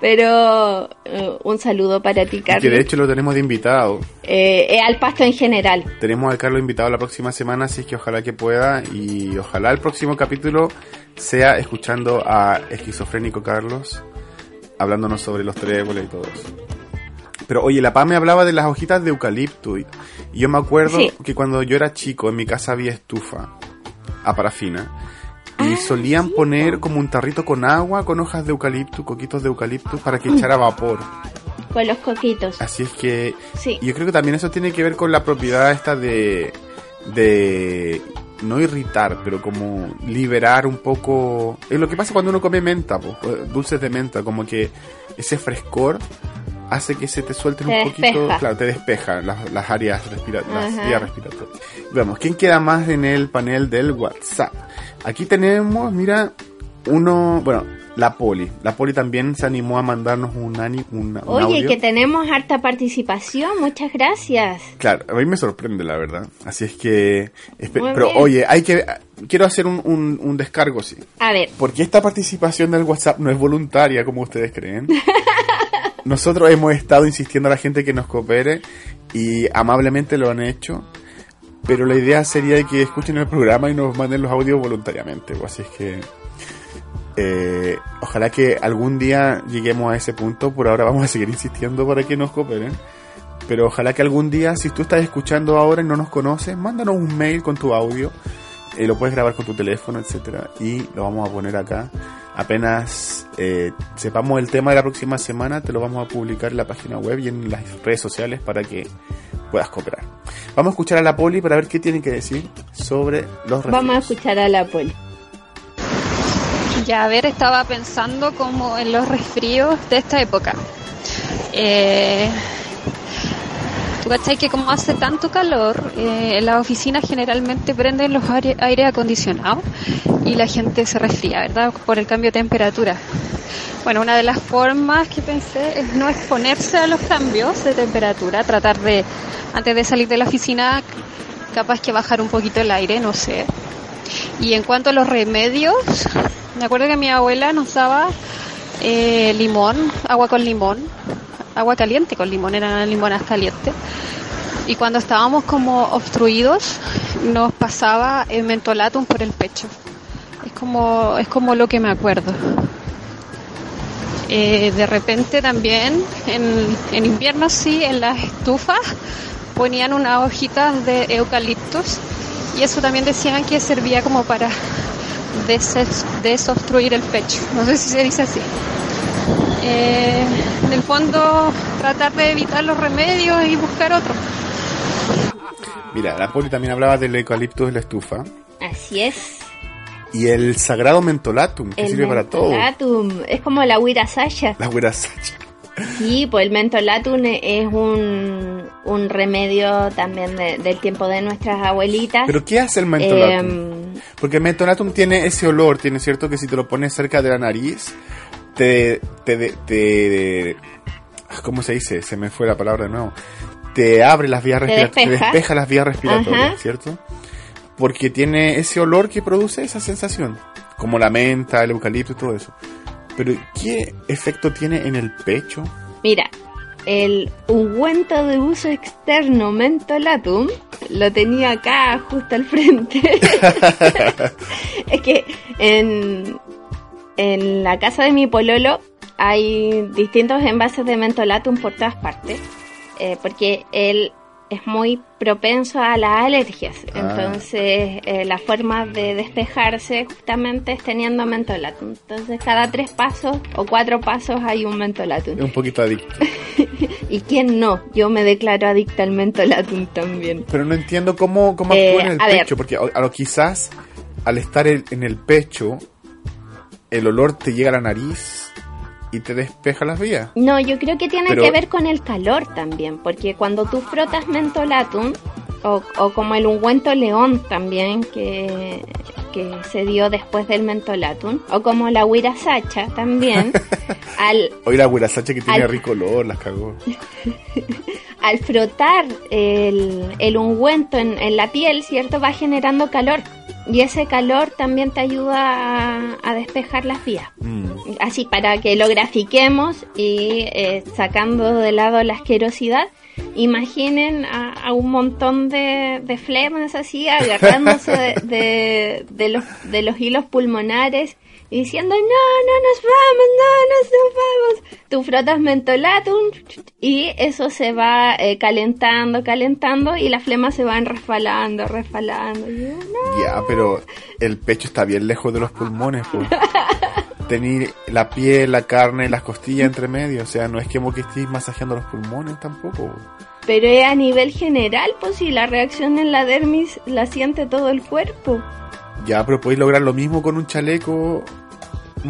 Pero 0.05 0.91
eh, 1.07 1.39
un 1.45 1.59
saludo 1.59 2.03
para 2.03 2.27
ti, 2.27 2.43
Que 2.43 2.53
de 2.53 2.61
Carlos. 2.61 2.79
hecho 2.79 2.97
lo 2.99 3.09
tenemos 3.09 3.33
de 3.33 3.41
invitado. 3.41 4.01
Eh, 4.23 4.67
eh, 4.69 4.79
al 4.87 4.99
pasto 4.99 5.25
en 5.25 5.33
general. 5.33 5.83
Tenemos 5.99 6.31
al 6.31 6.37
Carlos 6.37 6.61
invitado 6.61 6.91
la 6.91 6.99
próxima 6.99 7.33
semana, 7.33 7.65
así 7.65 7.81
es 7.81 7.87
que 7.87 7.97
ojalá 7.97 8.21
que 8.21 8.35
pueda 8.35 8.83
y 8.93 9.35
ojalá 9.39 9.71
el 9.71 9.79
próximo 9.79 10.15
capítulo 10.15 10.69
sea 11.17 11.57
escuchando 11.57 12.23
a 12.27 12.61
Esquizofrénico 12.69 13.43
Carlos 13.43 14.03
hablándonos 14.79 15.23
sobre 15.23 15.43
los 15.43 15.55
tréboles 15.55 16.05
y 16.05 16.09
todo 16.09 16.25
eso. 16.25 16.55
Pero 17.49 17.65
oye, 17.65 17.81
la 17.81 17.95
PA 17.95 18.05
me 18.05 18.15
hablaba 18.17 18.45
de 18.45 18.53
las 18.53 18.67
hojitas 18.67 19.03
de 19.03 19.09
eucalipto 19.09 19.79
y 19.79 19.87
y 20.35 20.41
yo 20.41 20.51
me 20.51 20.59
acuerdo 20.59 20.99
Sí. 20.99 21.13
que 21.25 21.35
cuando 21.35 21.63
yo 21.63 21.77
era 21.77 21.95
chico 21.95 22.29
en 22.29 22.37
mi 22.37 22.45
casa 22.45 22.73
había 22.73 22.91
estufa 22.93 23.57
a 24.23 24.37
parafina 24.37 24.91
y 25.59 25.73
Ah, 25.75 25.77
solían 25.77 26.31
poner 26.31 26.81
como 26.81 26.99
un 26.99 27.09
tarrito 27.09 27.45
con 27.45 27.65
agua, 27.65 28.05
con 28.05 28.21
hojas 28.21 28.45
de 28.45 28.51
eucalipto, 28.51 29.05
coquitos 29.05 29.43
de 29.43 29.49
eucalipto 29.49 29.99
para 29.99 30.19
que 30.19 30.29
echara 30.31 30.57
vapor. 30.57 30.99
Con 31.73 31.87
los 31.87 31.99
coquitos. 31.99 32.61
Así 32.61 32.85
es 32.85 32.91
que 32.91 33.35
Sí. 33.59 33.79
yo 33.83 33.95
creo 33.95 34.07
que 34.07 34.13
también 34.13 34.35
eso 34.37 34.51
tiene 34.51 34.73
que 34.73 34.83
ver 34.83 34.97
con 34.97 35.11
la 35.13 35.25
propiedad 35.25 35.71
esta 35.73 35.97
de 35.97 36.53
de 37.15 38.01
no 38.43 38.61
irritar, 38.61 39.19
pero 39.25 39.41
como 39.43 39.95
liberar 40.07 40.67
un 40.67 40.79
poco. 40.79 41.59
Es 41.69 41.79
lo 41.79 41.89
que 41.89 41.97
pasa 41.97 42.13
cuando 42.13 42.31
uno 42.31 42.41
come 42.41 42.61
menta, 42.61 42.99
po, 42.99 43.17
eh, 43.23 43.47
dulces 43.53 43.81
de 43.81 43.91
menta, 43.91 44.23
como 44.23 44.45
que 44.47 44.71
ese 45.17 45.37
frescor 45.39 45.99
hace 46.71 46.95
que 46.97 47.07
se 47.07 47.23
te 47.23 47.35
suelten 47.35 47.67
Te 47.67 47.83
un 47.83 47.91
poquito, 47.91 48.29
claro, 48.39 48.57
te 48.57 48.65
despeja 48.65 49.21
las, 49.21 49.51
las 49.53 49.71
áreas 49.71 50.11
respiratorias, 50.11 50.75
las 50.75 50.87
vías 50.87 51.03
respiratorias. 51.03 52.19
¿quién 52.19 52.35
queda 52.35 52.59
más 52.59 52.89
en 52.89 53.05
el 53.05 53.29
panel 53.29 53.69
del 53.71 53.93
WhatsApp? 53.93 54.53
Aquí 55.05 55.27
tenemos, 55.27 55.93
mira, 55.93 56.33
uno, 56.87 57.41
bueno, 57.45 57.65
la 57.97 58.17
Poli. 58.17 58.51
La 58.63 58.75
Poli 58.77 58.93
también 58.93 59.37
se 59.37 59.47
animó 59.47 59.79
a 59.79 59.83
mandarnos 59.83 60.35
un, 60.35 60.59
ani- 60.59 60.85
un, 60.93 61.17
un 61.17 61.21
Oye, 61.27 61.45
audio. 61.59 61.69
que 61.69 61.77
tenemos 61.77 62.27
harta 62.31 62.61
participación, 62.61 63.61
muchas 63.61 63.93
gracias. 63.93 64.61
Claro, 64.79 65.05
a 65.09 65.15
mí 65.15 65.25
me 65.27 65.37
sorprende 65.37 65.85
la 65.85 65.97
verdad. 65.97 66.27
Así 66.45 66.65
es 66.65 66.73
que... 66.73 67.31
pero 67.73 68.07
bien. 68.09 68.17
oye, 68.19 68.45
hay 68.49 68.63
que... 68.63 68.85
Quiero 69.29 69.45
hacer 69.45 69.67
un, 69.67 69.81
un, 69.85 70.19
un 70.21 70.37
descargo, 70.37 70.83
sí. 70.83 70.97
A 71.21 71.33
ver, 71.33 71.49
Porque 71.59 71.83
esta 71.83 72.03
participación 72.03 72.71
del 72.73 72.83
WhatsApp 72.83 73.19
no 73.21 73.31
es 73.31 73.39
voluntaria, 73.39 74.05
como 74.05 74.23
ustedes 74.23 74.53
creen. 74.53 74.89
Nosotros 76.05 76.51
hemos 76.51 76.75
estado 76.75 77.07
insistiendo 77.07 77.49
a 77.49 77.51
la 77.51 77.57
gente 77.57 77.85
que 77.85 77.93
nos 77.95 78.07
coopere 78.07 78.61
y 79.15 79.47
amablemente 79.55 80.19
lo 80.19 80.31
han 80.31 80.43
hecho. 80.43 80.85
Pero 81.67 81.87
la 81.87 81.95
idea 81.95 82.25
sería 82.25 82.63
que 82.65 82.83
escuchen 82.83 83.17
el 83.17 83.27
programa 83.27 83.71
y 83.71 83.75
nos 83.75 83.97
manden 83.97 84.23
los 84.23 84.31
audios 84.31 84.61
voluntariamente. 84.61 85.35
pues, 85.35 85.53
Así 85.53 85.63
es 85.63 85.69
que... 85.69 86.01
eh, 87.17 87.79
ojalá 88.03 88.31
que 88.31 88.57
algún 88.61 88.99
día 88.99 89.43
lleguemos 89.49 89.93
a 89.93 89.97
ese 89.97 90.13
punto. 90.13 90.53
Por 90.53 90.69
ahora 90.69 90.85
vamos 90.85 91.05
a 91.05 91.09
seguir 91.09 91.29
insistiendo 91.29 91.87
para 91.87 92.03
que 92.03 92.17
nos 92.17 92.31
cooperen. 92.33 92.73
Pero 93.49 93.67
ojalá 93.67 93.93
que 93.93 94.03
algún 94.03 94.31
día, 94.31 94.57
si 94.57 94.71
tú 94.71 94.83
estás 94.83 95.03
escuchando 95.03 95.59
ahora 95.59 95.83
y 95.83 95.85
no 95.85 95.97
nos 95.97 96.09
conoces, 96.09 96.57
mándanos 96.57 96.97
un 96.97 97.17
mail 97.17 97.43
con 97.43 97.57
tu 97.57 97.75
audio. 97.75 98.11
eh, 98.77 98.87
lo 98.87 98.97
puedes 98.99 99.15
grabar 99.15 99.35
con 99.35 99.45
tu 99.47 99.55
teléfono, 99.55 99.99
etcétera, 100.01 100.51
y 100.61 100.79
lo 100.95 101.05
vamos 101.05 101.29
a 101.29 101.33
poner 101.33 101.55
acá. 101.57 101.91
Apenas 102.37 103.27
eh, 103.37 103.71
sepamos 103.97 104.41
el 104.41 104.51
tema 104.51 104.71
de 104.73 104.77
la 104.77 104.83
próxima 104.83 105.19
semana, 105.19 105.61
te 105.61 105.73
lo 105.73 105.81
vamos 105.81 106.05
a 106.05 106.09
publicar 106.09 106.51
en 106.51 106.57
la 106.57 106.67
página 106.67 106.99
web 106.99 107.19
y 107.21 107.29
en 107.29 107.49
las 107.51 107.63
redes 107.85 108.01
sociales 108.01 108.41
para 108.41 108.63
que 108.65 108.89
puedas 109.53 109.69
cooperar. 109.69 110.05
Vamos 110.57 110.71
a 110.71 110.75
escuchar 110.75 110.99
a 110.99 111.03
la 111.03 111.17
poli 111.17 111.41
para 111.41 111.57
ver 111.57 111.67
qué 111.67 111.81
tiene 111.81 112.01
que 112.01 112.11
decir 112.11 112.49
sobre 112.73 113.25
los 113.47 113.65
vamos 113.65 113.97
a 113.97 113.99
escuchar 113.99 114.39
a 114.39 114.49
la 114.49 114.65
poli. 114.65 114.93
Ya, 116.87 117.05
a 117.05 117.09
ver, 117.09 117.27
estaba 117.27 117.65
pensando 117.65 118.33
como 118.35 118.77
en 118.79 118.93
los 118.93 119.09
resfríos 119.09 119.79
de 119.91 119.99
esta 119.99 120.21
época. 120.21 120.55
Eh, 121.53 122.29
Tú 124.05 124.11
cachai 124.11 124.37
que 124.37 124.51
como 124.51 124.71
hace 124.71 124.93
tanto 124.93 125.31
calor, 125.31 125.93
eh, 125.97 126.37
en 126.37 126.45
las 126.45 126.61
oficinas 126.61 127.05
generalmente 127.09 127.75
prenden 127.75 128.13
los 128.13 128.29
aire, 128.29 128.55
aire 128.61 128.85
acondicionados 128.85 129.65
y 130.27 130.35
la 130.35 130.47
gente 130.47 130.85
se 130.85 130.99
resfría, 130.99 131.41
¿verdad? 131.41 131.73
Por 131.87 131.99
el 131.99 132.07
cambio 132.07 132.29
de 132.29 132.33
temperatura. 132.33 132.97
Bueno, 133.83 134.03
una 134.03 134.15
de 134.15 134.23
las 134.23 134.39
formas 134.41 135.09
que 135.09 135.23
pensé 135.23 135.81
es 135.81 135.95
no 135.95 136.11
exponerse 136.11 136.77
a 136.77 136.87
los 136.87 137.01
cambios 137.01 137.65
de 137.65 137.73
temperatura, 137.73 138.45
tratar 138.45 138.79
de, 138.79 139.07
antes 139.55 139.75
de 139.75 139.85
salir 139.85 140.09
de 140.09 140.19
la 140.19 140.25
oficina, 140.25 140.83
capaz 141.55 141.81
que 141.81 141.93
bajar 141.93 142.21
un 142.21 142.29
poquito 142.29 142.61
el 142.61 142.71
aire, 142.73 142.99
no 142.99 143.13
sé. 143.13 143.47
Y 144.41 144.55
en 144.55 144.65
cuanto 144.65 144.91
a 144.91 144.93
los 144.93 145.09
remedios, 145.09 145.75
me 146.59 146.65
acuerdo 146.65 146.89
que 146.89 146.97
mi 146.97 147.09
abuela 147.09 147.53
nos 147.53 147.73
daba 147.73 148.09
eh, 148.81 149.33
limón, 149.39 149.77
agua 150.09 150.29
con 150.29 150.45
limón, 150.45 150.79
agua 151.55 151.77
caliente 151.77 152.17
con 152.17 152.29
limón, 152.29 152.57
eran 152.57 152.91
limonas 152.91 153.23
calientes. 153.23 153.73
Y 154.67 154.75
cuando 154.75 154.99
estábamos 154.99 155.45
como 155.45 155.85
obstruidos, 155.85 156.79
nos 157.23 157.53
pasaba 157.53 158.27
el 158.29 158.43
mentolatum 158.43 159.07
por 159.07 159.23
el 159.23 159.31
pecho. 159.31 159.69
Es 160.45 160.53
como, 160.53 161.17
es 161.19 161.29
como 161.29 161.55
lo 161.55 161.69
que 161.69 161.79
me 161.79 161.91
acuerdo. 161.91 162.33
Eh, 164.29 164.73
de 164.75 164.87
repente 164.87 165.41
también, 165.43 166.03
en, 166.27 166.77
en 166.93 167.07
invierno 167.07 167.49
sí, 167.49 167.85
en 167.85 168.01
las 168.01 168.19
estufas 168.19 168.79
ponían 169.55 169.93
unas 169.93 170.25
hojitas 170.27 170.85
de 170.87 171.05
eucaliptos 171.17 171.99
y 172.59 172.63
eso 172.63 172.81
también 172.81 173.05
decían 173.05 173.45
que 173.45 173.61
servía 173.61 174.03
como 174.03 174.25
para 174.25 174.49
desobstruir 176.23 176.95
el 176.95 177.03
pecho. 177.03 177.39
No 177.55 177.65
sé 177.65 177.77
si 177.77 177.91
se 177.91 178.03
dice 178.03 178.23
así. 178.23 178.41
Eh, 179.63 180.25
en 180.67 180.73
el 180.73 180.83
fondo, 180.83 181.53
tratar 181.79 182.13
de 182.13 182.31
evitar 182.33 182.63
los 182.65 182.77
remedios 182.79 183.45
y 183.47 183.57
buscar 183.57 183.93
otros. 183.93 184.17
Mira, 185.95 186.19
la 186.19 186.33
poli 186.33 186.49
también 186.51 186.73
hablaba 186.73 186.99
del 186.99 187.15
eucalipto 187.17 187.67
de 187.67 187.73
la 187.73 187.81
estufa 187.81 188.25
Así 188.61 189.01
es. 189.01 189.39
y 190.13 190.27
el 190.27 190.57
sagrado 190.57 191.01
mentolatum, 191.01 191.71
que 191.71 191.83
El 191.83 191.89
sirve 191.89 192.07
para 192.07 192.25
todo. 192.25 192.51
mentolatum. 192.51 193.23
Es 193.29 193.41
como 193.41 193.65
la 193.65 193.79
huira 193.79 194.07
Sasha. 194.07 194.57
La 194.59 194.67
güera 194.67 194.93
Sacha. 194.93 195.35
Sí, 195.99 196.27
pues 196.31 196.47
el 196.47 196.53
mentolatum 196.53 197.21
es 197.25 197.67
un, 197.67 198.63
un 198.85 199.09
remedio 199.09 199.91
también 199.97 200.37
de- 200.37 200.59
del 200.59 200.79
tiempo 200.79 201.09
de 201.09 201.21
nuestras 201.23 201.61
abuelitas. 201.67 202.25
¿Pero 202.27 202.45
qué 202.45 202.61
hace 202.61 202.81
el 202.81 202.87
mentolatum? 202.87 203.51
Em, 203.51 203.95
Porque 204.21 204.37
el 204.37 204.43
mentolatum 204.43 204.93
tiene 204.93 205.27
ese 205.27 205.47
olor, 205.49 205.79
tiene 205.79 205.99
cierto 205.99 206.29
que 206.29 206.39
si 206.39 206.47
te 206.47 206.55
lo 206.57 206.69
pones 206.69 206.95
cerca 206.95 207.23
de 207.23 207.31
la 207.31 207.39
nariz, 207.39 207.93
te, 208.55 209.01
te, 209.25 209.37
te, 209.37 209.53
te- 209.67 210.57
¿cómo 211.43 211.63
se 211.63 211.73
dice? 211.75 212.03
Se 212.03 212.17
me 212.17 212.31
fue 212.31 212.47
la 212.47 212.57
palabra 212.57 212.85
de 212.85 212.91
nuevo. 212.91 213.13
Te 213.75 214.05
abre 214.05 214.29
las 214.29 214.45
vías 214.45 214.61
respiratorias, 214.61 214.95
te 214.95 215.11
despeja. 215.11 215.33
despeja 215.33 215.55
las 215.57 215.69
vías 215.69 215.87
respiratorias, 215.87 216.47
Ajá. 216.51 216.59
¿cierto? 216.59 216.99
Porque 217.77 218.11
tiene 218.11 218.59
ese 218.61 218.79
olor 218.79 219.09
que 219.09 219.23
produce 219.23 219.65
esa 219.65 219.81
sensación, 219.81 220.39
como 220.79 221.01
la 221.01 221.11
menta, 221.11 221.65
el 221.65 221.73
eucalipto 221.73 222.13
y 222.13 222.15
todo 222.15 222.37
eso. 222.37 222.53
Pero 223.17 223.35
¿qué 223.61 223.95
efecto 224.09 224.53
tiene 224.53 224.87
en 224.87 224.97
el 224.97 225.11
pecho? 225.25 225.63
Mira, 226.03 226.31
el 226.87 227.31
ungüento 227.49 228.27
de 228.27 228.39
uso 228.39 228.69
externo 228.69 229.53
mentolatum 229.53 230.49
lo 230.91 231.13
tenía 231.13 231.53
acá 231.53 231.99
justo 232.11 232.35
al 232.35 232.45
frente. 232.45 233.01
es 234.91 235.01
que 235.01 235.25
en, 235.59 236.39
en 237.17 237.63
la 237.65 237.79
casa 237.79 238.05
de 238.05 238.13
mi 238.13 238.27
pololo 238.27 238.81
hay 239.17 239.83
distintos 239.95 240.43
envases 240.43 240.85
de 240.85 240.97
mentolatum 240.97 241.57
por 241.57 241.73
todas 241.73 241.95
partes. 241.97 242.41
eh, 242.99 243.17
porque 243.23 243.65
él 243.73 244.13
es 244.51 244.67
muy 244.67 245.01
propenso 245.19 245.81
a 245.83 245.97
las 245.97 246.25
alergias. 246.27 246.77
Ah. 246.95 246.99
Entonces, 247.17 248.01
eh, 248.05 248.25
la 248.27 248.39
forma 248.39 248.87
de 248.87 249.15
despejarse 249.15 250.05
justamente 250.05 250.73
es 250.73 250.83
teniendo 250.83 251.25
mentolatum. 251.27 251.91
Entonces, 251.91 252.41
cada 252.45 252.71
tres 252.71 252.91
pasos 252.93 253.39
o 253.57 253.65
cuatro 253.67 254.01
pasos 254.01 254.41
hay 254.45 254.65
un 254.65 254.77
mentolatum. 254.79 255.39
Es 255.39 255.45
un 255.45 255.51
poquito 255.53 255.83
adicto. 255.83 256.15
¿Y 257.11 257.21
quién 257.23 257.59
no? 257.59 257.81
Yo 257.95 258.11
me 258.11 258.23
declaro 258.23 258.69
adicta 258.69 259.03
al 259.03 259.11
mentolatum 259.13 259.87
también. 259.87 260.45
Pero 260.51 260.65
no 260.65 260.75
entiendo 260.75 261.17
cómo, 261.17 261.57
cómo 261.57 261.75
Eh, 261.75 261.89
actúa 261.91 262.03
en 262.05 262.13
el 262.13 262.19
ver. 262.19 262.39
pecho, 262.41 262.57
porque 262.57 262.77
a, 262.77 262.81
a 262.95 263.01
lo 263.01 263.11
quizás 263.11 263.71
al 264.25 264.39
estar 264.39 264.67
el- 264.67 264.85
en 264.91 265.03
el 265.03 265.17
pecho, 265.17 265.79
el 266.91 267.07
olor 267.07 267.37
te 267.39 267.53
llega 267.55 267.71
a 267.71 267.73
la 267.73 267.81
nariz 267.81 268.53
y 269.17 269.21
te 269.21 269.35
despeja 269.35 269.85
las 269.85 269.99
vías. 270.01 270.31
No, 270.35 270.59
yo 270.61 270.79
creo 270.79 270.99
que 270.99 271.09
tiene 271.09 271.29
Pero- 271.31 271.43
que 271.43 271.51
ver 271.51 271.69
con 271.69 271.87
el 271.87 272.03
calor 272.03 272.47
también, 272.55 272.99
porque 272.99 273.35
cuando 273.35 273.65
tú 273.67 273.81
frotas 273.81 274.27
mentolatum, 274.29 275.13
o, 275.63 275.83
o 275.99 276.11
como 276.13 276.35
el 276.35 276.47
ungüento 276.47 276.95
león 276.95 277.43
también, 277.49 278.03
que, 278.05 278.85
que 279.33 279.51
se 279.71 279.85
dio 279.87 280.11
después 280.11 280.47
del 280.47 280.63
mentolatum, 280.63 281.39
o 281.51 281.63
como 281.63 281.89
la 281.91 282.05
huirasacha 282.05 282.89
también, 282.89 283.53
al, 284.19 284.51
Hoy 284.65 284.77
la 284.77 284.87
huirasacha 284.89 285.33
que 285.33 285.41
tiene 285.41 285.63
Al- 285.63 285.71
rico 285.71 285.93
olor, 285.93 286.27
las 286.27 286.39
cagó. 286.39 286.75
al 288.21 288.39
frotar 288.39 289.07
el, 289.31 290.15
el 290.19 290.37
ungüento 290.37 290.99
en, 290.99 291.19
en 291.19 291.37
la 291.37 291.51
piel, 291.53 291.83
¿cierto? 291.83 292.21
Va 292.21 292.33
generando 292.33 292.91
calor. 292.91 293.21
Y 293.67 293.81
ese 293.81 294.07
calor 294.07 294.51
también 294.51 294.91
te 294.91 295.01
ayuda 295.01 295.39
a, 295.39 296.19
a 296.23 296.35
despejar 296.35 296.85
las 296.85 297.03
vías. 297.05 297.29
Mm. 297.41 297.65
Así 298.01 298.27
para 298.27 298.59
que 298.59 298.77
lo 298.77 298.87
grafiquemos 298.89 299.87
y 299.97 300.47
eh, 300.53 300.85
sacando 300.97 301.55
de 301.57 301.73
lado 301.73 302.03
la 302.03 302.15
asquerosidad, 302.15 302.89
imaginen 303.37 304.25
a, 304.25 304.53
a 304.53 304.73
un 304.73 304.91
montón 304.91 305.49
de, 305.49 306.01
de 306.05 306.17
flemas 306.19 306.75
así 306.75 307.09
agarrándose 307.09 307.93
de, 307.93 308.15
de- 308.23 309.07
de 309.11 309.29
los, 309.29 309.45
de 309.71 309.83
los 309.83 310.01
hilos 310.01 310.25
pulmonares 310.25 311.17
y 311.51 311.61
diciendo 311.61 311.95
no, 311.95 312.01
no 312.01 312.55
nos 312.63 312.83
vamos, 312.83 313.27
no 313.39 313.75
nos 313.75 314.15
vamos. 314.15 314.79
Tú 314.89 315.03
frotas 315.03 315.39
mentolatum 315.41 316.31
y 316.81 317.13
eso 317.19 317.51
se 317.51 317.73
va 317.73 318.15
eh, 318.17 318.39
calentando, 318.39 319.23
calentando 319.23 319.97
y 319.97 320.09
las 320.09 320.23
flemas 320.23 320.55
se 320.55 320.65
van 320.65 320.87
resbalando, 320.87 321.67
resbalando. 321.67 322.51
Y 322.51 322.63
yo, 322.63 322.69
no. 322.69 323.23
Ya, 323.23 323.43
pero 323.47 323.83
el 324.21 324.39
pecho 324.39 324.69
está 324.69 324.85
bien 324.85 325.07
lejos 325.07 325.33
de 325.33 325.41
los 325.41 325.53
pulmones, 325.53 326.07
pues. 326.11 326.29
Tener 327.29 327.71
la 327.87 328.11
piel, 328.11 328.53
la 328.53 328.63
carne, 328.63 329.09
las 329.09 329.23
costillas 329.23 329.67
entre 329.67 329.89
medio. 329.89 330.23
O 330.23 330.27
sea, 330.27 330.47
no 330.49 330.59
es 330.59 330.69
que 330.69 330.79
como 330.79 330.93
que 330.93 331.01
estéis 331.01 331.29
masajeando 331.29 331.77
los 331.77 331.85
pulmones 331.87 332.39
tampoco. 332.39 332.95
Pero 333.47 333.67
es 333.67 333.85
a 333.85 333.95
nivel 333.95 334.31
general, 334.31 334.91
pues 335.01 335.17
si 335.17 335.31
la 335.31 335.47
reacción 335.47 335.99
en 335.99 336.13
la 336.13 336.25
dermis 336.25 336.81
la 336.87 337.07
siente 337.07 337.47
todo 337.47 337.69
el 337.71 337.83
cuerpo. 337.83 338.43
Ya, 339.07 339.25
pero 339.25 339.41
podéis 339.41 339.59
lograr 339.59 339.83
lo 339.83 339.93
mismo 339.93 340.23
con 340.23 340.37
un 340.37 340.47
chaleco, 340.47 341.25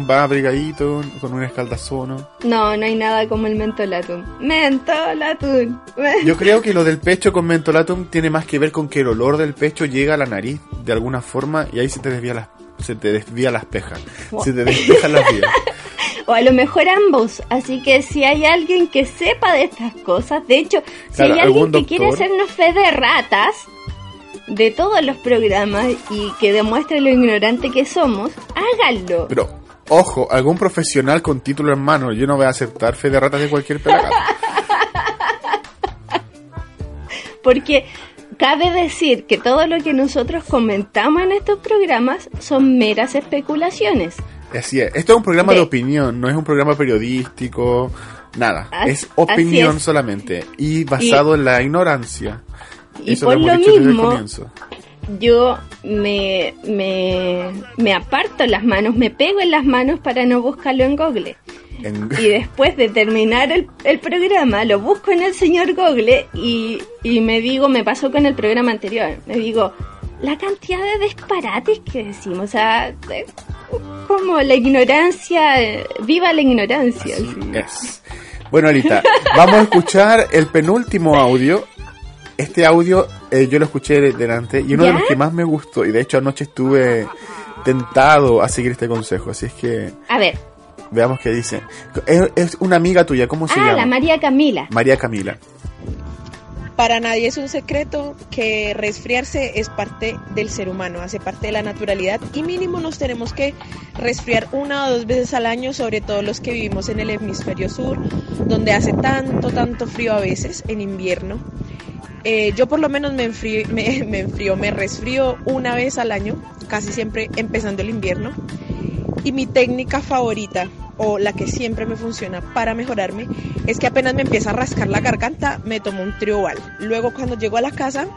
va 0.09 0.23
abrigadito, 0.23 1.01
con 1.21 1.33
un 1.33 1.43
escaldazono. 1.43 2.29
No, 2.43 2.75
no 2.77 2.85
hay 2.85 2.95
nada 2.95 3.27
como 3.27 3.47
el 3.47 3.55
mentolatum. 3.55 4.23
Mentolatum. 4.39 5.79
Yo 6.25 6.37
creo 6.37 6.61
que 6.61 6.73
lo 6.73 6.83
del 6.83 6.99
pecho 6.99 7.31
con 7.31 7.45
mentolatum 7.45 8.05
tiene 8.05 8.29
más 8.29 8.45
que 8.45 8.59
ver 8.59 8.71
con 8.71 8.87
que 8.87 9.01
el 9.01 9.07
olor 9.07 9.37
del 9.37 9.53
pecho 9.53 9.85
llega 9.85 10.13
a 10.13 10.17
la 10.17 10.25
nariz 10.25 10.59
de 10.83 10.91
alguna 10.93 11.21
forma 11.21 11.67
y 11.71 11.79
ahí 11.79 11.89
se 11.89 11.99
te 11.99 12.09
desvía 12.09 12.33
las 12.33 12.47
se 12.79 12.93
te 12.93 13.13
desvía 13.13 13.51
las 13.51 13.63
pejas, 13.65 14.01
se 14.43 14.51
te 14.51 14.65
despejan 14.65 15.13
las 15.13 15.31
vías. 15.31 15.51
O 16.27 16.33
a 16.33 16.41
lo 16.41 16.51
mejor 16.53 16.89
ambos. 16.89 17.43
Así 17.49 17.83
que 17.83 18.01
si 18.01 18.23
hay 18.23 18.45
alguien 18.45 18.87
que 18.87 19.05
sepa 19.05 19.53
de 19.53 19.65
estas 19.65 19.93
cosas, 19.97 20.47
de 20.47 20.57
hecho, 20.57 20.81
si 21.11 21.17
Claro, 21.17 21.33
hay 21.35 21.39
alguien 21.41 21.71
que 21.71 21.85
quiere 21.85 22.09
hacernos 22.09 22.49
fe 22.49 22.73
de 22.73 22.89
ratas 22.89 23.67
de 24.47 24.71
todos 24.71 25.03
los 25.03 25.17
programas 25.17 25.87
y 26.09 26.31
que 26.39 26.53
demuestre 26.53 27.01
lo 27.01 27.09
ignorante 27.09 27.69
que 27.71 27.85
somos, 27.85 28.31
háganlo. 28.55 29.27
Pero, 29.27 29.49
ojo, 29.89 30.31
algún 30.31 30.57
profesional 30.57 31.21
con 31.21 31.41
título 31.41 31.73
en 31.73 31.79
mano, 31.79 32.13
yo 32.13 32.25
no 32.27 32.37
voy 32.37 32.45
a 32.45 32.49
aceptar 32.49 32.95
fe 32.95 33.09
de 33.09 33.19
ratas 33.19 33.41
de 33.41 33.49
cualquier 33.49 33.81
pelagato. 33.81 34.15
Porque 37.43 37.85
cabe 38.37 38.71
decir 38.71 39.25
que 39.25 39.37
todo 39.37 39.67
lo 39.67 39.77
que 39.83 39.93
nosotros 39.93 40.43
comentamos 40.43 41.23
en 41.23 41.31
estos 41.31 41.59
programas 41.59 42.29
son 42.39 42.77
meras 42.77 43.15
especulaciones. 43.15 44.15
Así 44.57 44.79
es, 44.79 44.93
esto 44.95 45.13
es 45.13 45.17
un 45.17 45.23
programa 45.23 45.53
de, 45.53 45.59
De- 45.59 45.65
opinión, 45.65 46.19
no 46.21 46.29
es 46.29 46.35
un 46.35 46.43
programa 46.43 46.75
periodístico, 46.75 47.91
nada, 48.37 48.69
es 48.85 49.07
opinión 49.15 49.77
es. 49.77 49.83
solamente 49.83 50.45
y 50.57 50.83
basado 50.85 51.35
en 51.35 51.45
la 51.45 51.61
ignorancia. 51.61 52.41
Y 53.03 53.13
Eso 53.13 53.25
por 53.25 53.37
lo 53.39 53.57
mismo, 53.57 54.19
yo 55.19 55.57
me, 55.83 56.53
me, 56.63 57.51
me 57.77 57.93
aparto 57.93 58.45
las 58.47 58.63
manos, 58.63 58.95
me 58.95 59.09
pego 59.11 59.39
en 59.41 59.51
las 59.51 59.63
manos 59.65 59.99
para 59.99 60.25
no 60.25 60.41
buscarlo 60.41 60.83
en 60.83 60.95
Google. 60.95 61.35
En- 61.83 62.09
Y 62.19 62.27
después 62.29 62.75
de 62.77 62.89
terminar 62.89 63.51
el, 63.51 63.67
el 63.83 63.99
programa, 63.99 64.63
lo 64.65 64.79
busco 64.79 65.11
en 65.11 65.21
el 65.21 65.33
señor 65.35 65.73
Google 65.75 66.25
y, 66.33 66.79
y 67.03 67.19
me 67.19 67.41
digo, 67.41 67.69
me 67.69 67.83
pasó 67.83 68.11
con 68.11 68.25
el 68.25 68.33
programa 68.33 68.71
anterior, 68.71 69.17
me 69.27 69.35
digo, 69.35 69.73
la 70.21 70.37
cantidad 70.37 70.79
de 70.79 71.05
disparates 71.05 71.81
que 71.91 72.05
decimos, 72.05 72.39
o 72.45 72.47
sea, 72.47 72.95
como 74.07 74.41
la 74.41 74.55
ignorancia, 74.55 75.55
viva 76.03 76.31
la 76.33 76.41
ignorancia. 76.41 77.15
Así 77.15 77.25
sí. 77.25 77.51
es. 77.53 78.01
Bueno, 78.49 78.69
Alita, 78.69 79.03
vamos 79.35 79.55
a 79.55 79.61
escuchar 79.63 80.27
el 80.31 80.47
penúltimo 80.47 81.15
audio. 81.15 81.65
Este 82.37 82.65
audio 82.65 83.07
eh, 83.31 83.47
yo 83.47 83.59
lo 83.59 83.65
escuché 83.65 84.01
de- 84.01 84.11
delante 84.13 84.59
y 84.61 84.73
uno 84.73 84.83
de 84.85 84.93
los 84.93 85.03
que 85.07 85.15
más 85.15 85.31
me 85.33 85.43
gustó, 85.43 85.85
y 85.85 85.91
de 85.91 86.01
hecho 86.01 86.17
anoche 86.17 86.43
estuve 86.45 87.07
tentado 87.63 88.41
a 88.41 88.49
seguir 88.49 88.71
este 88.71 88.87
consejo, 88.87 89.31
así 89.31 89.45
es 89.47 89.53
que 89.53 89.91
A 90.09 90.17
ver, 90.17 90.37
veamos 90.91 91.19
qué 91.19 91.31
dice. 91.31 91.61
Es, 92.05 92.29
es 92.35 92.57
una 92.59 92.75
amiga 92.75 93.05
tuya, 93.05 93.27
¿cómo 93.27 93.47
se 93.47 93.53
ah, 93.59 93.65
llama? 93.67 93.73
la 93.77 93.85
María 93.85 94.19
Camila. 94.19 94.67
María 94.71 94.97
Camila. 94.97 95.37
Para 96.75 96.99
nadie 96.99 97.27
es 97.27 97.37
un 97.37 97.47
secreto 97.47 98.17
que 98.29 98.73
resfriarse 98.73 99.53
es 99.61 99.69
parte 99.69 100.19
del 100.35 100.49
ser 100.49 100.67
humano, 100.67 100.99
hace 100.99 101.21
parte 101.21 101.47
de 101.47 101.53
la 101.53 101.61
naturalidad 101.63 102.19
y 102.33 102.43
mínimo 102.43 102.81
nos 102.81 102.97
tenemos 102.97 103.31
que 103.31 103.53
resfriar 103.97 104.49
una 104.51 104.87
o 104.87 104.91
dos 104.91 105.05
veces 105.05 105.33
al 105.33 105.45
año, 105.45 105.71
sobre 105.71 106.01
todo 106.01 106.21
los 106.21 106.41
que 106.41 106.51
vivimos 106.51 106.89
en 106.89 106.99
el 106.99 107.11
hemisferio 107.11 107.69
sur, 107.69 107.97
donde 108.45 108.73
hace 108.73 108.91
tanto, 108.91 109.51
tanto 109.51 109.87
frío 109.87 110.15
a 110.15 110.19
veces 110.19 110.65
en 110.67 110.81
invierno. 110.81 111.39
Eh, 112.25 112.53
yo 112.55 112.67
por 112.67 112.79
lo 112.79 112.89
menos 112.89 113.13
me 113.15 113.23
enfrío, 113.23 113.67
me, 114.57 114.71
resfrío 114.71 115.37
una 115.45 115.75
vez 115.75 115.97
al 115.97 116.11
año, 116.11 116.35
casi 116.67 116.91
siempre 116.91 117.29
empezando 117.37 117.81
el 117.81 117.89
invierno. 117.89 118.33
Y 119.23 119.31
mi 119.31 119.45
técnica 119.45 120.01
favorita, 120.01 120.67
o 120.97 121.17
la 121.17 121.33
que 121.33 121.47
siempre 121.47 121.85
me 121.85 121.95
funciona 121.95 122.41
para 122.41 122.73
mejorarme, 122.73 123.27
es 123.65 123.79
que 123.79 123.87
apenas 123.87 124.13
me 124.13 124.21
empieza 124.23 124.51
a 124.51 124.53
rascar 124.53 124.87
la 124.87 124.99
garganta, 124.99 125.59
me 125.63 125.79
tomo 125.79 126.03
un 126.03 126.17
trioval. 126.19 126.57
Luego 126.79 127.13
cuando 127.13 127.37
llego 127.37 127.57
a 127.57 127.61
la 127.61 127.71
casa, 127.71 128.07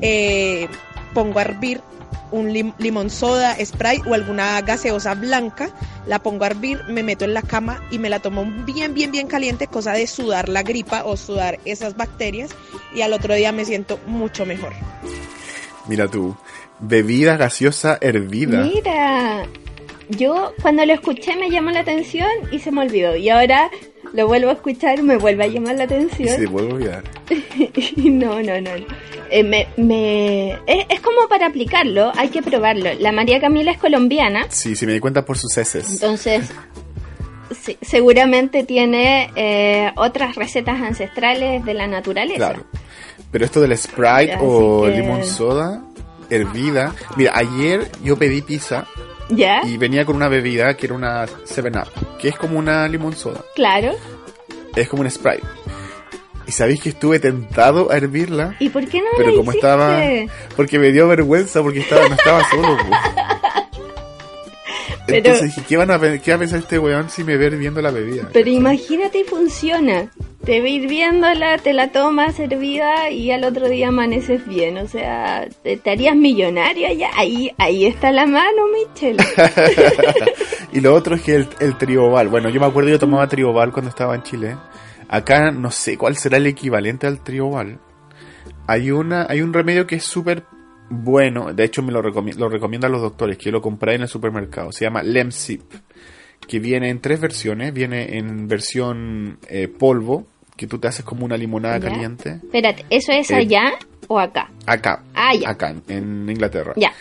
eh, 0.00 0.68
pongo 1.14 1.38
a 1.38 1.42
hervir 1.42 1.80
un 2.30 2.52
lim- 2.52 2.72
limón 2.78 3.10
soda, 3.10 3.56
spray 3.64 4.00
o 4.06 4.14
alguna 4.14 4.60
gaseosa 4.62 5.14
blanca, 5.14 5.70
la 6.06 6.18
pongo 6.22 6.44
a 6.44 6.48
hervir, 6.48 6.82
me 6.88 7.02
meto 7.02 7.24
en 7.24 7.34
la 7.34 7.42
cama 7.42 7.82
y 7.90 7.98
me 7.98 8.08
la 8.08 8.20
tomo 8.20 8.44
bien, 8.64 8.94
bien, 8.94 9.10
bien 9.12 9.26
caliente, 9.28 9.66
cosa 9.66 9.92
de 9.92 10.06
sudar 10.06 10.48
la 10.48 10.62
gripa 10.62 11.04
o 11.04 11.16
sudar 11.16 11.58
esas 11.64 11.96
bacterias 11.96 12.50
y 12.94 13.02
al 13.02 13.12
otro 13.12 13.34
día 13.34 13.52
me 13.52 13.64
siento 13.64 13.98
mucho 14.06 14.46
mejor. 14.46 14.72
Mira 15.88 16.08
tú, 16.08 16.36
bebida 16.80 17.36
gaseosa 17.36 17.98
hervida. 18.00 18.62
Mira, 18.62 19.46
yo 20.16 20.52
cuando 20.62 20.84
lo 20.86 20.92
escuché 20.92 21.36
me 21.36 21.50
llamó 21.50 21.70
la 21.70 21.80
atención 21.80 22.28
y 22.50 22.58
se 22.58 22.70
me 22.70 22.82
olvidó. 22.82 23.16
Y 23.16 23.28
ahora 23.30 23.70
lo 24.12 24.26
vuelvo 24.26 24.50
a 24.50 24.54
escuchar 24.54 25.02
me 25.02 25.16
vuelve 25.16 25.44
a 25.44 25.46
llamar 25.48 25.76
la 25.76 25.84
Y 25.84 25.88
se 25.88 25.94
atención. 25.94 26.52
vuelve 26.52 26.70
a 26.70 26.74
olvidar. 26.74 27.04
no, 27.96 28.42
no, 28.42 28.60
no. 28.60 28.70
Eh, 29.30 29.42
me, 29.42 29.66
me- 29.78 30.52
es, 30.66 30.86
es 30.90 31.00
como 31.00 31.26
para 31.28 31.46
aplicarlo, 31.46 32.12
hay 32.16 32.28
que 32.28 32.42
probarlo. 32.42 32.90
La 33.00 33.12
María 33.12 33.40
Camila 33.40 33.70
es 33.72 33.78
colombiana, 33.78 34.46
Sí, 34.50 34.76
sí 34.76 34.84
me 34.86 34.92
di 34.92 35.00
cuenta 35.00 35.24
por 35.24 35.38
sus 35.38 35.56
heces. 35.56 35.90
entonces 35.90 36.50
sí, 37.62 37.78
seguramente 37.80 38.64
tiene 38.64 39.30
eh, 39.36 39.92
otras 39.96 40.36
recetas 40.36 40.80
ancestrales 40.82 41.64
de 41.64 41.74
la 41.74 41.86
naturaleza. 41.86 42.36
Claro. 42.36 42.64
Pero 43.30 43.44
esto 43.46 43.60
del 43.62 43.76
Sprite 43.78 44.32
Así 44.34 44.44
o 44.44 44.82
que- 44.84 44.90
limón 44.90 45.24
soda 45.24 45.82
hervida. 46.28 46.94
Mira, 47.16 47.32
ayer 47.34 47.90
yo 48.04 48.16
pedí 48.18 48.42
pizza 48.42 48.86
¿Ya? 49.36 49.62
y 49.64 49.76
venía 49.76 50.04
con 50.04 50.16
una 50.16 50.28
bebida 50.28 50.76
que 50.76 50.86
era 50.86 50.94
una 50.94 51.26
7-Up, 51.26 52.16
que 52.18 52.28
es 52.28 52.36
como 52.36 52.58
una 52.58 52.86
limón 52.88 53.14
soda. 53.16 53.40
Claro. 53.54 53.92
Es 54.76 54.88
como 54.88 55.02
un 55.02 55.10
Sprite. 55.10 55.42
Y 56.46 56.52
sabéis 56.52 56.82
que 56.82 56.88
estuve 56.88 57.18
tentado 57.20 57.90
a 57.92 57.96
hervirla, 57.96 58.56
¿Y 58.58 58.68
por 58.68 58.86
qué 58.86 58.98
no 59.00 59.06
pero 59.16 59.30
como 59.36 59.52
hiciste? 59.52 59.58
estaba. 59.66 60.00
Porque 60.56 60.78
me 60.78 60.90
dio 60.90 61.06
vergüenza, 61.08 61.62
porque 61.62 61.80
estaba, 61.80 62.08
no 62.08 62.14
estaba 62.14 62.42
solo. 62.50 62.76
po. 62.76 62.84
Pero- 65.06 65.18
Entonces 65.18 65.54
dije, 65.56 65.62
¿qué, 65.68 65.76
van 65.76 65.90
a, 65.90 65.98
¿qué 65.98 66.30
va 66.30 66.36
a 66.36 66.38
pensar 66.38 66.60
este 66.60 66.78
weón 66.78 67.10
si 67.10 67.24
me 67.24 67.36
ve 67.36 67.46
hirviendo 67.46 67.82
la 67.82 67.90
bebida? 67.90 68.28
Pero 68.32 68.50
imagínate 68.50 69.20
y 69.20 69.24
funciona. 69.24 70.10
te 70.44 70.60
va 70.60 70.68
hirviéndola, 70.68 71.58
te 71.58 71.72
la 71.72 71.90
tomas 71.92 72.34
servida 72.36 73.10
y 73.10 73.30
al 73.32 73.44
otro 73.44 73.68
día 73.68 73.88
amaneces 73.88 74.46
bien. 74.46 74.78
O 74.78 74.86
sea, 74.86 75.48
te, 75.62 75.80
harías 75.90 76.14
millonaria 76.16 76.92
ya. 76.92 77.10
Ahí, 77.16 77.52
ahí 77.58 77.86
está 77.86 78.12
la 78.12 78.26
mano, 78.26 78.62
Michelle. 78.72 79.22
y 80.72 80.80
lo 80.80 80.94
otro 80.94 81.16
es 81.16 81.22
que 81.22 81.34
el, 81.36 81.48
el 81.60 81.76
trioval. 81.76 82.28
Bueno, 82.28 82.48
yo 82.50 82.60
me 82.60 82.66
acuerdo 82.66 82.90
yo 82.90 82.98
tomaba 82.98 83.26
trioval 83.28 83.72
cuando 83.72 83.88
estaba 83.90 84.14
en 84.14 84.22
Chile. 84.22 84.56
Acá 85.08 85.50
no 85.50 85.70
sé 85.70 85.98
cuál 85.98 86.16
será 86.16 86.36
el 86.38 86.46
equivalente 86.46 87.06
al 87.06 87.22
trioval. 87.22 87.78
Hay 88.66 88.90
una, 88.90 89.26
hay 89.28 89.42
un 89.42 89.52
remedio 89.52 89.86
que 89.86 89.96
es 89.96 90.04
súper 90.04 90.44
bueno. 90.92 91.52
De 91.52 91.64
hecho, 91.64 91.82
me 91.82 91.90
lo, 91.92 92.02
recomi- 92.02 92.34
lo 92.36 92.48
recomiendan 92.48 92.92
los 92.92 93.00
doctores, 93.02 93.36
que 93.38 93.46
yo 93.46 93.52
lo 93.52 93.62
compré 93.62 93.94
en 93.94 94.02
el 94.02 94.08
supermercado. 94.08 94.72
Se 94.72 94.84
llama 94.84 95.02
Lemsip. 95.02 95.62
Que 96.46 96.58
viene 96.58 96.90
en 96.90 97.00
tres 97.00 97.20
versiones. 97.20 97.72
Viene 97.72 98.18
en 98.18 98.46
versión 98.48 99.38
eh, 99.48 99.68
polvo, 99.68 100.26
que 100.56 100.66
tú 100.66 100.78
te 100.78 100.88
haces 100.88 101.04
como 101.04 101.24
una 101.24 101.36
limonada 101.36 101.78
Ya. 101.78 101.88
caliente. 101.88 102.30
Espérate, 102.42 102.84
¿eso 102.90 103.12
es 103.12 103.30
Eh. 103.30 103.36
allá 103.36 103.72
o 104.08 104.18
acá? 104.18 104.50
Acá. 104.66 105.02
Ah, 105.14 105.34
ya. 105.34 105.50
Acá, 105.50 105.70
en- 105.70 105.82
en 105.88 106.28
Inglaterra. 106.30 106.72
Ya. 106.76 106.92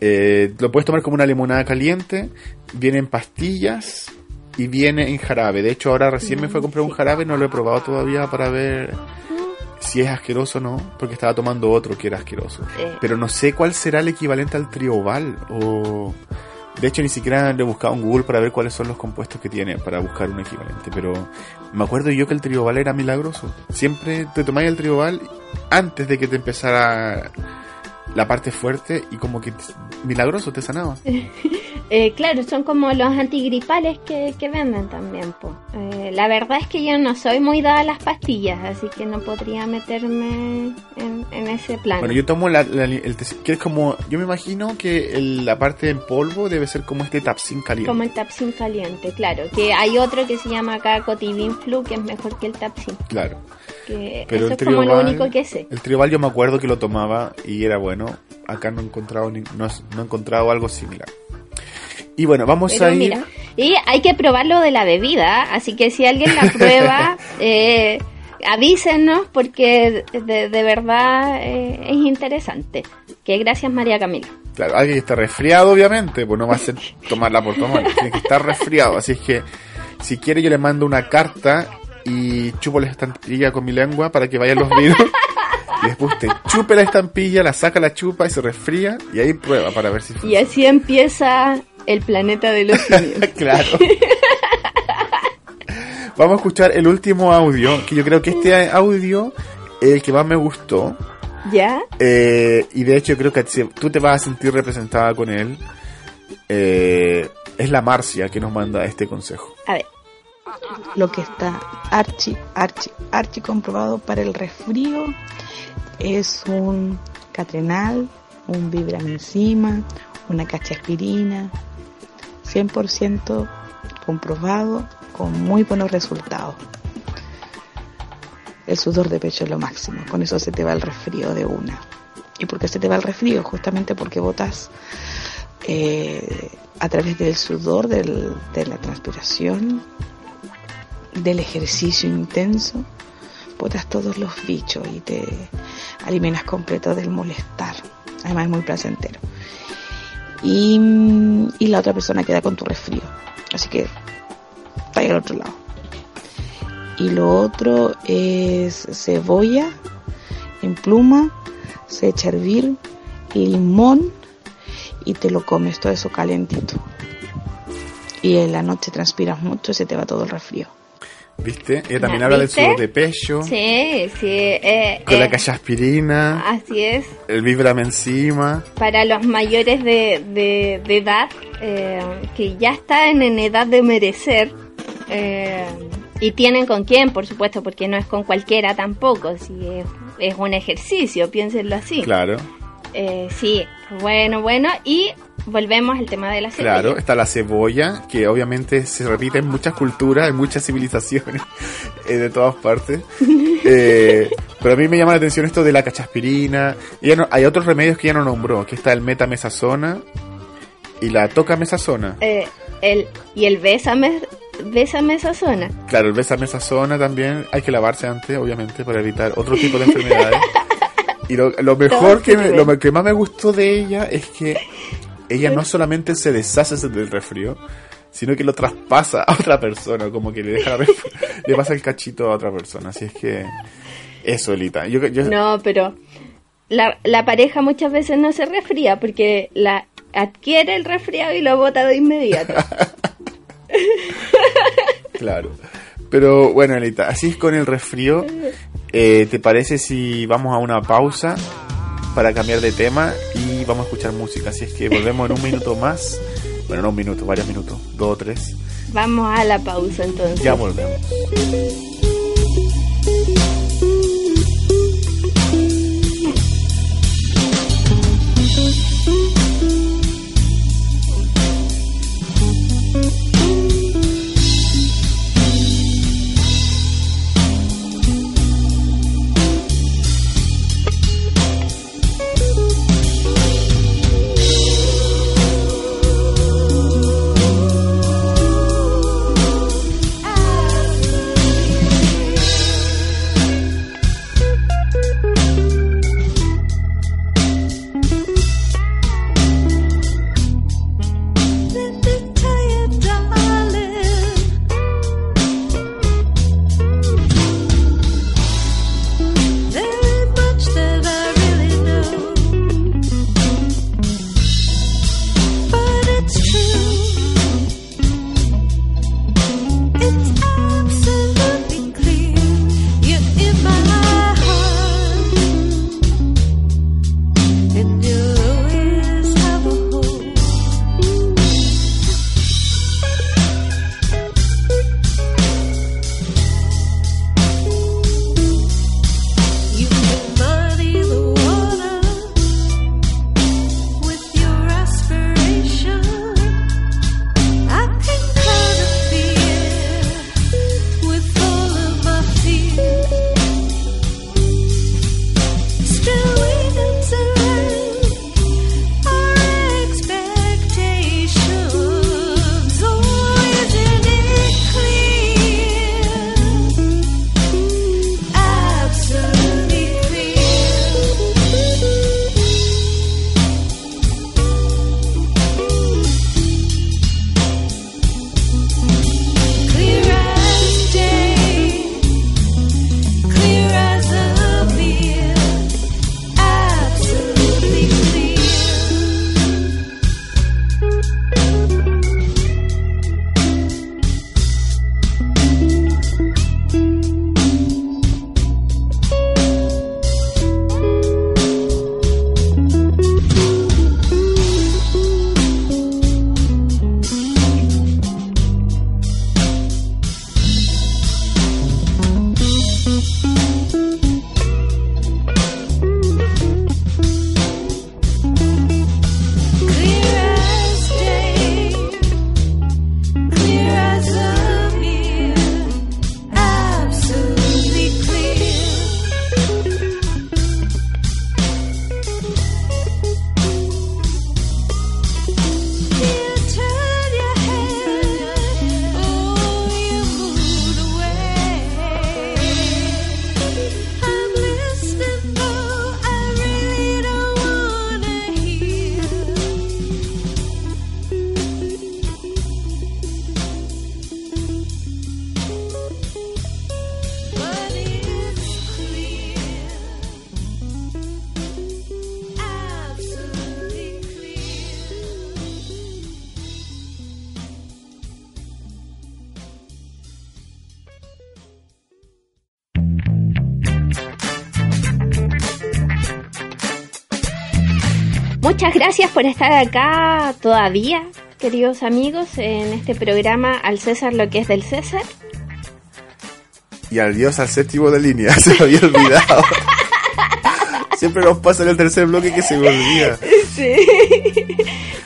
Eh, 0.00 0.52
lo 0.58 0.70
puedes 0.70 0.84
tomar 0.84 1.02
como 1.02 1.14
una 1.14 1.26
limonada 1.26 1.64
caliente. 1.64 2.28
Viene 2.74 2.98
en 2.98 3.06
pastillas 3.06 4.12
y 4.58 4.66
viene 4.68 5.08
en 5.08 5.16
jarabe. 5.18 5.62
De 5.62 5.70
hecho, 5.70 5.90
ahora 5.90 6.10
recién 6.10 6.40
me 6.40 6.48
fue 6.48 6.58
a 6.60 6.62
comprar 6.62 6.82
un 6.84 6.90
jarabe. 6.90 7.24
No 7.24 7.36
lo 7.36 7.46
he 7.46 7.48
probado 7.48 7.80
todavía 7.80 8.26
para 8.30 8.50
ver 8.50 8.92
si 9.84 10.00
es 10.00 10.08
asqueroso 10.08 10.58
o 10.58 10.60
no. 10.60 10.76
Porque 10.98 11.14
estaba 11.14 11.34
tomando 11.34 11.70
otro 11.70 11.96
que 11.96 12.08
era 12.08 12.18
asqueroso. 12.18 12.62
Eh. 12.78 12.96
Pero 13.00 13.16
no 13.16 13.28
sé 13.28 13.52
cuál 13.52 13.74
será 13.74 14.00
el 14.00 14.08
equivalente 14.08 14.56
al 14.56 14.70
trioval. 14.70 15.36
O... 15.50 16.14
De 16.80 16.88
hecho, 16.88 17.02
ni 17.02 17.08
siquiera 17.08 17.52
le 17.52 17.62
he 17.62 17.66
buscado 17.66 17.94
en 17.94 18.02
Google 18.02 18.24
para 18.24 18.40
ver 18.40 18.50
cuáles 18.50 18.74
son 18.74 18.88
los 18.88 18.96
compuestos 18.96 19.40
que 19.40 19.48
tiene 19.48 19.78
para 19.78 20.00
buscar 20.00 20.28
un 20.28 20.40
equivalente. 20.40 20.90
Pero 20.92 21.28
me 21.72 21.84
acuerdo 21.84 22.10
yo 22.10 22.26
que 22.26 22.34
el 22.34 22.40
trioval 22.40 22.78
era 22.78 22.92
milagroso. 22.92 23.54
Siempre 23.70 24.26
te 24.34 24.42
tomáis 24.42 24.68
el 24.68 24.76
trioval 24.76 25.20
antes 25.70 26.08
de 26.08 26.18
que 26.18 26.26
te 26.26 26.36
empezara 26.36 27.30
la 28.14 28.28
parte 28.28 28.50
fuerte 28.50 29.04
y 29.10 29.16
como 29.16 29.40
que 29.40 29.52
milagroso 30.04 30.52
te 30.52 30.62
sanaba. 30.62 30.96
Eh, 31.90 32.12
claro, 32.12 32.42
son 32.44 32.62
como 32.62 32.90
los 32.92 33.08
antigripales 33.08 33.98
que, 34.06 34.34
que 34.38 34.48
venden 34.48 34.88
también. 34.88 35.34
Eh, 35.74 36.10
la 36.14 36.28
verdad 36.28 36.58
es 36.60 36.66
que 36.66 36.82
yo 36.84 36.98
no 36.98 37.14
soy 37.14 37.40
muy 37.40 37.60
dada 37.60 37.80
a 37.80 37.84
las 37.84 38.02
pastillas, 38.02 38.58
así 38.64 38.88
que 38.88 39.04
no 39.04 39.20
podría 39.20 39.66
meterme 39.66 40.72
en, 40.96 41.26
en 41.30 41.46
ese 41.48 41.76
plan. 41.78 42.00
Bueno, 42.00 42.14
yo 42.14 42.24
tomo 42.24 42.48
la, 42.48 42.62
la- 42.62 42.84
el 42.84 43.16
que 43.44 43.52
es 43.52 43.58
como, 43.58 43.96
yo 44.08 44.18
me 44.18 44.24
imagino 44.24 44.76
que 44.78 45.12
el- 45.12 45.44
la 45.44 45.58
parte 45.58 45.90
en 45.90 45.98
polvo 46.00 46.48
debe 46.48 46.66
ser 46.66 46.84
como 46.84 47.04
este 47.04 47.20
tapsin 47.20 47.60
caliente. 47.60 47.88
Como 47.90 48.02
el 48.02 48.10
Tapsin 48.10 48.52
caliente, 48.52 49.12
claro. 49.12 49.44
Que 49.54 49.72
hay 49.74 49.98
otro 49.98 50.26
que 50.26 50.38
se 50.38 50.48
llama 50.48 50.74
acá 50.74 51.02
Cotivin 51.04 51.52
Flu, 51.58 51.82
que 51.82 51.94
es 51.94 52.02
mejor 52.02 52.38
que 52.38 52.46
el 52.46 52.52
Tapsin. 52.52 52.96
Claro. 53.08 53.36
Que 53.86 54.24
Pero 54.28 54.46
eso 54.46 54.54
el 54.54 54.58
es 54.60 54.64
como 54.64 54.82
lo 54.82 55.00
único 55.00 55.28
que 55.30 55.44
sé. 55.44 55.66
El 55.70 55.80
trioval 55.82 56.10
yo 56.10 56.18
me 56.18 56.26
acuerdo 56.26 56.58
que 56.58 56.66
lo 56.66 56.78
tomaba 56.78 57.34
y 57.44 57.64
era 57.64 57.76
bueno. 57.76 58.06
Acá 58.46 58.70
no 58.70 58.80
he 58.80 58.84
encontrado 58.84 59.30
ni- 59.30 59.42
no, 59.56 59.68
no 59.94 60.00
he 60.00 60.04
encontrado 60.04 60.50
algo 60.50 60.68
similar. 60.68 61.08
Y 62.16 62.24
bueno, 62.26 62.46
vamos 62.46 62.72
Pero 62.72 62.86
a 62.86 62.92
ir. 62.92 62.98
mira, 62.98 63.24
y 63.56 63.74
hay 63.86 64.00
que 64.00 64.14
probarlo 64.14 64.60
de 64.60 64.70
la 64.70 64.84
bebida, 64.84 65.42
así 65.42 65.74
que 65.76 65.90
si 65.90 66.06
alguien 66.06 66.34
la 66.34 66.42
prueba, 66.52 67.16
eh, 67.40 67.98
avísenos 68.46 69.22
porque 69.32 70.04
de, 70.12 70.48
de 70.48 70.62
verdad 70.62 71.38
eh, 71.42 71.80
es 71.88 71.96
interesante. 71.96 72.82
Que 73.24 73.38
gracias 73.38 73.72
María 73.72 73.98
Camila. 73.98 74.28
Claro, 74.54 74.76
alguien 74.76 74.94
que 74.96 75.00
está 75.00 75.14
resfriado, 75.16 75.72
obviamente, 75.72 76.26
pues 76.26 76.38
no 76.38 76.46
va 76.46 76.54
a 76.54 76.58
ser 76.58 76.76
tomarla 77.08 77.42
por 77.42 77.54
tomar, 77.56 77.82
tiene 77.94 78.10
que 78.10 78.18
estar 78.18 78.44
resfriado. 78.44 78.96
Así 78.98 79.12
es 79.12 79.18
que, 79.18 79.42
si 80.00 80.18
quiere, 80.18 80.42
yo 80.42 80.50
le 80.50 80.58
mando 80.58 80.86
una 80.86 81.08
carta 81.08 81.66
y 82.04 82.52
chupo 82.58 82.78
la 82.80 82.86
estampilla 82.88 83.50
con 83.50 83.64
mi 83.64 83.72
lengua 83.72 84.12
para 84.12 84.28
que 84.28 84.38
vayan 84.38 84.58
los 84.58 84.70
virus. 84.70 84.96
Y 85.82 85.88
después 85.88 86.14
usted 86.14 86.28
chupe 86.48 86.74
la 86.76 86.80
estampilla, 86.82 87.42
la 87.42 87.52
saca 87.52 87.78
la 87.78 87.92
chupa 87.92 88.26
y 88.26 88.30
se 88.30 88.40
resfría 88.40 88.96
y 89.12 89.20
ahí 89.20 89.34
prueba 89.34 89.70
para 89.70 89.90
ver 89.90 90.00
si 90.00 90.14
Y 90.14 90.16
funciona. 90.16 90.46
así 90.48 90.64
empieza 90.64 91.60
el 91.86 92.02
planeta 92.02 92.50
de 92.52 92.64
los 92.64 92.80
simios. 92.80 93.30
claro. 93.36 93.78
Vamos 96.16 96.34
a 96.34 96.36
escuchar 96.36 96.72
el 96.76 96.86
último 96.86 97.32
audio, 97.32 97.84
que 97.86 97.96
yo 97.96 98.04
creo 98.04 98.22
que 98.22 98.30
este 98.30 98.70
audio 98.70 99.32
es 99.80 99.90
el 99.90 100.02
que 100.02 100.12
más 100.12 100.24
me 100.24 100.36
gustó. 100.36 100.96
¿Ya? 101.52 101.82
Eh, 101.98 102.66
y 102.72 102.84
de 102.84 102.96
hecho 102.96 103.16
creo 103.16 103.32
que 103.32 103.42
tú 103.42 103.90
te 103.90 103.98
vas 103.98 104.22
a 104.22 104.24
sentir 104.24 104.52
representada 104.52 105.14
con 105.14 105.28
él. 105.28 105.58
Eh, 106.48 107.28
es 107.58 107.70
la 107.70 107.82
Marcia 107.82 108.28
que 108.28 108.40
nos 108.40 108.52
manda 108.52 108.84
este 108.84 109.06
consejo. 109.06 109.54
A 109.66 109.74
ver. 109.74 109.86
lo 110.94 111.10
que 111.10 111.20
está 111.22 111.60
archi, 111.90 112.36
archi, 112.54 112.90
archi 113.10 113.40
comprobado 113.40 113.98
para 113.98 114.22
el 114.22 114.34
resfrío 114.34 115.06
es 115.98 116.44
un 116.46 116.98
catrenal, 117.32 118.08
un 118.46 118.70
vibramicima, 118.70 119.82
una 120.28 120.46
cachaspirina, 120.46 121.50
100% 122.54 123.48
comprobado 124.06 124.88
con 125.12 125.32
muy 125.42 125.62
buenos 125.64 125.90
resultados. 125.90 126.54
El 128.66 128.78
sudor 128.78 129.08
de 129.08 129.20
pecho 129.20 129.44
es 129.44 129.50
lo 129.50 129.58
máximo, 129.58 130.02
con 130.10 130.22
eso 130.22 130.38
se 130.38 130.50
te 130.52 130.64
va 130.64 130.72
el 130.72 130.80
resfrío 130.80 131.34
de 131.34 131.44
una. 131.44 131.78
¿Y 132.38 132.46
por 132.46 132.58
qué 132.58 132.66
se 132.68 132.78
te 132.78 132.88
va 132.88 132.96
el 132.96 133.02
resfrío? 133.02 133.42
Justamente 133.42 133.94
porque 133.94 134.20
botas 134.20 134.70
eh, 135.66 136.50
a 136.80 136.88
través 136.88 137.18
del 137.18 137.36
sudor, 137.36 137.88
del- 137.88 138.34
de 138.54 138.66
la 138.66 138.76
transpiración, 138.78 139.82
del 141.14 141.38
ejercicio 141.38 142.08
intenso, 142.08 142.84
botas 143.58 143.86
todos 143.86 144.18
los 144.18 144.32
bichos 144.46 144.86
y 144.92 145.00
te 145.00 145.24
eliminas 146.06 146.44
completo 146.44 146.94
del 146.94 147.08
molestar. 147.10 147.76
Además 148.24 148.44
es 148.44 148.50
muy 148.50 148.62
placentero. 148.62 149.20
Y, 150.44 150.78
la 151.58 151.78
otra 151.78 151.94
persona 151.94 152.22
queda 152.22 152.42
con 152.42 152.54
tu 152.54 152.64
resfrío. 152.64 153.00
Así 153.52 153.68
que 153.68 153.86
vaya 154.94 155.10
al 155.10 155.16
otro 155.16 155.36
lado. 155.36 155.54
Y 156.98 157.08
lo 157.10 157.40
otro 157.40 157.92
es 158.04 158.86
cebolla 158.92 159.72
en 160.62 160.74
pluma, 160.74 161.30
se 161.86 162.08
echa 162.08 162.28
a 162.28 162.32
hervir 162.32 162.76
limón 163.34 164.12
y 165.04 165.14
te 165.14 165.30
lo 165.30 165.44
comes 165.44 165.80
todo 165.80 165.92
eso 165.92 166.10
calentito. 166.10 166.76
Y 168.22 168.36
en 168.36 168.52
la 168.52 168.62
noche 168.62 168.90
transpiras 168.90 169.42
mucho 169.42 169.72
y 169.72 169.74
se 169.74 169.86
te 169.86 169.96
va 169.96 170.06
todo 170.06 170.24
el 170.24 170.30
resfrío. 170.30 170.68
¿Viste? 171.44 171.82
Ella 171.88 172.00
también 172.00 172.22
habla 172.22 172.38
del 172.38 172.46
¿viste? 172.46 172.62
sudor 172.64 172.78
de 172.78 172.88
pecho, 172.88 173.42
Sí, 173.42 174.10
sí. 174.18 174.26
eh, 174.28 175.02
con 175.04 175.18
la 175.18 175.26
eh, 175.26 175.30
cachaspirina, 175.30 176.40
así 176.48 176.82
es. 176.82 177.04
el 177.28 177.42
vibram 177.42 177.78
encima. 177.80 178.64
Para 178.78 179.04
los 179.04 179.24
mayores 179.26 179.84
de, 179.84 180.24
de, 180.32 180.80
de 180.86 180.96
edad, 180.96 181.28
eh, 181.60 182.00
que 182.36 182.56
ya 182.56 182.72
están 182.72 183.20
en 183.22 183.38
edad 183.38 183.66
de 183.66 183.82
merecer, 183.82 184.50
y 186.20 186.32
tienen 186.32 186.64
con 186.66 186.84
quién, 186.84 187.10
por 187.10 187.26
supuesto, 187.26 187.62
porque 187.62 187.86
no 187.88 187.96
es 187.96 188.06
con 188.06 188.22
cualquiera 188.24 188.74
tampoco, 188.74 189.36
si 189.36 189.52
es, 189.68 189.86
es 190.18 190.34
un 190.38 190.54
ejercicio, 190.54 191.30
piénsenlo 191.30 191.76
así. 191.76 192.02
Claro, 192.02 192.36
Eh, 192.96 193.26
sí, 193.30 193.64
bueno, 194.00 194.42
bueno, 194.42 194.68
y 194.84 195.10
volvemos 195.46 195.98
al 195.98 196.06
tema 196.06 196.30
de 196.32 196.40
la 196.40 196.50
cebolla. 196.50 196.72
claro. 196.80 196.96
Está 196.98 197.14
la 197.14 197.26
cebolla, 197.26 198.02
que 198.08 198.26
obviamente 198.28 198.86
se 198.86 199.06
repite 199.06 199.38
en 199.38 199.48
muchas 199.48 199.74
culturas, 199.74 200.28
en 200.28 200.36
muchas 200.36 200.64
civilizaciones, 200.64 201.42
eh, 202.08 202.14
de 202.16 202.30
todas 202.30 202.54
partes. 202.56 203.00
Eh, 203.66 204.28
pero 204.60 204.74
a 204.74 204.76
mí 204.76 204.88
me 204.88 204.98
llama 204.98 205.12
la 205.12 205.16
atención 205.16 205.46
esto 205.46 205.64
de 205.64 205.72
la 205.72 205.82
cachaspirina. 205.82 206.76
Ella 207.00 207.16
no- 207.16 207.28
hay 207.30 207.46
otros 207.46 207.64
remedios 207.64 207.96
que 207.96 208.08
ella 208.08 208.18
no 208.18 208.24
nombró, 208.26 208.66
que 208.66 208.74
está 208.74 208.92
el 208.92 209.00
metamesazona 209.00 210.02
y 211.00 211.08
la 211.08 211.28
tocamesazona. 211.28 212.18
Eh, 212.20 212.46
el, 212.82 213.06
y 213.34 213.46
el 213.46 213.64
esa 213.64 215.32
zona. 215.34 215.70
Claro, 215.88 216.08
el 216.08 216.12
besamesazona 216.12 216.98
también 216.98 217.46
hay 217.52 217.62
que 217.62 217.72
lavarse 217.72 218.06
antes, 218.06 218.36
obviamente, 218.36 218.84
para 218.84 219.00
evitar 219.00 219.32
otro 219.36 219.56
tipo 219.56 219.78
de 219.78 219.84
enfermedades. 219.86 220.36
Y 221.28 221.36
lo, 221.36 221.50
lo 221.50 221.76
mejor 221.76 221.98
Todo 222.00 222.22
que, 222.22 222.36
me- 222.36 222.50
lo 222.50 222.78
que 222.78 222.90
más 222.90 223.04
me 223.04 223.12
gustó 223.12 223.52
de 223.52 223.80
ella 223.80 224.04
es 224.04 224.26
que 224.26 224.56
ella 225.28 225.50
no 225.50 225.64
solamente 225.64 226.14
se 226.14 226.32
deshace 226.32 226.88
del 226.88 227.10
resfrío, 227.10 227.56
sino 228.10 228.36
que 228.36 228.44
lo 228.44 228.52
traspasa 228.52 229.22
a 229.22 229.32
otra 229.32 229.58
persona, 229.58 230.10
como 230.10 230.32
que 230.32 230.42
le 230.42 230.52
deja 230.52 230.70
la 230.76 230.84
resf- 230.84 231.04
le 231.46 231.54
pasa 231.54 231.74
el 231.74 231.82
cachito 231.82 232.30
a 232.30 232.34
otra 232.34 232.52
persona. 232.52 232.90
Así 232.90 233.06
es 233.06 233.12
que 233.14 233.44
eso, 234.22 234.52
Elita. 234.52 234.86
Yo, 234.86 235.04
yo- 235.06 235.24
No, 235.24 235.58
pero 235.62 235.94
la, 236.68 236.98
la 237.04 237.24
pareja 237.24 237.62
muchas 237.62 237.90
veces 237.92 238.18
no 238.18 238.32
se 238.32 238.46
resfría 238.46 239.00
porque 239.00 239.50
la 239.54 239.86
adquiere 240.12 240.76
el 240.76 240.84
resfriado 240.84 241.34
y 241.34 241.40
lo 241.40 241.56
bota 241.56 241.86
de 241.86 241.96
inmediato. 241.96 242.54
Claro. 245.12 245.50
Pero 246.14 246.52
bueno, 246.52 246.76
Elita, 246.76 247.08
así 247.08 247.30
es 247.30 247.36
con 247.36 247.56
el 247.56 247.66
resfrío. 247.66 248.24
Eh, 248.92 249.26
¿Te 249.28 249.40
parece 249.40 249.78
si 249.78 250.26
vamos 250.26 250.54
a 250.54 250.58
una 250.58 250.80
pausa 250.80 251.34
para 252.14 252.32
cambiar 252.32 252.60
de 252.60 252.70
tema 252.70 253.12
y 253.34 253.64
vamos 253.64 253.80
a 253.80 253.88
escuchar 253.88 254.12
música? 254.12 254.50
Así 254.50 254.62
es 254.62 254.74
que 254.74 254.88
volvemos 254.88 255.28
en 255.28 255.36
un 255.36 255.42
minuto 255.42 255.74
más. 255.74 256.20
Bueno, 256.68 256.84
no 256.84 256.90
un 256.90 256.94
minuto, 256.94 257.26
varios 257.26 257.48
minutos, 257.48 257.80
dos 257.96 258.12
o 258.12 258.16
tres. 258.16 258.54
Vamos 258.92 259.28
a 259.36 259.42
la 259.42 259.58
pausa 259.58 260.04
entonces. 260.04 260.40
Ya 260.40 260.54
volvemos. 260.54 261.00
Por 479.24 479.30
estar 479.30 479.52
acá 479.52 480.34
todavía, 480.42 481.02
queridos 481.38 481.82
amigos, 481.82 482.36
en 482.36 482.74
este 482.74 482.94
programa 482.94 483.56
Al 483.56 483.78
César 483.78 484.12
lo 484.12 484.28
que 484.28 484.40
es 484.40 484.48
del 484.48 484.62
César. 484.62 485.00
Y 486.90 486.98
adiós 486.98 487.38
al 487.38 487.48
séptimo 487.48 487.90
de 487.90 488.00
línea, 488.00 488.34
se 488.38 488.50
me 488.50 488.58
había 488.60 488.80
olvidado. 488.80 489.42
Siempre 490.98 491.24
nos 491.24 491.38
pasa 491.38 491.62
en 491.62 491.70
el 491.70 491.76
tercer 491.78 492.04
bloque 492.04 492.34
que 492.34 492.42
se 492.42 492.58
me 492.58 492.68
olvida. 492.68 493.18
Sí. 493.54 493.74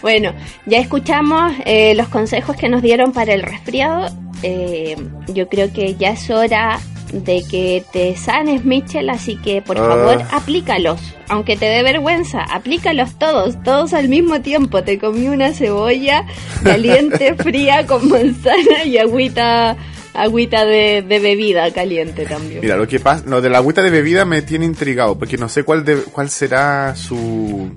Bueno, 0.02 0.32
ya 0.66 0.78
escuchamos 0.78 1.52
eh, 1.64 1.94
los 1.94 2.08
consejos 2.08 2.56
que 2.56 2.68
nos 2.68 2.82
dieron 2.82 3.12
para 3.12 3.34
el 3.34 3.42
resfriado. 3.42 4.12
Eh, 4.42 4.96
yo 5.28 5.48
creo 5.48 5.72
que 5.72 5.94
ya 5.94 6.10
es 6.10 6.28
hora 6.28 6.80
de 7.12 7.42
que 7.50 7.84
te 7.92 8.16
sanes, 8.16 8.64
Mitchell, 8.64 9.08
así 9.10 9.36
que 9.36 9.62
por 9.62 9.78
Ah. 9.78 9.86
favor 9.88 10.22
aplícalos. 10.32 11.00
Aunque 11.28 11.56
te 11.56 11.66
dé 11.66 11.82
vergüenza, 11.82 12.42
aplícalos 12.42 13.18
todos, 13.18 13.62
todos 13.62 13.92
al 13.94 14.08
mismo 14.08 14.40
tiempo. 14.40 14.82
Te 14.82 14.98
comí 14.98 15.28
una 15.28 15.52
cebolla 15.52 16.24
caliente, 16.64 17.34
fría, 17.38 17.86
con 17.86 18.08
manzana 18.08 18.84
y 18.84 18.96
agüita, 18.98 19.76
agüita 20.14 20.64
de, 20.64 21.02
de 21.06 21.18
bebida 21.20 21.70
caliente 21.72 22.24
también. 22.26 22.60
Mira, 22.62 22.76
lo 22.76 22.88
que 22.88 22.98
pasa, 22.98 23.24
lo 23.26 23.40
de 23.40 23.50
la 23.50 23.58
agüita 23.58 23.82
de 23.82 23.90
bebida 23.90 24.24
me 24.24 24.40
tiene 24.42 24.64
intrigado, 24.64 25.18
porque 25.18 25.36
no 25.36 25.48
sé 25.48 25.62
cuál 25.64 25.84
de, 25.84 25.96
cuál 25.96 26.30
será 26.30 26.94
su 26.96 27.70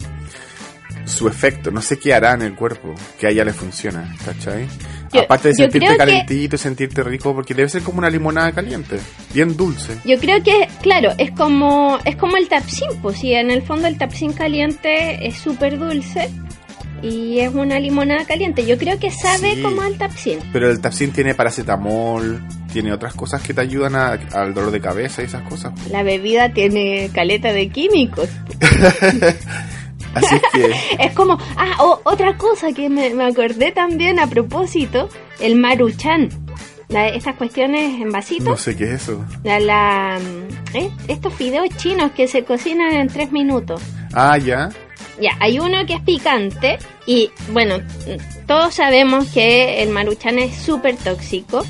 su 1.03 1.27
efecto, 1.27 1.71
no 1.71 1.81
sé 1.81 1.97
qué 1.99 2.13
hará 2.13 2.33
en 2.33 2.43
el 2.43 2.55
cuerpo, 2.55 2.93
que 3.19 3.27
a 3.27 3.31
ella 3.31 3.43
le 3.43 3.53
funciona, 3.53 4.15
¿cachai? 4.23 4.67
Yo- 5.13 5.21
Aparte 5.21 5.49
de 5.49 5.55
sentirte 5.55 5.87
que- 5.87 5.97
calentito 5.97 6.55
y 6.55 6.59
sentirte 6.59 7.03
rico, 7.03 7.33
porque 7.33 7.53
debe 7.53 7.67
ser 7.69 7.81
como 7.81 7.99
una 7.99 8.09
limonada 8.09 8.51
caliente, 8.51 8.97
bien 9.33 9.57
dulce. 9.57 9.97
Yo 10.05 10.17
creo 10.19 10.41
que, 10.41 10.67
claro, 10.81 11.11
es 11.17 11.31
como 11.31 11.99
es 12.05 12.15
como 12.15 12.37
el 12.37 12.47
tapsin, 12.47 12.89
pues 13.01 13.17
sí, 13.19 13.33
en 13.33 13.51
el 13.51 13.61
fondo 13.61 13.87
el 13.87 13.97
tapsin 13.97 14.33
caliente 14.33 15.27
es 15.27 15.35
súper 15.37 15.77
dulce 15.77 16.29
y 17.03 17.39
es 17.39 17.51
una 17.53 17.79
limonada 17.79 18.25
caliente. 18.25 18.65
Yo 18.65 18.77
creo 18.77 18.99
que 18.99 19.09
sabe 19.11 19.55
Sí. 19.55 19.61
como 19.63 19.81
al 19.81 19.97
tapsin. 19.97 20.37
Pero 20.53 20.69
el 20.69 20.79
Tapsin 20.79 21.11
tiene 21.11 21.33
paracetamol, 21.33 22.43
tiene 22.71 22.93
otras 22.93 23.13
cosas 23.15 23.41
que 23.41 23.53
te 23.55 23.61
ayudan 23.61 23.95
a- 23.95 24.19
al 24.33 24.53
dolor 24.53 24.69
de 24.71 24.79
cabeza 24.81 25.23
y 25.23 25.25
esas 25.25 25.41
cosas. 25.49 25.73
La 25.89 26.03
bebida 26.03 26.53
tiene 26.53 27.09
caleta 27.13 27.51
de 27.53 27.69
químicos. 27.69 28.29
Así 30.15 30.35
es 30.35 30.41
que, 30.53 30.75
Es 31.03 31.13
como, 31.13 31.37
ah, 31.57 31.75
o- 31.79 32.01
otra 32.03 32.37
cosa 32.37 32.71
que 32.73 32.89
me, 32.89 33.09
me 33.11 33.25
acordé 33.25 33.71
también 33.71 34.19
a 34.19 34.27
propósito, 34.27 35.09
el 35.39 35.55
maruchan. 35.55 36.29
La- 36.89 37.07
estas 37.07 37.35
cuestiones 37.35 38.01
en 38.01 38.11
vasito. 38.11 38.43
no 38.49 38.57
sé 38.57 38.75
qué 38.75 38.83
es 38.93 39.03
eso. 39.03 39.23
La, 39.43 39.59
la, 39.61 40.19
mm, 40.19 40.75
¿eh? 40.77 40.91
Estos 41.07 41.33
fideos 41.33 41.69
chinos 41.77 42.11
que 42.11 42.27
se 42.27 42.43
cocinan 42.43 42.91
en 42.91 43.07
tres 43.07 43.31
minutos. 43.31 43.81
Ah, 44.13 44.37
ya. 44.37 44.69
Ya, 45.21 45.31
hay 45.39 45.59
uno 45.59 45.85
que 45.85 45.93
es 45.93 46.01
picante 46.01 46.79
y 47.05 47.29
bueno, 47.53 47.75
todos 48.47 48.73
sabemos 48.73 49.27
que 49.29 49.81
el 49.83 49.89
maruchan 49.89 50.39
es 50.39 50.55
súper 50.57 50.97
tóxico 50.97 51.63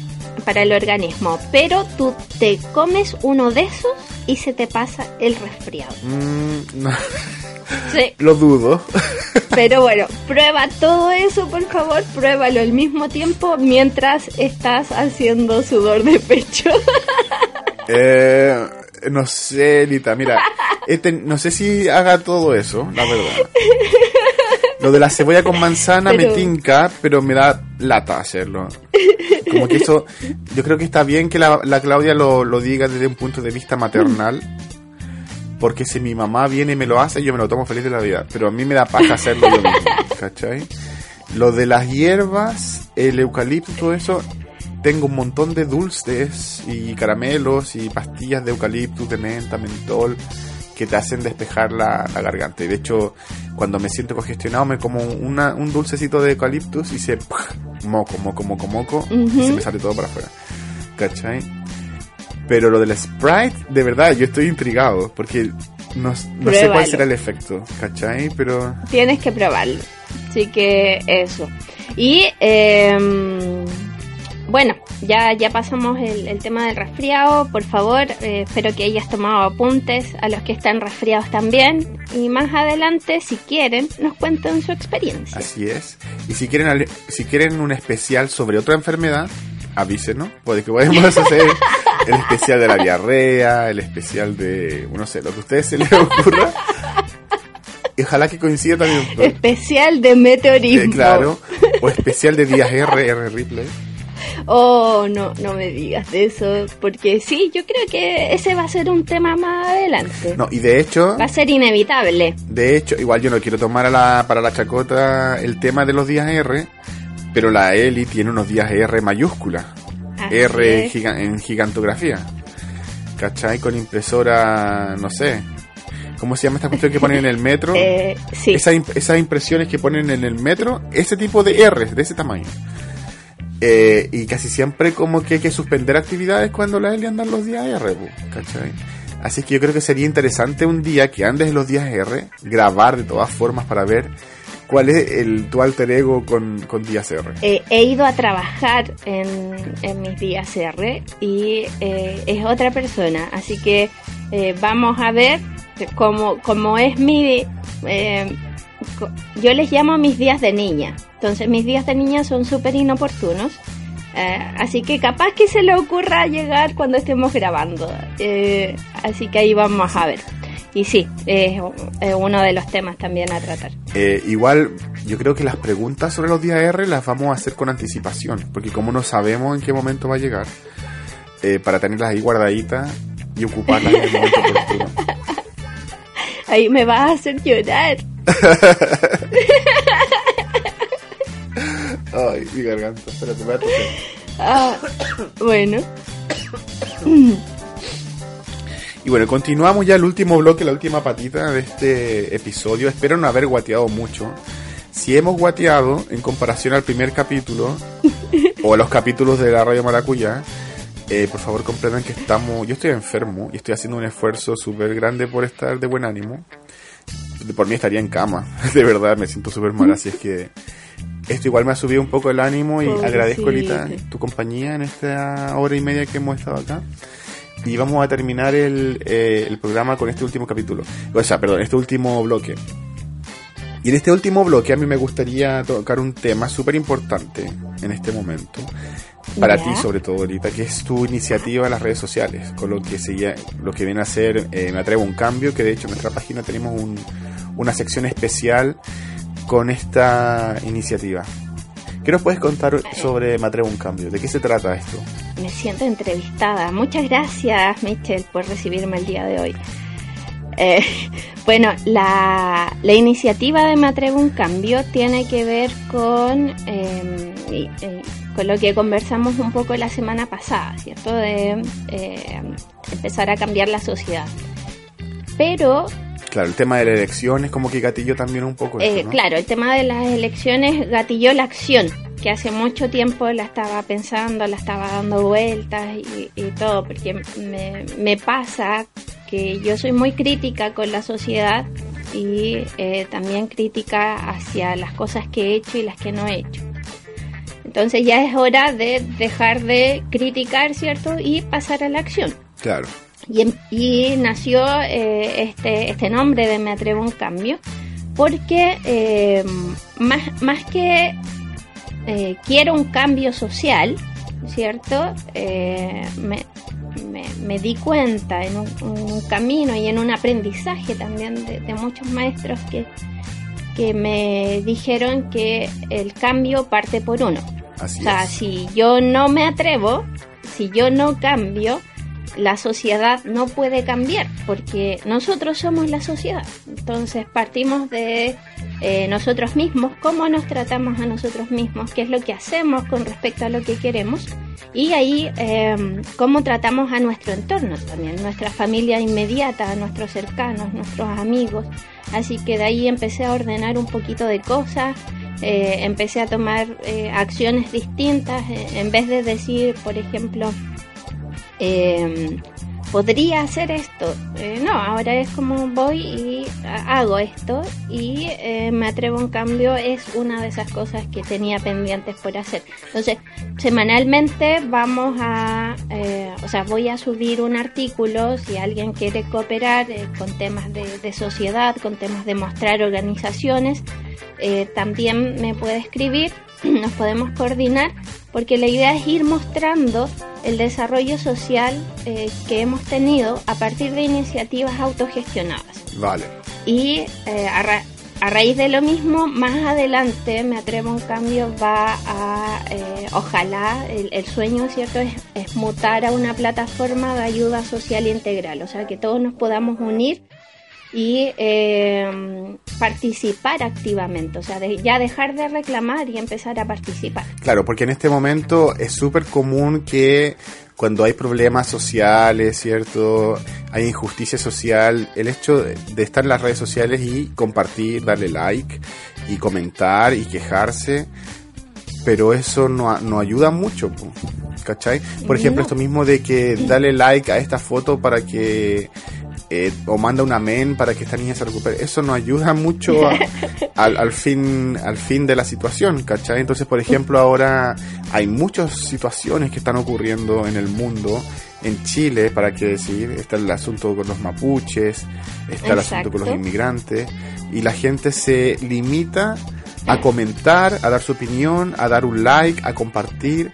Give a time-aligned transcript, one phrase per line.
[0.45, 3.91] para el organismo, pero tú te comes uno de esos
[4.27, 5.93] y se te pasa el resfriado.
[6.03, 6.91] Mm, no,
[7.93, 8.81] Sí, lo dudo.
[9.55, 16.03] pero bueno, prueba todo eso, por favor, pruébalo al mismo tiempo mientras estás haciendo sudor
[16.03, 16.69] de pecho.
[17.93, 18.55] Eh,
[19.09, 20.39] no sé, Lita, mira,
[20.87, 23.49] este, no sé si haga todo eso, la verdad.
[24.79, 28.67] Lo de la cebolla con manzana Pero- me tinca, pero me da lata hacerlo.
[29.51, 30.05] Como que eso,
[30.55, 33.41] yo creo que está bien que la, la Claudia lo, lo diga desde un punto
[33.41, 34.41] de vista maternal.
[35.59, 37.91] Porque si mi mamá viene y me lo hace, yo me lo tomo feliz de
[37.91, 38.25] la vida.
[38.31, 39.89] Pero a mí me da paja hacerlo yo mismo,
[40.19, 40.65] ¿cachai?
[41.35, 44.23] Lo de las hierbas, el eucalipto, todo eso,
[44.81, 50.17] tengo un montón de dulces y caramelos y pastillas de eucaliptus, de menta, mentol,
[50.75, 52.63] que te hacen despejar la, la garganta.
[52.63, 53.13] Y de hecho,
[53.55, 57.19] cuando me siento congestionado, me como una, un dulcecito de eucaliptus y se...
[57.83, 60.27] moco, moco, moco, moco, y se me sale todo para afuera.
[60.95, 61.41] ¿Cachai?
[62.47, 65.51] Pero lo del Sprite, de verdad, yo estoy intrigado, porque
[65.95, 68.29] no, no sé cuál será el efecto, ¿cachai?
[68.35, 68.75] Pero...
[68.89, 69.79] Tienes que probarlo.
[70.29, 71.47] Así que eso.
[71.95, 73.65] Y em,
[74.49, 77.47] bueno, ya, ya pasamos el, el tema del resfriado.
[77.51, 81.97] Por favor, eh, espero que hayas tomado apuntes a los que están resfriados también.
[82.13, 85.37] Y más adelante, si quieren, nos cuenten su experiencia.
[85.37, 85.97] Así es.
[86.27, 89.29] Y si quieren si quieren un especial sobre otra enfermedad,
[89.75, 91.43] avísenos, porque podemos hacer
[92.07, 95.77] el especial de la diarrea, el especial de, no sé, lo que a ustedes se
[95.77, 96.51] les ocurra.
[97.97, 99.07] Y ojalá que coincida también.
[99.15, 100.83] pues, Especial de meteorismo.
[100.83, 101.39] eh, claro.
[101.81, 103.65] O especial de días R, R Ripley.
[104.45, 106.65] Oh, no, no me digas de eso.
[106.79, 110.35] Porque sí, yo creo que ese va a ser un tema más adelante.
[110.37, 112.35] No, y de hecho, Va a ser inevitable.
[112.47, 115.93] de hecho, igual yo no quiero tomar a la, para la chacota el tema de
[115.93, 116.67] los días R,
[117.33, 119.73] pero la Eli tiene unos días R mayúscula.
[120.17, 122.19] Así R giga- en gigantografía.
[123.17, 123.59] ¿Cachai?
[123.59, 125.41] Con impresora, no sé.
[126.19, 127.73] ¿Cómo se llama esta cuestión que ponen en el metro?
[127.75, 128.53] Eh, sí.
[128.53, 132.13] Esa imp- esas impresiones que ponen en el metro, ese tipo de R, de ese
[132.13, 132.45] tamaño.
[133.61, 137.45] Eh, y casi siempre como que hay que suspender actividades cuando la Eli andan los
[137.45, 137.95] días R,
[138.33, 138.71] ¿cachai?
[139.21, 142.97] Así que yo creo que sería interesante un día que andes los días R, grabar
[142.97, 144.09] de todas formas para ver
[144.65, 147.33] cuál es el tu alter ego con, con días R.
[147.43, 149.53] Eh, he ido a trabajar en,
[149.83, 153.91] en mis días R y eh, es otra persona, así que
[154.31, 155.39] eh, vamos a ver
[155.93, 157.45] cómo, cómo es mi...
[157.85, 158.35] eh,
[159.39, 163.51] yo les llamo mis días de niña, entonces mis días de niña son súper inoportunos,
[164.15, 169.37] eh, así que capaz que se le ocurra llegar cuando estemos grabando, eh, así que
[169.37, 170.19] ahí vamos a ver.
[170.73, 171.61] Y sí, es
[171.99, 173.71] es uno de los temas también a tratar.
[173.93, 174.71] Eh, igual,
[175.05, 178.49] yo creo que las preguntas sobre los días R las vamos a hacer con anticipación,
[178.51, 180.47] porque como no sabemos en qué momento va a llegar,
[181.43, 182.91] eh, para tenerlas ahí guardaditas
[183.35, 184.37] y ocuparlas en el momento.
[186.47, 187.97] Ahí me vas a hacer llorar.
[192.13, 193.61] Ay, mi garganta, espérate, toser.
[194.39, 194.77] Ah,
[195.39, 195.77] bueno.
[199.03, 202.89] Y bueno, continuamos ya el último bloque, la última patita de este episodio.
[202.89, 204.31] Espero no haber guateado mucho.
[204.91, 207.77] Si hemos guateado en comparación al primer capítulo
[208.63, 210.43] o a los capítulos de la Radio Maracuyá,
[211.09, 214.93] eh, por favor comprendan que estamos, yo estoy enfermo y estoy haciendo un esfuerzo súper
[214.95, 216.45] grande por estar de buen ánimo.
[217.55, 220.49] Por mí estaría en cama, de verdad, me siento súper mal, así es que
[221.27, 223.07] esto igual me ha subido un poco el ánimo y Pobrecito.
[223.07, 226.81] agradezco, Lita, tu compañía en esta hora y media que hemos estado acá.
[227.63, 230.81] Y vamos a terminar el, eh, el programa con este último capítulo.
[231.13, 232.55] O sea, perdón, este último bloque.
[233.83, 237.91] Y en este último bloque a mí me gustaría tocar un tema súper importante en
[237.91, 238.61] este momento.
[239.39, 242.51] Para ti sobre todo, ahorita, que es tu iniciativa en las redes sociales.
[242.55, 245.53] Con lo que, se, lo que viene a ser eh, Me Atrevo a un Cambio,
[245.53, 246.99] que de hecho en nuestra página tenemos un-
[247.57, 248.77] una sección especial
[249.51, 251.23] con esta iniciativa.
[252.05, 254.09] ¿Qué nos puedes contar sobre Me Atrevo un Cambio?
[254.09, 254.97] ¿De qué se trata esto?
[255.41, 256.71] Me siento entrevistada.
[256.71, 259.55] Muchas gracias, Michelle, por recibirme el día de hoy.
[260.55, 260.79] Eh,
[261.45, 267.69] bueno, la, la iniciativa de Me Atrevo un Cambio tiene que ver con, eh, y-
[267.85, 268.01] eh,
[268.37, 271.13] con lo que conversamos un poco la semana pasada, ¿cierto?
[271.13, 272.41] De eh,
[272.89, 274.27] empezar a cambiar la sociedad.
[275.37, 275.87] Pero
[276.31, 279.05] Claro, el tema de la elección es como que gatilló también un poco eh.
[279.09, 281.89] Claro, el tema de las elecciones gatilló la acción,
[282.23, 287.21] que hace mucho tiempo la estaba pensando, la estaba dando vueltas y, y todo, porque
[287.37, 288.85] me, me pasa
[289.29, 291.65] que yo soy muy crítica con la sociedad
[292.13, 296.39] y eh, también crítica hacia las cosas que he hecho y las que no he
[296.39, 296.61] hecho.
[297.65, 301.15] Entonces ya es hora de dejar de criticar, ¿cierto?
[301.19, 302.33] Y pasar a la acción.
[302.61, 302.87] Claro.
[303.31, 307.59] Y, em- y nació eh, este, este nombre de Me Atrevo a un Cambio,
[308.15, 309.43] porque eh,
[309.97, 311.15] más, más que
[312.07, 313.95] eh, quiero un cambio social,
[314.47, 315.13] ¿cierto?
[315.33, 316.43] Eh, me,
[317.09, 321.73] me- me di cuenta en un, un camino y en un aprendizaje también de, de
[321.73, 322.85] muchos maestros que,
[323.77, 327.39] que me dijeron que el cambio parte por uno.
[327.79, 328.29] Así O sea, es.
[328.29, 330.03] si yo no me atrevo,
[330.55, 331.79] si yo no cambio,
[332.37, 336.45] la sociedad no puede cambiar, porque nosotros somos la sociedad.
[336.67, 338.35] Entonces partimos de
[338.81, 343.05] eh, nosotros mismos, cómo nos tratamos a nosotros mismos, qué es lo que hacemos con
[343.05, 344.27] respecto a lo que queremos,
[344.73, 351.07] y ahí eh, cómo tratamos a nuestro entorno también, nuestra familia inmediata, nuestros cercanos, nuestros
[351.19, 351.65] amigos.
[352.13, 354.95] Así que de ahí empecé a ordenar un poquito de cosas,
[355.41, 356.67] eh, empecé a tomar
[357.13, 360.51] acciones distintas, en vez de decir, por ejemplo,
[361.61, 362.41] eh,
[362.91, 364.13] podría hacer esto.
[364.37, 369.29] Eh, no, ahora es como voy y ha- hago esto y eh, me atrevo en
[369.29, 372.63] cambio es una de esas cosas que tenía pendientes por hacer.
[372.87, 373.17] Entonces,
[373.57, 379.87] semanalmente vamos a, eh, o sea, voy a subir un artículo si alguien quiere cooperar
[380.17, 383.83] con temas de, sociedad, con temas de mostrar organizaciones.
[384.75, 386.31] también me puede escribir,
[386.63, 387.91] nos podemos coordinar,
[388.31, 390.09] porque la idea es ir mostrando
[390.43, 395.95] el desarrollo social eh, que hemos tenido a partir de iniciativas autogestionadas.
[395.97, 396.25] Vale.
[396.65, 397.83] Y eh, a, ra-
[398.21, 403.07] a raíz de lo mismo, más adelante, me atrevo a un cambio, va a, eh,
[403.13, 408.61] ojalá, el, el sueño, ¿cierto?, es, es mutar a una plataforma de ayuda social integral,
[408.61, 410.21] o sea, que todos nos podamos unir
[410.93, 417.25] y eh, participar activamente, o sea, de- ya dejar de reclamar y empezar a participar.
[417.41, 420.35] Claro, porque en este momento es súper común que
[420.75, 423.37] cuando hay problemas sociales, ¿cierto?
[423.71, 428.79] Hay injusticia social, el hecho de estar en las redes sociales y compartir, darle like
[429.29, 431.05] y comentar y quejarse,
[432.03, 433.91] pero eso no, no ayuda mucho,
[434.63, 434.99] ¿cachai?
[435.27, 435.65] Por ejemplo, No.
[435.67, 438.89] esto mismo de que dale like a esta foto para que
[439.53, 441.83] eh, o manda un amén para que esta niña se recupere.
[441.83, 443.19] Eso no ayuda mucho a-
[443.75, 446.39] al, al fin al fin de la situación, ¿cachai?
[446.39, 447.75] Entonces, por ejemplo, ahora
[448.13, 451.21] hay muchas situaciones que están ocurriendo en el mundo.
[451.63, 455.03] En Chile, para qué decir, está el asunto con los mapuches,
[455.51, 457.07] está el asunto con los inmigrantes,
[457.51, 459.35] y la gente se limita
[459.85, 463.51] a comentar, a dar su opinión, a dar un like, a compartir,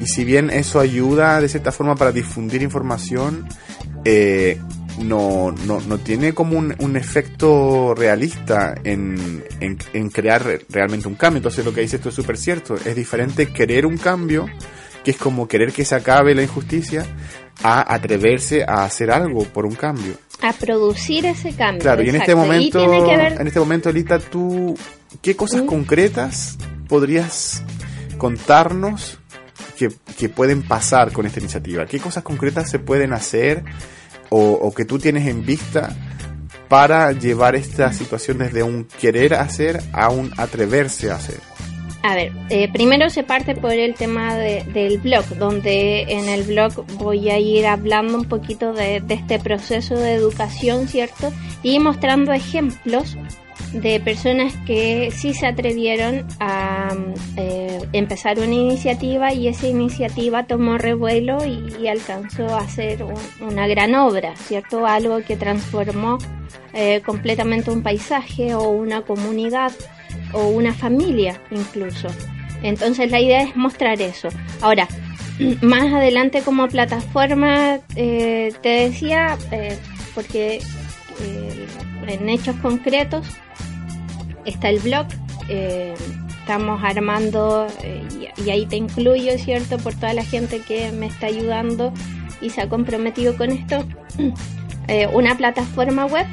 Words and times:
y 0.00 0.06
si 0.06 0.24
bien 0.24 0.50
eso 0.50 0.80
ayuda 0.80 1.40
de 1.40 1.48
cierta 1.48 1.70
forma 1.70 1.94
para 1.94 2.10
difundir 2.10 2.60
información, 2.62 3.46
eh, 4.04 4.58
no, 4.98 5.52
no, 5.66 5.80
no 5.80 5.98
tiene 5.98 6.32
como 6.34 6.58
un, 6.58 6.74
un 6.78 6.96
efecto 6.96 7.94
realista 7.96 8.74
en, 8.84 9.44
en, 9.60 9.78
en 9.92 10.08
crear 10.10 10.44
re- 10.44 10.64
realmente 10.68 11.08
un 11.08 11.14
cambio. 11.16 11.38
Entonces 11.38 11.64
lo 11.64 11.72
que 11.74 11.80
dice 11.80 11.96
esto 11.96 12.08
es 12.10 12.14
súper 12.14 12.36
cierto. 12.38 12.74
Es 12.76 12.94
diferente 12.94 13.48
querer 13.52 13.86
un 13.86 13.96
cambio, 13.98 14.46
que 15.04 15.10
es 15.12 15.16
como 15.16 15.48
querer 15.48 15.72
que 15.72 15.84
se 15.84 15.94
acabe 15.94 16.34
la 16.34 16.42
injusticia, 16.42 17.04
a 17.62 17.94
atreverse 17.94 18.64
a 18.64 18.84
hacer 18.84 19.10
algo 19.10 19.44
por 19.44 19.64
un 19.66 19.74
cambio. 19.74 20.14
A 20.42 20.52
producir 20.52 21.24
ese 21.26 21.52
cambio. 21.52 21.82
Claro, 21.82 22.02
y 22.02 22.08
en 22.10 22.16
este 22.16 22.34
momento, 22.34 22.92
en 22.92 23.46
este 23.46 23.60
momento, 23.60 23.88
Elita, 23.90 24.18
tú, 24.18 24.76
¿qué 25.22 25.34
cosas 25.36 25.62
Mm. 25.62 25.66
concretas 25.66 26.58
podrías 26.88 27.62
contarnos 28.18 29.18
que, 29.78 29.88
que 30.18 30.28
pueden 30.28 30.62
pasar 30.62 31.12
con 31.12 31.26
esta 31.26 31.40
iniciativa? 31.40 31.86
¿Qué 31.86 31.98
cosas 32.00 32.22
concretas 32.24 32.70
se 32.70 32.78
pueden 32.78 33.12
hacer 33.12 33.64
o, 34.36 34.72
que 34.74 34.84
tú 34.84 34.98
tienes 34.98 35.26
en 35.28 35.44
vista 35.44 35.94
para 36.68 37.12
llevar 37.12 37.54
esta 37.54 37.92
situación 37.92 38.38
desde 38.38 38.62
un 38.62 38.86
querer 39.00 39.34
hacer 39.34 39.80
a 39.92 40.08
un 40.10 40.32
atreverse 40.36 41.10
a 41.10 41.16
hacer? 41.16 41.38
A 42.02 42.14
ver, 42.14 42.32
eh, 42.50 42.70
primero 42.70 43.08
se 43.08 43.22
parte 43.22 43.54
por 43.54 43.72
el 43.72 43.94
tema 43.94 44.34
de- 44.36 44.62
del 44.74 44.98
blog, 44.98 45.24
donde 45.38 46.02
en 46.02 46.28
el 46.28 46.42
blog 46.42 46.84
voy 46.98 47.30
a 47.30 47.38
ir 47.38 47.64
hablando 47.66 48.18
un 48.18 48.26
poquito 48.26 48.72
de, 48.74 49.00
de 49.00 49.14
este 49.14 49.38
proceso 49.38 49.94
de 49.94 50.12
educación, 50.12 50.86
¿cierto? 50.86 51.32
Y 51.62 51.78
mostrando 51.78 52.32
ejemplos 52.32 53.16
de 53.72 53.98
personas 54.00 54.54
que 54.66 55.10
sí 55.10 55.34
se 55.34 55.46
atrevieron 55.46 56.24
a 56.40 56.94
eh, 57.36 57.80
empezar 57.92 58.38
una 58.38 58.54
iniciativa 58.54 59.32
y 59.32 59.48
esa 59.48 59.66
iniciativa 59.66 60.44
tomó 60.44 60.78
revuelo 60.78 61.38
y, 61.44 61.86
alcanzó 61.88 62.46
a 62.56 62.66
un- 63.02 63.48
una 63.48 63.66
gran 63.66 63.94
obra, 63.94 64.34
¿cierto? 64.36 64.86
Algo 64.86 65.20
que 65.22 65.36
transformó 65.36 66.18
eh, 66.72 67.02
completamente 67.04 67.70
un 67.70 67.82
paisaje 67.82 68.54
o 68.54 68.68
una 68.70 69.02
comunidad 69.02 69.72
o 70.32 70.48
una 70.48 70.72
familia 70.72 71.40
incluso. 71.50 72.08
Entonces 72.62 73.10
la 73.10 73.20
idea 73.20 73.42
es 73.42 73.56
mostrar 73.56 74.00
eso. 74.00 74.28
Ahora, 74.60 74.88
más 75.62 75.92
adelante 75.92 76.42
como 76.42 76.66
plataforma, 76.68 77.78
eh, 77.96 78.52
te 78.62 78.68
decía, 78.88 79.36
eh, 79.50 79.76
porque 80.14 80.60
en 82.08 82.28
hechos 82.28 82.56
concretos 82.56 83.26
está 84.44 84.68
el 84.68 84.80
blog, 84.80 85.06
eh, 85.48 85.94
estamos 86.40 86.82
armando, 86.82 87.66
eh, 87.82 88.02
y, 88.38 88.42
y 88.42 88.50
ahí 88.50 88.66
te 88.66 88.76
incluyo, 88.76 89.38
¿cierto? 89.38 89.78
Por 89.78 89.94
toda 89.94 90.14
la 90.14 90.24
gente 90.24 90.60
que 90.60 90.92
me 90.92 91.06
está 91.06 91.26
ayudando 91.26 91.92
y 92.40 92.50
se 92.50 92.60
ha 92.60 92.68
comprometido 92.68 93.36
con 93.36 93.50
esto, 93.50 93.84
eh, 94.88 95.06
una 95.08 95.36
plataforma 95.36 96.06
web 96.06 96.26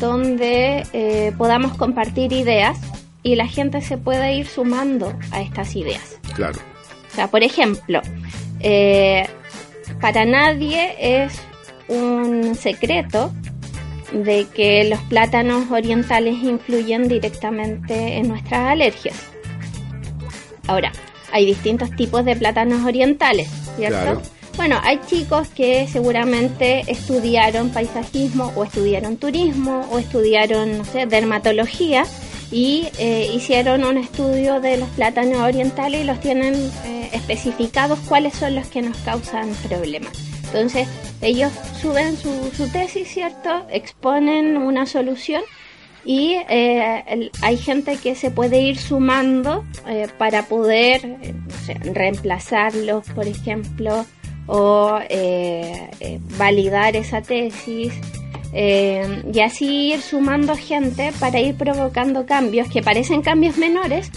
donde 0.00 1.32
podamos 1.38 1.74
compartir 1.78 2.32
ideas 2.34 2.78
y 3.22 3.36
la 3.36 3.46
gente 3.46 3.80
se 3.80 3.96
pueda 3.96 4.30
ir 4.30 4.46
sumando 4.46 5.18
a 5.30 5.40
estas 5.40 5.74
ideas. 5.76 6.18
Claro. 6.34 6.58
O 7.10 7.14
sea, 7.14 7.28
por 7.28 7.42
ejemplo, 7.42 8.02
para 9.98 10.26
nadie 10.26 11.24
es 11.24 11.40
un 11.88 12.54
secreto 12.54 13.32
de 14.12 14.46
que 14.54 14.84
los 14.84 15.00
plátanos 15.02 15.70
orientales 15.70 16.34
influyen 16.42 17.08
directamente 17.08 18.16
en 18.16 18.28
nuestras 18.28 18.72
alergias. 18.72 19.16
Ahora, 20.66 20.92
hay 21.32 21.46
distintos 21.46 21.90
tipos 21.96 22.24
de 22.24 22.36
plátanos 22.36 22.84
orientales, 22.84 23.48
¿cierto? 23.76 24.00
Claro. 24.00 24.22
Bueno, 24.56 24.80
hay 24.82 24.98
chicos 25.06 25.48
que 25.48 25.86
seguramente 25.86 26.82
estudiaron 26.88 27.70
paisajismo 27.70 28.52
o 28.56 28.64
estudiaron 28.64 29.16
turismo 29.16 29.86
o 29.92 30.00
estudiaron, 30.00 30.78
no 30.78 30.84
sé, 30.84 31.06
dermatología 31.06 32.04
y 32.50 32.88
eh, 32.98 33.30
hicieron 33.32 33.84
un 33.84 33.98
estudio 33.98 34.60
de 34.60 34.78
los 34.78 34.88
plátanos 34.90 35.42
orientales 35.42 36.00
y 36.00 36.04
los 36.04 36.18
tienen 36.18 36.54
eh, 36.84 37.10
especificados 37.12 38.00
cuáles 38.08 38.34
son 38.34 38.56
los 38.56 38.66
que 38.66 38.82
nos 38.82 38.96
causan 38.98 39.50
problemas. 39.68 40.12
Entonces, 40.52 40.88
ellos 41.20 41.52
suben 41.80 42.16
su, 42.16 42.50
su 42.56 42.70
tesis, 42.70 43.08
¿cierto? 43.08 43.66
Exponen 43.70 44.56
una 44.56 44.86
solución 44.86 45.42
y 46.04 46.36
eh, 46.48 47.30
hay 47.42 47.56
gente 47.58 47.96
que 47.96 48.14
se 48.14 48.30
puede 48.30 48.60
ir 48.60 48.78
sumando 48.78 49.64
eh, 49.86 50.08
para 50.16 50.44
poder 50.44 51.04
eh, 51.04 51.34
reemplazarlos, 51.92 53.06
por 53.10 53.26
ejemplo, 53.26 54.06
o 54.46 54.98
eh, 55.10 55.90
eh, 56.00 56.18
validar 56.38 56.96
esa 56.96 57.20
tesis. 57.20 57.92
y 58.54 59.40
así 59.40 59.92
ir 59.92 60.00
sumando 60.00 60.56
gente 60.56 61.12
para 61.20 61.38
ir 61.38 61.54
provocando 61.56 62.24
cambios 62.24 62.68
que 62.70 62.82
parecen 62.82 63.20
cambios 63.20 63.58
menores, 63.58 64.10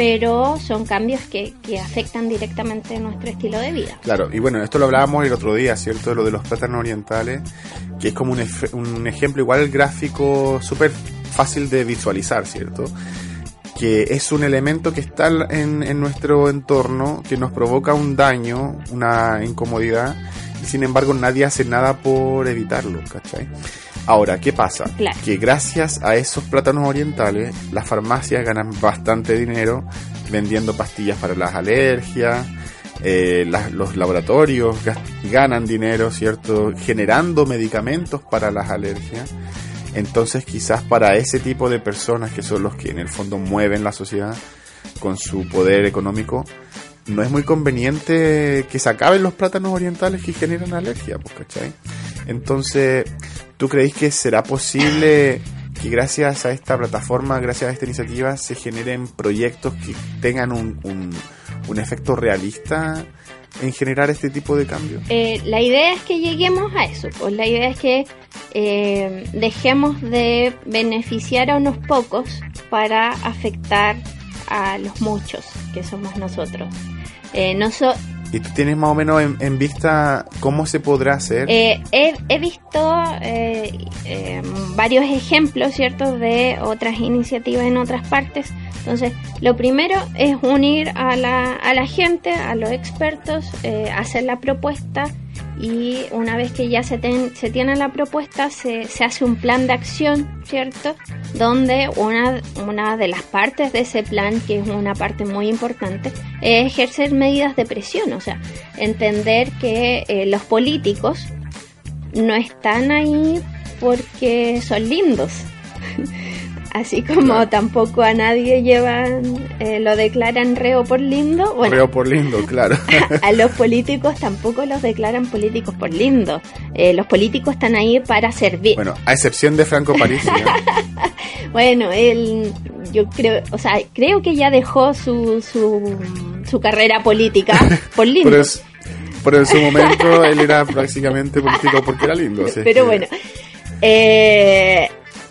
pero 0.00 0.56
son 0.58 0.86
cambios 0.86 1.20
que, 1.26 1.52
que 1.62 1.78
afectan 1.78 2.26
directamente 2.26 2.98
nuestro 2.98 3.28
estilo 3.28 3.58
de 3.58 3.70
vida. 3.70 3.98
Claro, 4.00 4.30
y 4.32 4.38
bueno, 4.38 4.62
esto 4.62 4.78
lo 4.78 4.86
hablábamos 4.86 5.26
el 5.26 5.32
otro 5.34 5.54
día, 5.54 5.76
¿cierto? 5.76 6.14
Lo 6.14 6.24
de 6.24 6.30
los 6.30 6.40
plátanos 6.40 6.78
orientales, 6.80 7.42
que 8.00 8.08
es 8.08 8.14
como 8.14 8.32
un, 8.32 8.42
un 8.72 9.06
ejemplo 9.06 9.42
igual 9.42 9.68
gráfico 9.68 10.58
súper 10.62 10.90
fácil 10.90 11.68
de 11.68 11.84
visualizar, 11.84 12.46
¿cierto? 12.46 12.84
Que 13.78 14.04
es 14.04 14.32
un 14.32 14.42
elemento 14.42 14.94
que 14.94 15.00
está 15.02 15.26
en, 15.50 15.82
en 15.82 16.00
nuestro 16.00 16.48
entorno, 16.48 17.22
que 17.28 17.36
nos 17.36 17.52
provoca 17.52 17.92
un 17.92 18.16
daño, 18.16 18.78
una 18.92 19.44
incomodidad, 19.44 20.16
y 20.62 20.64
sin 20.64 20.82
embargo 20.82 21.12
nadie 21.12 21.44
hace 21.44 21.66
nada 21.66 21.98
por 21.98 22.48
evitarlo, 22.48 23.00
¿cachai? 23.06 23.46
Ahora, 24.06 24.40
¿qué 24.40 24.52
pasa? 24.52 24.84
Claro. 24.96 25.18
Que 25.24 25.36
gracias 25.36 26.02
a 26.02 26.16
esos 26.16 26.44
plátanos 26.44 26.88
orientales, 26.88 27.54
las 27.72 27.86
farmacias 27.86 28.44
ganan 28.44 28.70
bastante 28.80 29.36
dinero 29.38 29.84
vendiendo 30.30 30.76
pastillas 30.76 31.18
para 31.18 31.34
las 31.34 31.54
alergias, 31.54 32.46
eh, 33.02 33.44
las- 33.48 33.72
los 33.72 33.96
laboratorios 33.96 34.76
ganan 35.30 35.64
dinero, 35.66 36.10
¿cierto? 36.10 36.72
Generando 36.76 37.46
medicamentos 37.46 38.20
para 38.22 38.50
las 38.50 38.70
alergias. 38.70 39.30
Entonces 39.94 40.44
quizás 40.44 40.82
para 40.82 41.16
ese 41.16 41.38
tipo 41.40 41.68
de 41.68 41.78
personas 41.80 42.30
que 42.32 42.42
son 42.42 42.62
los 42.62 42.74
que 42.76 42.90
en 42.90 42.98
el 42.98 43.08
fondo 43.08 43.38
mueven 43.38 43.82
la 43.84 43.92
sociedad 43.92 44.36
con 45.00 45.16
su 45.16 45.48
poder 45.48 45.84
económico, 45.84 46.44
no 47.06 47.22
es 47.22 47.30
muy 47.30 47.42
conveniente 47.42 48.66
que 48.70 48.78
se 48.78 48.88
acaben 48.88 49.22
los 49.22 49.34
plátanos 49.34 49.72
orientales 49.72 50.22
que 50.22 50.32
generan 50.32 50.72
alergia, 50.74 51.18
pues, 51.18 51.34
¿cachai? 51.34 51.72
Entonces, 52.30 53.04
¿tú 53.56 53.68
creéis 53.68 53.92
que 53.92 54.10
será 54.12 54.44
posible 54.44 55.40
que 55.82 55.88
gracias 55.90 56.46
a 56.46 56.52
esta 56.52 56.78
plataforma, 56.78 57.40
gracias 57.40 57.70
a 57.70 57.72
esta 57.72 57.86
iniciativa, 57.86 58.36
se 58.36 58.54
generen 58.54 59.08
proyectos 59.08 59.74
que 59.74 59.94
tengan 60.20 60.52
un, 60.52 60.78
un, 60.84 61.10
un 61.66 61.78
efecto 61.80 62.14
realista 62.14 63.04
en 63.60 63.72
generar 63.72 64.10
este 64.10 64.30
tipo 64.30 64.56
de 64.56 64.64
cambios? 64.64 65.02
Eh, 65.08 65.42
la 65.44 65.60
idea 65.60 65.92
es 65.92 66.02
que 66.02 66.20
lleguemos 66.20 66.72
a 66.76 66.84
eso, 66.84 67.08
pues 67.18 67.34
la 67.34 67.48
idea 67.48 67.68
es 67.68 67.80
que 67.80 68.06
eh, 68.54 69.24
dejemos 69.32 70.00
de 70.00 70.54
beneficiar 70.66 71.50
a 71.50 71.56
unos 71.56 71.78
pocos 71.78 72.28
para 72.70 73.08
afectar 73.08 73.96
a 74.46 74.78
los 74.78 75.00
muchos, 75.00 75.44
que 75.74 75.82
somos 75.82 76.16
nosotros. 76.16 76.72
Eh, 77.32 77.54
¿Y 78.32 78.40
tú 78.40 78.50
tienes 78.54 78.76
más 78.76 78.90
o 78.90 78.94
menos 78.94 79.20
en, 79.20 79.36
en 79.40 79.58
vista 79.58 80.24
cómo 80.40 80.66
se 80.66 80.80
podrá 80.80 81.14
hacer? 81.14 81.46
eh, 81.50 81.82
he, 82.28 82.38
visto 82.38 83.02
eh, 83.22 83.72
eh, 84.04 84.42
varios 84.76 85.04
ejemplos, 85.04 85.72
¿cierto?, 85.72 86.16
de 86.16 86.58
otras 86.62 86.98
iniciativas 87.00 87.64
en 87.64 87.76
otras 87.76 88.06
partes. 88.06 88.52
Entonces, 88.78 89.12
lo 89.40 89.56
primero 89.56 89.96
es 90.16 90.36
unir 90.42 90.90
a 90.94 91.16
la, 91.16 91.52
a 91.54 91.74
la 91.74 91.86
gente, 91.86 92.32
a 92.32 92.54
los 92.54 92.70
expertos, 92.70 93.44
eh, 93.62 93.90
hacer 93.94 94.22
la 94.24 94.40
propuesta 94.40 95.04
y 95.60 96.06
una 96.12 96.36
vez 96.36 96.52
que 96.52 96.68
ya 96.68 96.82
se, 96.82 96.96
ten- 96.98 97.34
se 97.36 97.50
tiene 97.50 97.76
la 97.76 97.92
propuesta, 97.92 98.48
se, 98.50 98.84
se 98.84 99.04
hace 99.04 99.24
un 99.24 99.36
plan 99.36 99.66
de 99.66 99.74
acción, 99.74 100.40
¿cierto? 100.44 100.96
Donde 101.34 101.90
una, 101.96 102.40
una 102.66 102.96
de 102.96 103.08
las 103.08 103.22
partes 103.22 103.72
de 103.72 103.80
ese 103.80 104.02
plan, 104.02 104.40
que 104.46 104.60
es 104.60 104.68
una 104.68 104.94
parte 104.94 105.24
muy 105.24 105.48
importante, 105.48 106.12
es 106.40 106.66
ejercer 106.72 107.12
medidas 107.12 107.56
de 107.56 107.66
presión, 107.66 108.12
o 108.14 108.20
sea, 108.20 108.40
entender 108.78 109.50
que 109.60 110.04
eh, 110.08 110.26
los 110.26 110.42
políticos 110.42 111.26
no 112.14 112.34
están 112.34 112.90
ahí 112.90 113.40
porque 113.80 114.60
son 114.62 114.88
lindos. 114.88 115.32
Así 116.72 117.02
como 117.02 117.48
tampoco 117.48 118.02
a 118.02 118.14
nadie 118.14 118.62
llevan, 118.62 119.22
eh, 119.58 119.80
lo 119.80 119.96
declaran 119.96 120.54
reo 120.54 120.84
por 120.84 121.00
lindo, 121.00 121.54
bueno, 121.54 121.74
Reo 121.74 121.90
por 121.90 122.06
lindo, 122.06 122.38
claro. 122.46 122.76
a 123.22 123.32
los 123.32 123.50
políticos 123.52 124.14
tampoco 124.20 124.64
los 124.66 124.80
declaran 124.80 125.26
políticos 125.26 125.74
por 125.74 125.92
lindo. 125.92 126.40
Eh, 126.74 126.92
los 126.92 127.06
políticos 127.06 127.54
están 127.54 127.74
ahí 127.74 127.98
para 128.00 128.30
servir. 128.30 128.76
bueno, 128.76 128.94
a 129.04 129.12
excepción 129.12 129.56
de 129.56 129.64
Franco 129.64 129.94
Parisi. 129.98 130.28
¿eh? 130.28 130.32
Bueno, 131.52 131.90
él, 131.90 132.52
yo 132.92 133.06
creo, 133.08 133.42
o 133.50 133.58
sea, 133.58 133.72
creo 133.92 134.22
que 134.22 134.36
ya 134.36 134.50
dejó 134.50 134.94
su, 134.94 135.42
su, 135.42 135.96
su 136.48 136.60
carrera 136.60 137.02
política 137.02 137.58
por 137.96 138.06
lindo. 138.06 138.30
Pero, 138.30 138.42
es- 138.42 138.62
pero 139.24 139.38
en 139.38 139.46
su 139.46 139.56
momento 139.56 140.24
él 140.24 140.38
era 140.38 140.64
prácticamente 140.64 141.40
político 141.42 141.82
porque 141.84 142.04
era 142.04 142.14
lindo. 142.14 142.44
Pero 142.54 142.64
que- 142.64 142.82
bueno, 142.82 143.06
eh, 143.82 144.88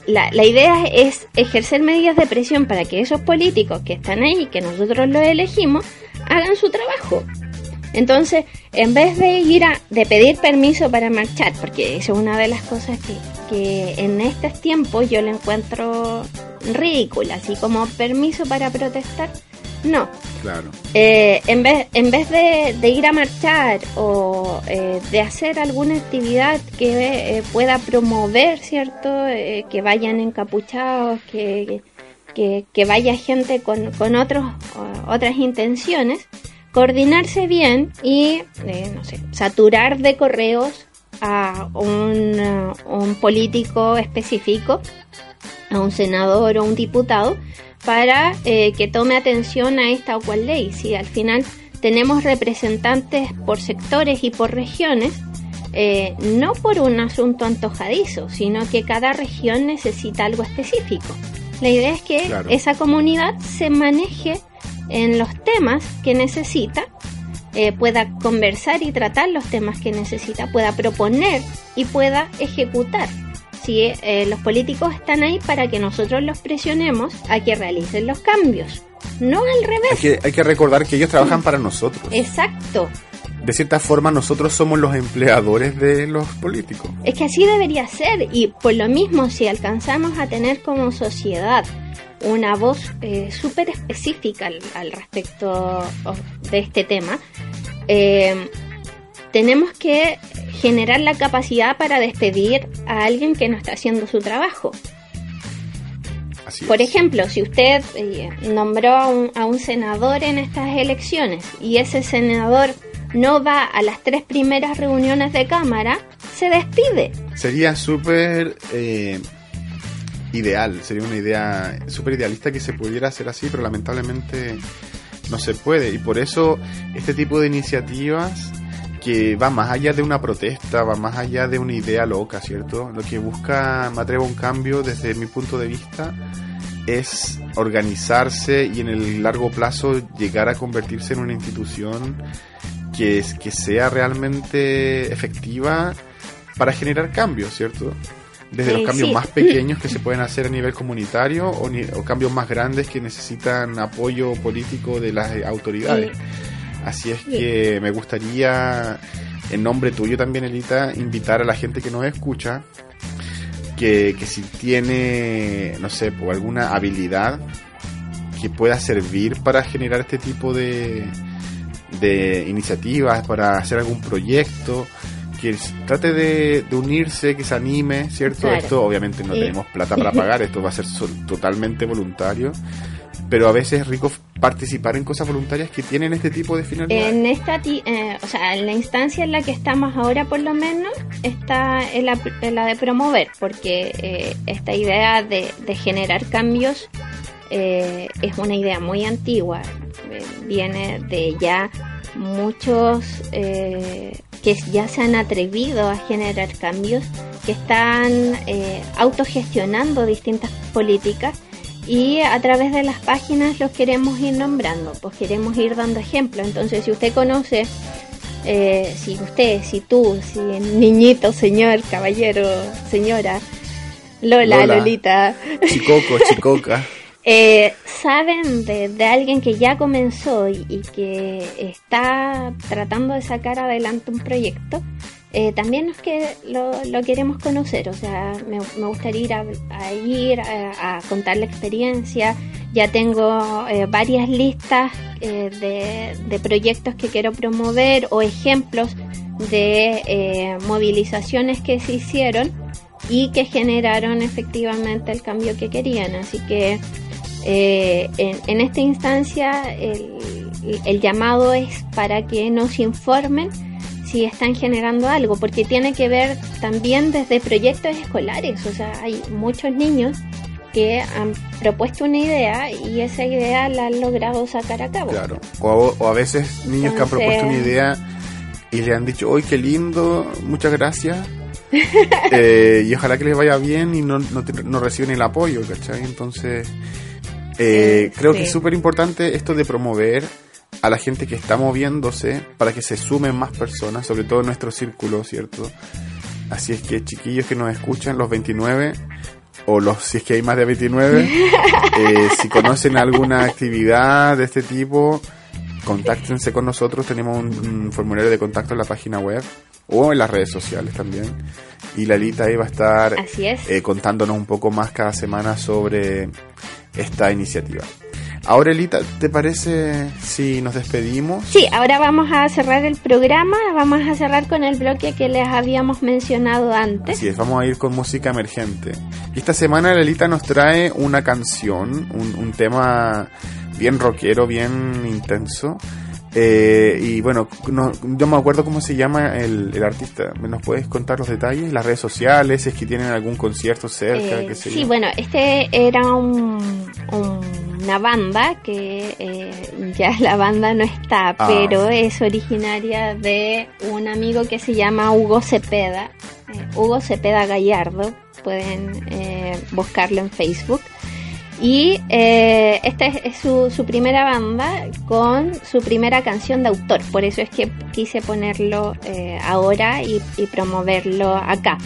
la, 0.10 0.30
la 0.32 0.46
idea 0.46 0.86
es 0.86 1.28
ejercer 1.36 1.82
medidas 1.82 2.16
de 2.16 2.26
presión 2.26 2.66
para 2.66 2.86
que 2.86 3.00
esos 3.00 3.22
políticos 3.22 3.82
que 3.86 3.94
están 3.94 4.24
ahí, 4.24 4.48
que 4.48 4.62
nosotros 4.62 5.08
los 5.08 5.22
elegimos, 5.22 5.86
hagan 6.28 6.56
su 6.56 6.70
trabajo. 6.70 7.24
Entonces, 7.94 8.46
en 8.74 8.94
vez 8.94 9.18
de 9.18 9.40
ir 9.40 9.64
a 9.64 9.82
de 9.90 10.06
pedir 10.06 10.38
permiso 10.38 10.92
para 10.92 11.10
marchar, 11.10 11.54
porque 11.60 11.96
eso 11.96 12.14
es 12.14 12.20
una 12.20 12.38
de 12.38 12.48
las 12.48 12.62
cosas 12.64 13.00
que, 13.00 13.16
que 13.50 14.04
en 14.04 14.22
estos 14.22 14.62
tiempos 14.62 15.10
yo 15.10 15.22
le 15.22 15.32
encuentro 15.32 16.24
ridícula, 16.74 17.36
así 17.36 17.56
como 17.56 17.86
permiso 17.88 18.46
para 18.46 18.70
protestar, 18.70 19.30
No. 19.84 20.08
Claro. 20.42 20.70
Eh, 20.94 21.42
en 21.48 21.64
vez, 21.64 21.88
en 21.94 22.12
vez 22.12 22.30
de, 22.30 22.76
de 22.80 22.90
ir 22.90 23.06
a 23.06 23.12
marchar 23.12 23.80
o 23.96 24.62
eh, 24.68 25.02
de 25.12 25.22
hacer 25.22 25.60
alguna 25.60 25.96
actividad 25.96 26.60
que 26.78 27.38
eh, 27.38 27.44
pueda 27.52 27.78
promover, 27.80 28.60
¿cierto? 28.60 29.28
Eh, 29.28 29.66
que 29.70 29.82
vayan 29.82 30.20
encapuchados, 30.20 31.20
que, 31.32 31.82
que, 32.34 32.66
que 32.74 32.86
vaya 32.86 33.16
gente 33.16 33.62
con, 33.62 33.92
con 33.92 34.16
otros, 34.16 34.46
otras 35.08 35.36
intenciones, 35.38 36.28
coordinarse 36.72 37.48
bien 37.48 37.92
y, 38.04 38.44
eh, 38.66 38.92
no 38.94 39.04
sé, 39.04 39.20
saturar 39.32 39.98
de 39.98 40.16
correos 40.18 40.86
a 41.22 41.70
un, 41.74 42.40
uh, 42.40 42.74
un 42.88 43.16
político 43.16 43.98
específico, 43.98 44.82
a 45.70 45.80
un 45.80 45.92
senador 45.92 46.58
o 46.58 46.64
un 46.64 46.76
diputado, 46.76 47.38
para 47.86 48.34
eh, 48.46 48.74
que 48.74 48.88
tome 48.88 49.16
atención 49.18 49.80
a 49.80 49.92
esta 49.92 50.18
o 50.18 50.22
cual 50.22 50.46
ley. 50.46 50.72
Si 50.74 50.96
al 50.96 51.06
final 51.06 51.46
tenemos 51.82 52.24
representantes 52.24 53.30
por 53.46 53.60
sectores 53.60 54.24
y 54.24 54.32
por 54.32 54.54
regiones, 54.54 55.14
eh, 55.74 56.16
no 56.20 56.54
por 56.54 56.80
un 56.80 57.00
asunto 57.00 57.46
antojadizo, 57.46 58.30
sino 58.30 58.68
que 58.70 58.84
cada 58.84 59.14
región 59.14 59.68
necesita 59.68 60.26
algo 60.26 60.44
específico. 60.44 61.16
La 61.62 61.70
idea 61.70 61.92
es 61.94 62.02
que 62.02 62.24
Claro. 62.28 62.50
esa 62.50 62.74
comunidad 62.74 63.38
se 63.40 63.70
maneje 63.70 64.40
en 64.90 65.20
los 65.20 65.30
temas 65.44 65.84
que 66.04 66.14
necesita, 66.16 66.88
eh, 67.54 67.72
pueda 67.72 68.12
conversar 68.22 68.82
y 68.84 68.92
tratar 68.92 69.30
los 69.30 69.44
temas 69.46 69.80
que 69.80 69.92
necesita, 69.92 70.52
pueda 70.52 70.72
proponer 70.72 71.42
y 71.76 71.86
pueda 71.86 72.30
ejecutar. 72.40 73.08
Si 73.70 73.82
eh, 74.02 74.26
los 74.28 74.40
políticos 74.40 74.96
están 74.96 75.22
ahí 75.22 75.38
para 75.46 75.70
que 75.70 75.78
nosotros 75.78 76.24
los 76.24 76.40
presionemos 76.40 77.14
a 77.30 77.40
que 77.44 77.54
realicen 77.54 78.08
los 78.08 78.18
cambios, 78.20 78.82
no 79.20 79.42
al 79.44 79.48
Hay 79.48 79.66
revés. 79.68 80.00
que, 80.02 80.20
hay 80.24 80.32
que 80.32 80.42
recordar 80.42 80.88
que 80.88 80.96
ellos 80.96 81.10
trabajan 81.12 81.44
para 81.44 81.60
nosotros. 81.60 82.04
Exacto. 82.12 82.90
De 83.46 83.54
cierta 83.54 83.80
forma, 83.80 84.10
nosotros 84.10 84.54
somos 84.54 84.80
los 84.80 84.96
empleadores 84.96 85.80
de 85.80 86.08
los 86.08 86.26
políticos. 86.42 86.90
Es 87.04 87.14
que 87.14 87.26
así 87.26 87.46
debería 87.46 87.86
ser 87.88 88.28
y 88.32 88.48
por 88.48 88.74
lo 88.74 88.90
mismo 88.90 89.30
si 89.30 89.48
alcanzamos 89.48 90.18
a 90.18 90.26
tener 90.26 90.64
como 90.64 90.92
sociedad 90.92 91.64
una 92.26 92.56
voz 92.56 92.80
eh, 93.02 93.30
súper 93.32 93.70
específica 93.70 94.48
al, 94.48 94.58
al 94.74 94.92
respecto 94.92 95.52
o- 96.06 96.16
de 96.50 96.58
este 96.58 96.84
tema, 96.86 97.20
eh, 97.88 98.50
tenemos 99.32 99.74
que 99.74 100.18
generar 100.60 101.00
la 101.00 101.16
capacidad 101.16 101.78
para 101.78 102.00
despedir 102.00 102.68
a 102.86 103.06
alguien 103.06 103.36
que 103.36 103.50
no 103.50 103.58
está 103.58 103.74
haciendo 103.74 104.08
su 104.08 104.20
trabajo. 104.20 104.72
Así 106.46 106.66
Por 106.66 106.82
es. 106.82 106.90
ejemplo, 106.90 107.30
si 107.30 107.42
usted 107.42 107.84
eh, 107.96 108.30
nombró 108.42 108.96
a 108.96 109.08
un, 109.08 109.32
a 109.36 109.46
un 109.46 109.60
senador 109.60 110.24
en 110.24 110.38
estas 110.38 110.78
elecciones 110.78 111.46
y 111.62 111.78
ese 111.78 112.02
senador 112.02 112.72
no 113.14 113.44
va 113.44 113.64
a 113.64 113.82
las 113.82 114.04
tres 114.04 114.24
primeras 114.24 114.78
reuniones 114.78 115.34
de 115.34 115.48
Cámara, 115.48 116.00
se 116.36 116.50
despide. 116.50 117.12
Sería 117.36 117.76
súper 117.76 118.58
eh, 118.74 119.20
ideal, 120.34 120.82
sería 120.84 121.04
una 121.04 121.16
idea 121.16 121.80
súper 121.88 122.14
idealista 122.16 122.52
que 122.52 122.60
se 122.60 122.74
pudiera 122.74 123.08
hacer 123.08 123.30
así, 123.30 123.48
pero 123.50 123.64
lamentablemente 123.64 124.58
no 125.30 125.40
se 125.40 125.54
puede. 125.54 125.90
Y 125.90 125.98
por 125.98 126.18
eso 126.18 126.60
este 126.96 127.14
tipo 127.14 127.40
de 127.40 127.48
iniciativas 127.48 128.52
que 129.02 129.36
va 129.36 129.50
más 129.50 129.70
allá 129.70 129.94
de 129.94 130.02
una 130.02 130.20
protesta, 130.22 130.84
va 130.84 130.96
más 130.96 131.18
allá 131.18 131.48
de 131.48 131.58
una 131.60 131.74
idea 131.74 132.06
loca, 132.06 132.40
¿cierto? 132.42 132.92
Lo 132.94 133.02
que 133.02 133.18
busca, 133.18 133.92
me 133.96 134.02
atrevo 134.02 134.26
a 134.26 134.28
un 134.28 134.36
cambio 134.36 134.82
desde 134.84 135.14
mi 135.16 135.26
punto 135.26 135.58
de 135.58 135.68
vista, 135.68 136.14
es 136.86 137.40
organizarse 137.56 138.66
y 138.66 138.82
en 138.82 138.90
el 138.90 139.24
largo 139.24 139.52
plazo 139.52 140.02
llegar 140.18 140.50
a 140.50 140.56
convertirse 140.56 141.14
en 141.14 141.20
una 141.20 141.34
institución 141.34 142.22
que, 142.96 143.20
es- 143.20 143.36
que 143.36 143.52
sea 143.52 143.90
realmente 143.90 145.12
efectiva 145.14 145.94
para 146.58 146.74
generar 146.74 147.12
cambios, 147.12 147.54
¿cierto? 147.54 147.94
Desde 148.52 148.72
Eh, 148.72 148.78
los 148.80 148.86
cambios 148.88 149.08
sí. 149.10 149.14
más 149.14 149.28
pequeños 149.28 149.80
que 149.80 149.88
se 149.88 150.00
pueden 150.00 150.22
hacer 150.22 150.48
a 150.48 150.50
nivel 150.50 150.74
comunitario 150.74 151.48
o, 151.50 151.70
ni- 151.70 151.84
o 151.94 152.04
cambios 152.04 152.32
más 152.34 152.50
grandes 152.50 152.90
que 152.90 153.00
necesitan 153.00 153.78
apoyo 153.80 154.34
político 154.34 155.00
de 155.00 155.14
las 155.14 155.32
autoridades. 155.46 156.18
Así 156.90 157.12
es 157.12 157.22
que 157.22 157.80
me 157.82 157.92
gustaría, 157.92 159.00
en 159.52 159.62
nombre 159.62 159.92
tuyo 159.92 160.18
también, 160.18 160.46
Elita, 160.46 160.92
invitar 160.96 161.40
a 161.40 161.46
la 161.46 161.54
gente 161.54 161.82
que 161.82 161.92
nos 161.92 162.04
escucha 162.04 162.64
que, 163.78 164.16
que 164.18 164.26
si 164.26 164.42
tiene, 164.42 165.78
no 165.80 165.88
sé, 165.90 166.12
por 166.12 166.34
alguna 166.34 166.72
habilidad 166.72 167.40
que 168.42 168.50
pueda 168.50 168.80
servir 168.80 169.40
para 169.44 169.62
generar 169.62 170.00
este 170.00 170.18
tipo 170.18 170.52
de, 170.52 171.06
de 172.02 172.46
iniciativas, 172.50 173.26
para 173.28 173.60
hacer 173.60 173.78
algún 173.78 174.02
proyecto, 174.02 174.88
que 175.40 175.56
trate 175.86 176.12
de, 176.12 176.64
de 176.64 176.76
unirse, 176.76 177.36
que 177.36 177.44
se 177.44 177.54
anime, 177.54 178.10
¿cierto? 178.10 178.42
Claro. 178.42 178.58
Esto 178.58 178.84
obviamente 178.84 179.24
no 179.24 179.34
tenemos 179.34 179.68
plata 179.68 179.96
para 179.96 180.12
pagar, 180.12 180.42
esto 180.42 180.60
va 180.60 180.70
a 180.70 180.72
ser 180.72 180.86
totalmente 181.28 181.86
voluntario, 181.86 182.52
pero 183.30 183.48
a 183.48 183.52
veces 183.52 183.82
es 183.82 183.88
rico 183.88 184.12
participar 184.40 184.96
en 184.96 185.04
cosas 185.04 185.28
voluntarias 185.28 185.70
que 185.70 185.84
tienen 185.84 186.14
este 186.14 186.30
tipo 186.30 186.56
de 186.56 186.64
finalidades. 186.64 187.14
En 187.14 187.26
esta, 187.26 187.62
eh, 187.66 188.18
o 188.22 188.28
sea, 188.28 188.56
en 188.56 188.66
la 188.66 188.74
instancia 188.74 189.24
en 189.24 189.32
la 189.32 189.42
que 189.42 189.52
estamos 189.52 189.96
ahora, 189.96 190.26
por 190.26 190.40
lo 190.40 190.54
menos, 190.54 190.94
está 191.24 191.80
en 191.92 192.06
la, 192.06 192.66
de 192.66 192.76
promover, 192.76 193.30
porque 193.40 193.92
eh, 193.98 194.36
esta 194.46 194.74
idea 194.74 195.24
de, 195.24 195.52
generar 195.76 196.26
cambios 196.26 196.90
eh, 197.52 198.08
es 198.22 198.38
una 198.38 198.56
idea 198.56 198.80
muy 198.80 199.06
antigua. 199.06 199.62
Viene 200.48 201.00
de 201.08 201.36
ya 201.40 201.70
muchos 202.16 203.06
eh, 203.32 204.20
que 204.44 204.56
ya 204.72 204.88
se 204.88 205.02
han 205.02 205.16
atrevido 205.16 205.90
a 205.90 205.98
generar 205.98 206.50
cambios, 206.58 207.04
que 207.46 207.54
están 207.54 208.12
eh, 208.48 208.82
autogestionando 208.98 210.06
distintas 210.06 210.52
políticas 210.74 211.40
y 211.90 212.22
a 212.22 212.40
través 212.40 212.72
de 212.72 212.84
las 212.84 213.00
páginas 213.00 213.60
los 213.60 213.72
queremos 213.72 214.20
ir 214.20 214.38
nombrando, 214.38 214.94
pues 215.02 215.16
queremos 215.18 215.58
ir 215.58 215.76
dando 215.76 216.00
ejemplos. 216.00 216.46
Entonces, 216.48 216.86
si 216.86 216.92
usted 216.92 217.12
conoce, 217.14 217.66
eh, 218.46 218.94
si 218.98 219.16
usted, 219.16 219.62
si 219.64 219.82
tú, 219.82 220.20
si 220.32 220.40
niñito, 220.40 221.34
señor, 221.34 221.82
caballero, 221.90 222.48
señora, 222.90 223.40
Lola, 224.22 224.58
Lola. 224.62 224.76
Lolita, 224.78 225.36
Chicoco, 225.68 226.20
chicoca. 226.30 226.86
eh, 227.24 227.74
saben 228.02 228.66
de, 228.66 228.90
de 228.90 229.06
alguien 229.06 229.42
que 229.42 229.56
ya 229.56 229.78
comenzó 229.78 230.48
y, 230.48 230.66
y 230.70 230.82
que 230.94 231.44
está 231.58 232.54
tratando 232.70 233.14
de 233.16 233.22
sacar 233.22 233.60
adelante 233.60 234.12
un 234.12 234.20
proyecto, 234.20 234.84
eh, 235.32 235.52
también 235.54 235.90
es 235.90 235.98
que 235.98 236.28
lo, 236.48 236.72
lo 236.86 237.02
queremos 237.04 237.38
conocer. 237.38 237.90
O 237.90 237.94
sea, 237.94 238.34
me, 238.48 238.60
me 238.78 238.88
gustaría 238.88 239.22
ir 239.22 239.34
a, 239.34 239.94
ir 239.94 240.42
a, 240.42 240.98
a 240.98 241.02
contar 241.10 241.38
la 241.38 241.46
experiencia. 241.46 242.36
Ya 242.74 242.88
tengo 242.92 243.68
eh, 243.68 243.86
varias 243.88 244.30
listas 244.30 244.92
eh, 245.22 245.50
de, 245.50 246.24
de 246.30 246.40
proyectos 246.40 246.96
que 246.96 247.08
quiero 247.08 247.32
promover 247.32 248.08
o 248.12 248.22
ejemplos 248.22 248.96
de 249.50 250.02
eh, 250.06 250.58
movilizaciones 250.68 251.62
que 251.62 251.80
se 251.80 251.94
hicieron 251.94 252.52
y 253.10 253.32
que 253.32 253.46
generaron 253.46 254.22
efectivamente 254.22 255.12
el 255.12 255.22
cambio 255.22 255.56
que 255.58 255.70
querían. 255.70 256.14
Así 256.16 256.40
que 256.48 256.80
eh, 257.46 258.10
en, 258.18 258.38
en 258.48 258.62
esta 258.62 258.82
instancia 258.82 259.74
el, 259.74 260.18
el 260.86 261.00
llamado 261.00 261.54
es 261.54 261.86
para 261.96 262.28
que 262.28 262.52
nos 262.52 262.80
informen 262.80 263.50
si 264.12 264.26
están 264.26 264.56
generando 264.56 265.08
algo, 265.08 265.36
porque 265.38 265.66
tiene 265.66 265.94
que 265.94 266.08
ver 266.10 266.38
también 266.62 267.12
desde 267.12 267.40
proyectos 267.40 267.96
escolares. 267.98 268.66
O 268.66 268.72
sea, 268.72 268.92
hay 269.02 269.22
muchos 269.32 269.72
niños 269.74 270.18
que 270.74 271.02
han 271.02 271.34
propuesto 271.60 272.06
una 272.06 272.18
idea 272.18 272.72
y 272.72 273.02
esa 273.02 273.26
idea 273.26 273.70
la 273.70 273.88
han 273.88 274.00
logrado 274.02 274.46
sacar 274.48 274.82
a 274.82 274.90
cabo. 274.92 275.12
Claro. 275.12 275.40
O, 275.60 275.96
o 275.98 276.08
a 276.08 276.14
veces 276.14 276.66
niños 276.68 276.94
que 276.94 277.02
han 277.02 277.10
propuesto 277.10 277.46
una 277.46 277.58
idea 277.58 277.98
y 278.72 278.82
le 278.82 278.94
han 278.96 279.06
dicho, 279.06 279.36
¡ay, 279.36 279.44
qué 279.44 279.58
lindo! 279.58 280.32
Muchas 280.44 280.72
gracias. 280.72 281.18
Eh, 282.32 282.84
y 282.88 282.94
ojalá 282.96 283.18
que 283.18 283.24
les 283.26 283.38
vaya 283.38 283.58
bien 283.58 283.94
y 283.96 284.02
no, 284.02 284.18
no, 284.20 284.44
te- 284.44 284.64
no 284.64 284.80
reciben 284.80 285.12
el 285.12 285.22
apoyo, 285.22 285.62
¿cachai? 285.68 286.04
Entonces, 286.04 286.68
eh, 287.58 288.12
creo 288.16 288.34
sí. 288.34 288.40
que 288.40 288.44
es 288.46 288.52
súper 288.52 288.74
importante 288.74 289.36
esto 289.36 289.54
de 289.54 289.66
promover 289.66 290.24
a 290.82 290.90
la 290.90 290.98
gente 290.98 291.28
que 291.28 291.36
está 291.36 291.58
moviéndose 291.58 292.42
para 292.58 292.74
que 292.74 292.82
se 292.82 292.96
sumen 292.98 293.36
más 293.36 293.52
personas, 293.52 294.06
sobre 294.06 294.24
todo 294.24 294.40
en 294.42 294.48
nuestro 294.48 294.72
círculo, 294.72 295.24
¿cierto? 295.24 295.70
Así 296.50 296.74
es 296.74 296.82
que 296.82 297.04
chiquillos 297.04 297.46
que 297.46 297.56
nos 297.56 297.72
escuchan, 297.72 298.18
los 298.18 298.30
29, 298.30 298.94
o 299.66 299.80
los 299.80 300.04
si 300.04 300.18
es 300.18 300.24
que 300.24 300.36
hay 300.36 300.42
más 300.42 300.58
de 300.58 300.66
29, 300.66 301.30
eh, 302.00 302.30
si 302.42 302.50
conocen 302.50 302.98
alguna 302.98 303.44
actividad 303.44 304.38
de 304.38 304.46
este 304.46 304.64
tipo, 304.64 305.22
contáctense 305.84 306.52
con 306.54 306.66
nosotros. 306.66 307.06
Tenemos 307.06 307.38
un, 307.38 307.48
un 307.86 307.92
formulario 307.92 308.30
de 308.32 308.40
contacto 308.40 308.74
en 308.74 308.80
la 308.80 308.86
página 308.86 309.20
web 309.20 309.44
o 309.88 310.12
en 310.12 310.18
las 310.20 310.30
redes 310.30 310.52
sociales 310.52 310.94
también. 310.94 311.26
Y 311.98 312.06
Lalita 312.06 312.46
ahí 312.46 312.56
va 312.56 312.66
a 312.66 312.68
estar 312.68 313.20
Así 313.20 313.46
es. 313.46 313.70
eh, 313.70 313.82
contándonos 313.82 314.38
un 314.38 314.46
poco 314.46 314.72
más 314.72 314.92
cada 314.92 315.12
semana 315.14 315.58
sobre 315.58 316.30
esta 316.96 317.32
iniciativa. 317.32 317.84
Ahora, 318.46 318.72
Elita, 318.72 319.00
¿te 319.20 319.30
parece 319.30 320.10
si 320.22 320.62
nos 320.62 320.76
despedimos? 320.76 321.46
Sí, 321.46 321.68
ahora 321.72 322.00
vamos 322.00 322.30
a 322.32 322.48
cerrar 322.50 322.86
el 322.86 322.96
programa, 322.96 323.58
vamos 323.76 324.02
a 324.08 324.16
cerrar 324.16 324.48
con 324.48 324.64
el 324.64 324.78
bloque 324.78 325.14
que 325.14 325.30
les 325.30 325.48
habíamos 325.48 326.02
mencionado 326.02 326.74
antes. 326.74 327.18
Así 327.18 327.28
es, 327.28 327.38
vamos 327.38 327.62
a 327.62 327.66
ir 327.66 327.78
con 327.78 327.94
música 327.94 328.30
emergente. 328.32 328.94
Y 329.36 329.40
esta 329.40 329.54
semana 329.54 329.94
Elita 329.94 330.28
nos 330.28 330.44
trae 330.44 330.92
una 330.92 331.24
canción, 331.24 332.10
un, 332.14 332.36
un 332.36 332.52
tema 332.54 333.30
bien 333.78 334.00
rockero, 334.00 334.48
bien 334.48 335.06
intenso. 335.08 335.78
Eh, 336.36 337.00
y 337.02 337.22
bueno, 337.22 337.48
no, 337.72 337.92
yo 338.04 338.28
me 338.28 338.38
acuerdo 338.38 338.64
cómo 338.64 338.82
se 338.82 338.96
llama 338.96 339.38
el, 339.38 339.72
el 339.74 339.84
artista. 339.84 340.32
¿Nos 340.40 340.62
puedes 340.62 340.88
contar 340.88 341.20
los 341.20 341.28
detalles? 341.28 341.74
Las 341.74 341.86
redes 341.86 342.00
sociales, 342.00 342.62
si 342.64 342.70
es 342.70 342.76
que 342.76 342.86
tienen 342.86 343.08
algún 343.08 343.36
concierto 343.36 343.90
cerca, 343.90 344.42
Eh, 344.42 344.56
sí, 344.56 344.84
bueno, 344.86 345.08
este 345.18 345.68
era 345.72 346.14
un, 346.14 346.86
un- 347.12 347.60
una 347.82 347.98
banda 347.98 348.62
que 348.62 349.16
eh, 349.18 349.94
ya 349.98 350.12
la 350.20 350.36
banda 350.36 350.74
no 350.74 350.84
está, 350.84 351.30
Ah. 351.40 351.48
pero 351.48 351.88
es 351.90 352.22
originaria 352.22 353.16
de 353.16 353.68
un 353.92 354.08
amigo 354.08 354.44
que 354.48 354.60
se 354.60 354.76
llama 354.76 355.12
Hugo 355.12 355.42
Cepeda, 355.42 356.12
eh, 356.54 356.68
Hugo 356.76 357.02
Cepeda 357.02 357.46
Gallardo, 357.48 358.14
pueden 358.44 358.92
eh, 359.10 359.58
buscarlo 359.72 360.20
en 360.22 360.30
Facebook. 360.30 360.82
Y 361.62 362.00
eh, 362.08 362.80
esta 362.84 363.08
es, 363.08 363.38
su, 363.38 363.86
primera 363.86 364.24
banda 364.24 364.88
con 365.08 365.54
su 365.66 365.80
primera 365.80 366.22
canción 366.24 366.64
de 366.64 366.70
autor, 366.70 367.02
por 367.12 367.26
eso 367.26 367.42
es 367.42 367.50
que 367.50 367.70
quise 367.92 368.22
ponerlo 368.22 368.94
eh, 369.04 369.38
ahora 369.44 370.02
y, 370.02 370.22
promoverlo 370.52 371.36
acá. 371.36 371.78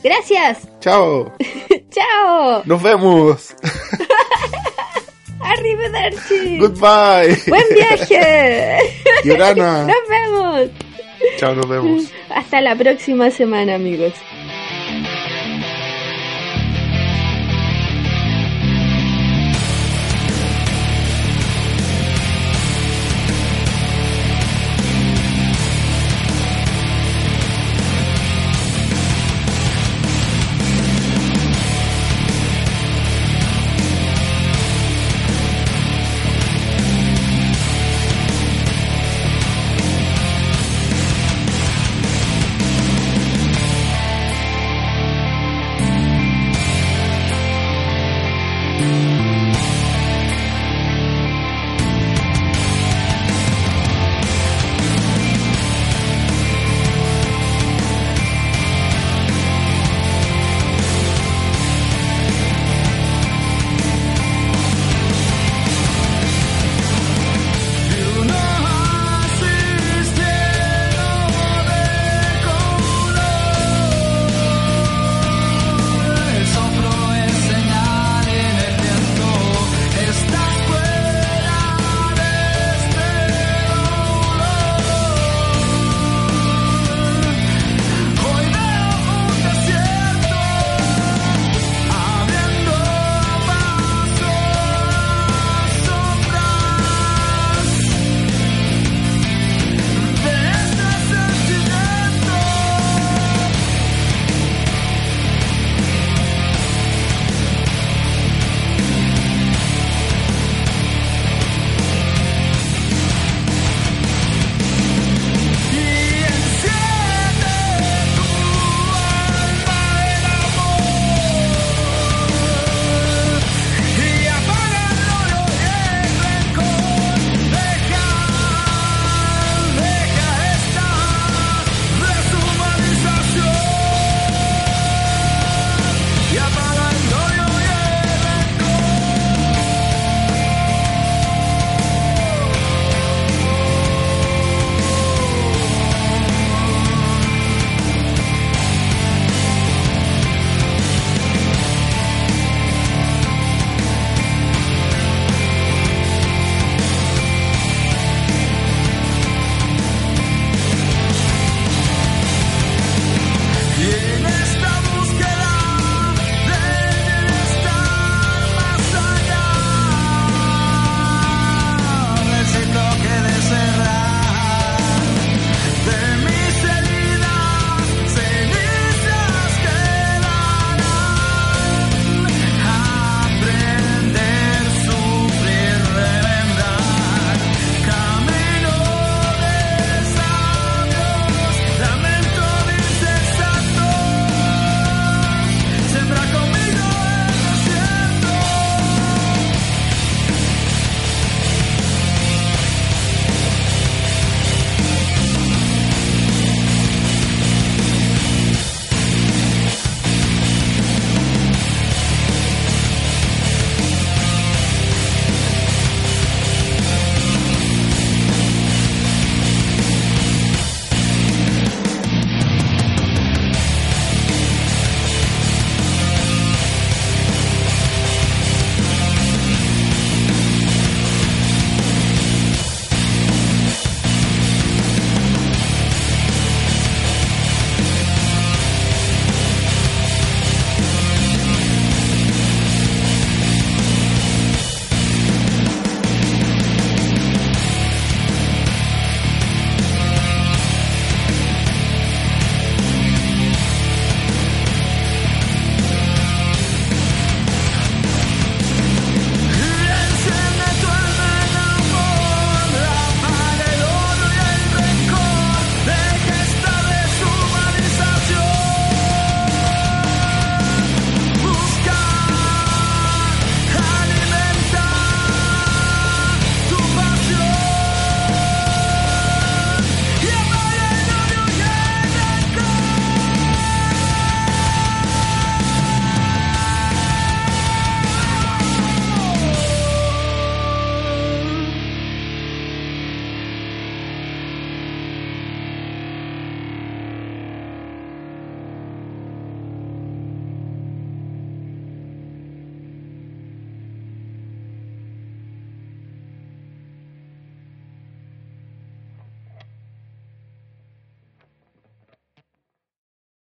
Gracias. 0.04 0.58
Chao. 0.82 1.32
Chao. 1.90 2.64
Nos 2.66 2.84
vemos. 2.84 3.56
Arrivederci. 5.40 6.60
Goodbye. 6.60 7.38
Buen 7.48 7.64
viaje. 7.74 8.78
Yorana. 9.24 9.84
Nos 9.88 9.96
vemos. 10.10 10.70
Hasta 12.30 12.62
la 12.62 12.76
próxima 12.76 13.32
semana, 13.32 13.76
amigos. 13.76 14.14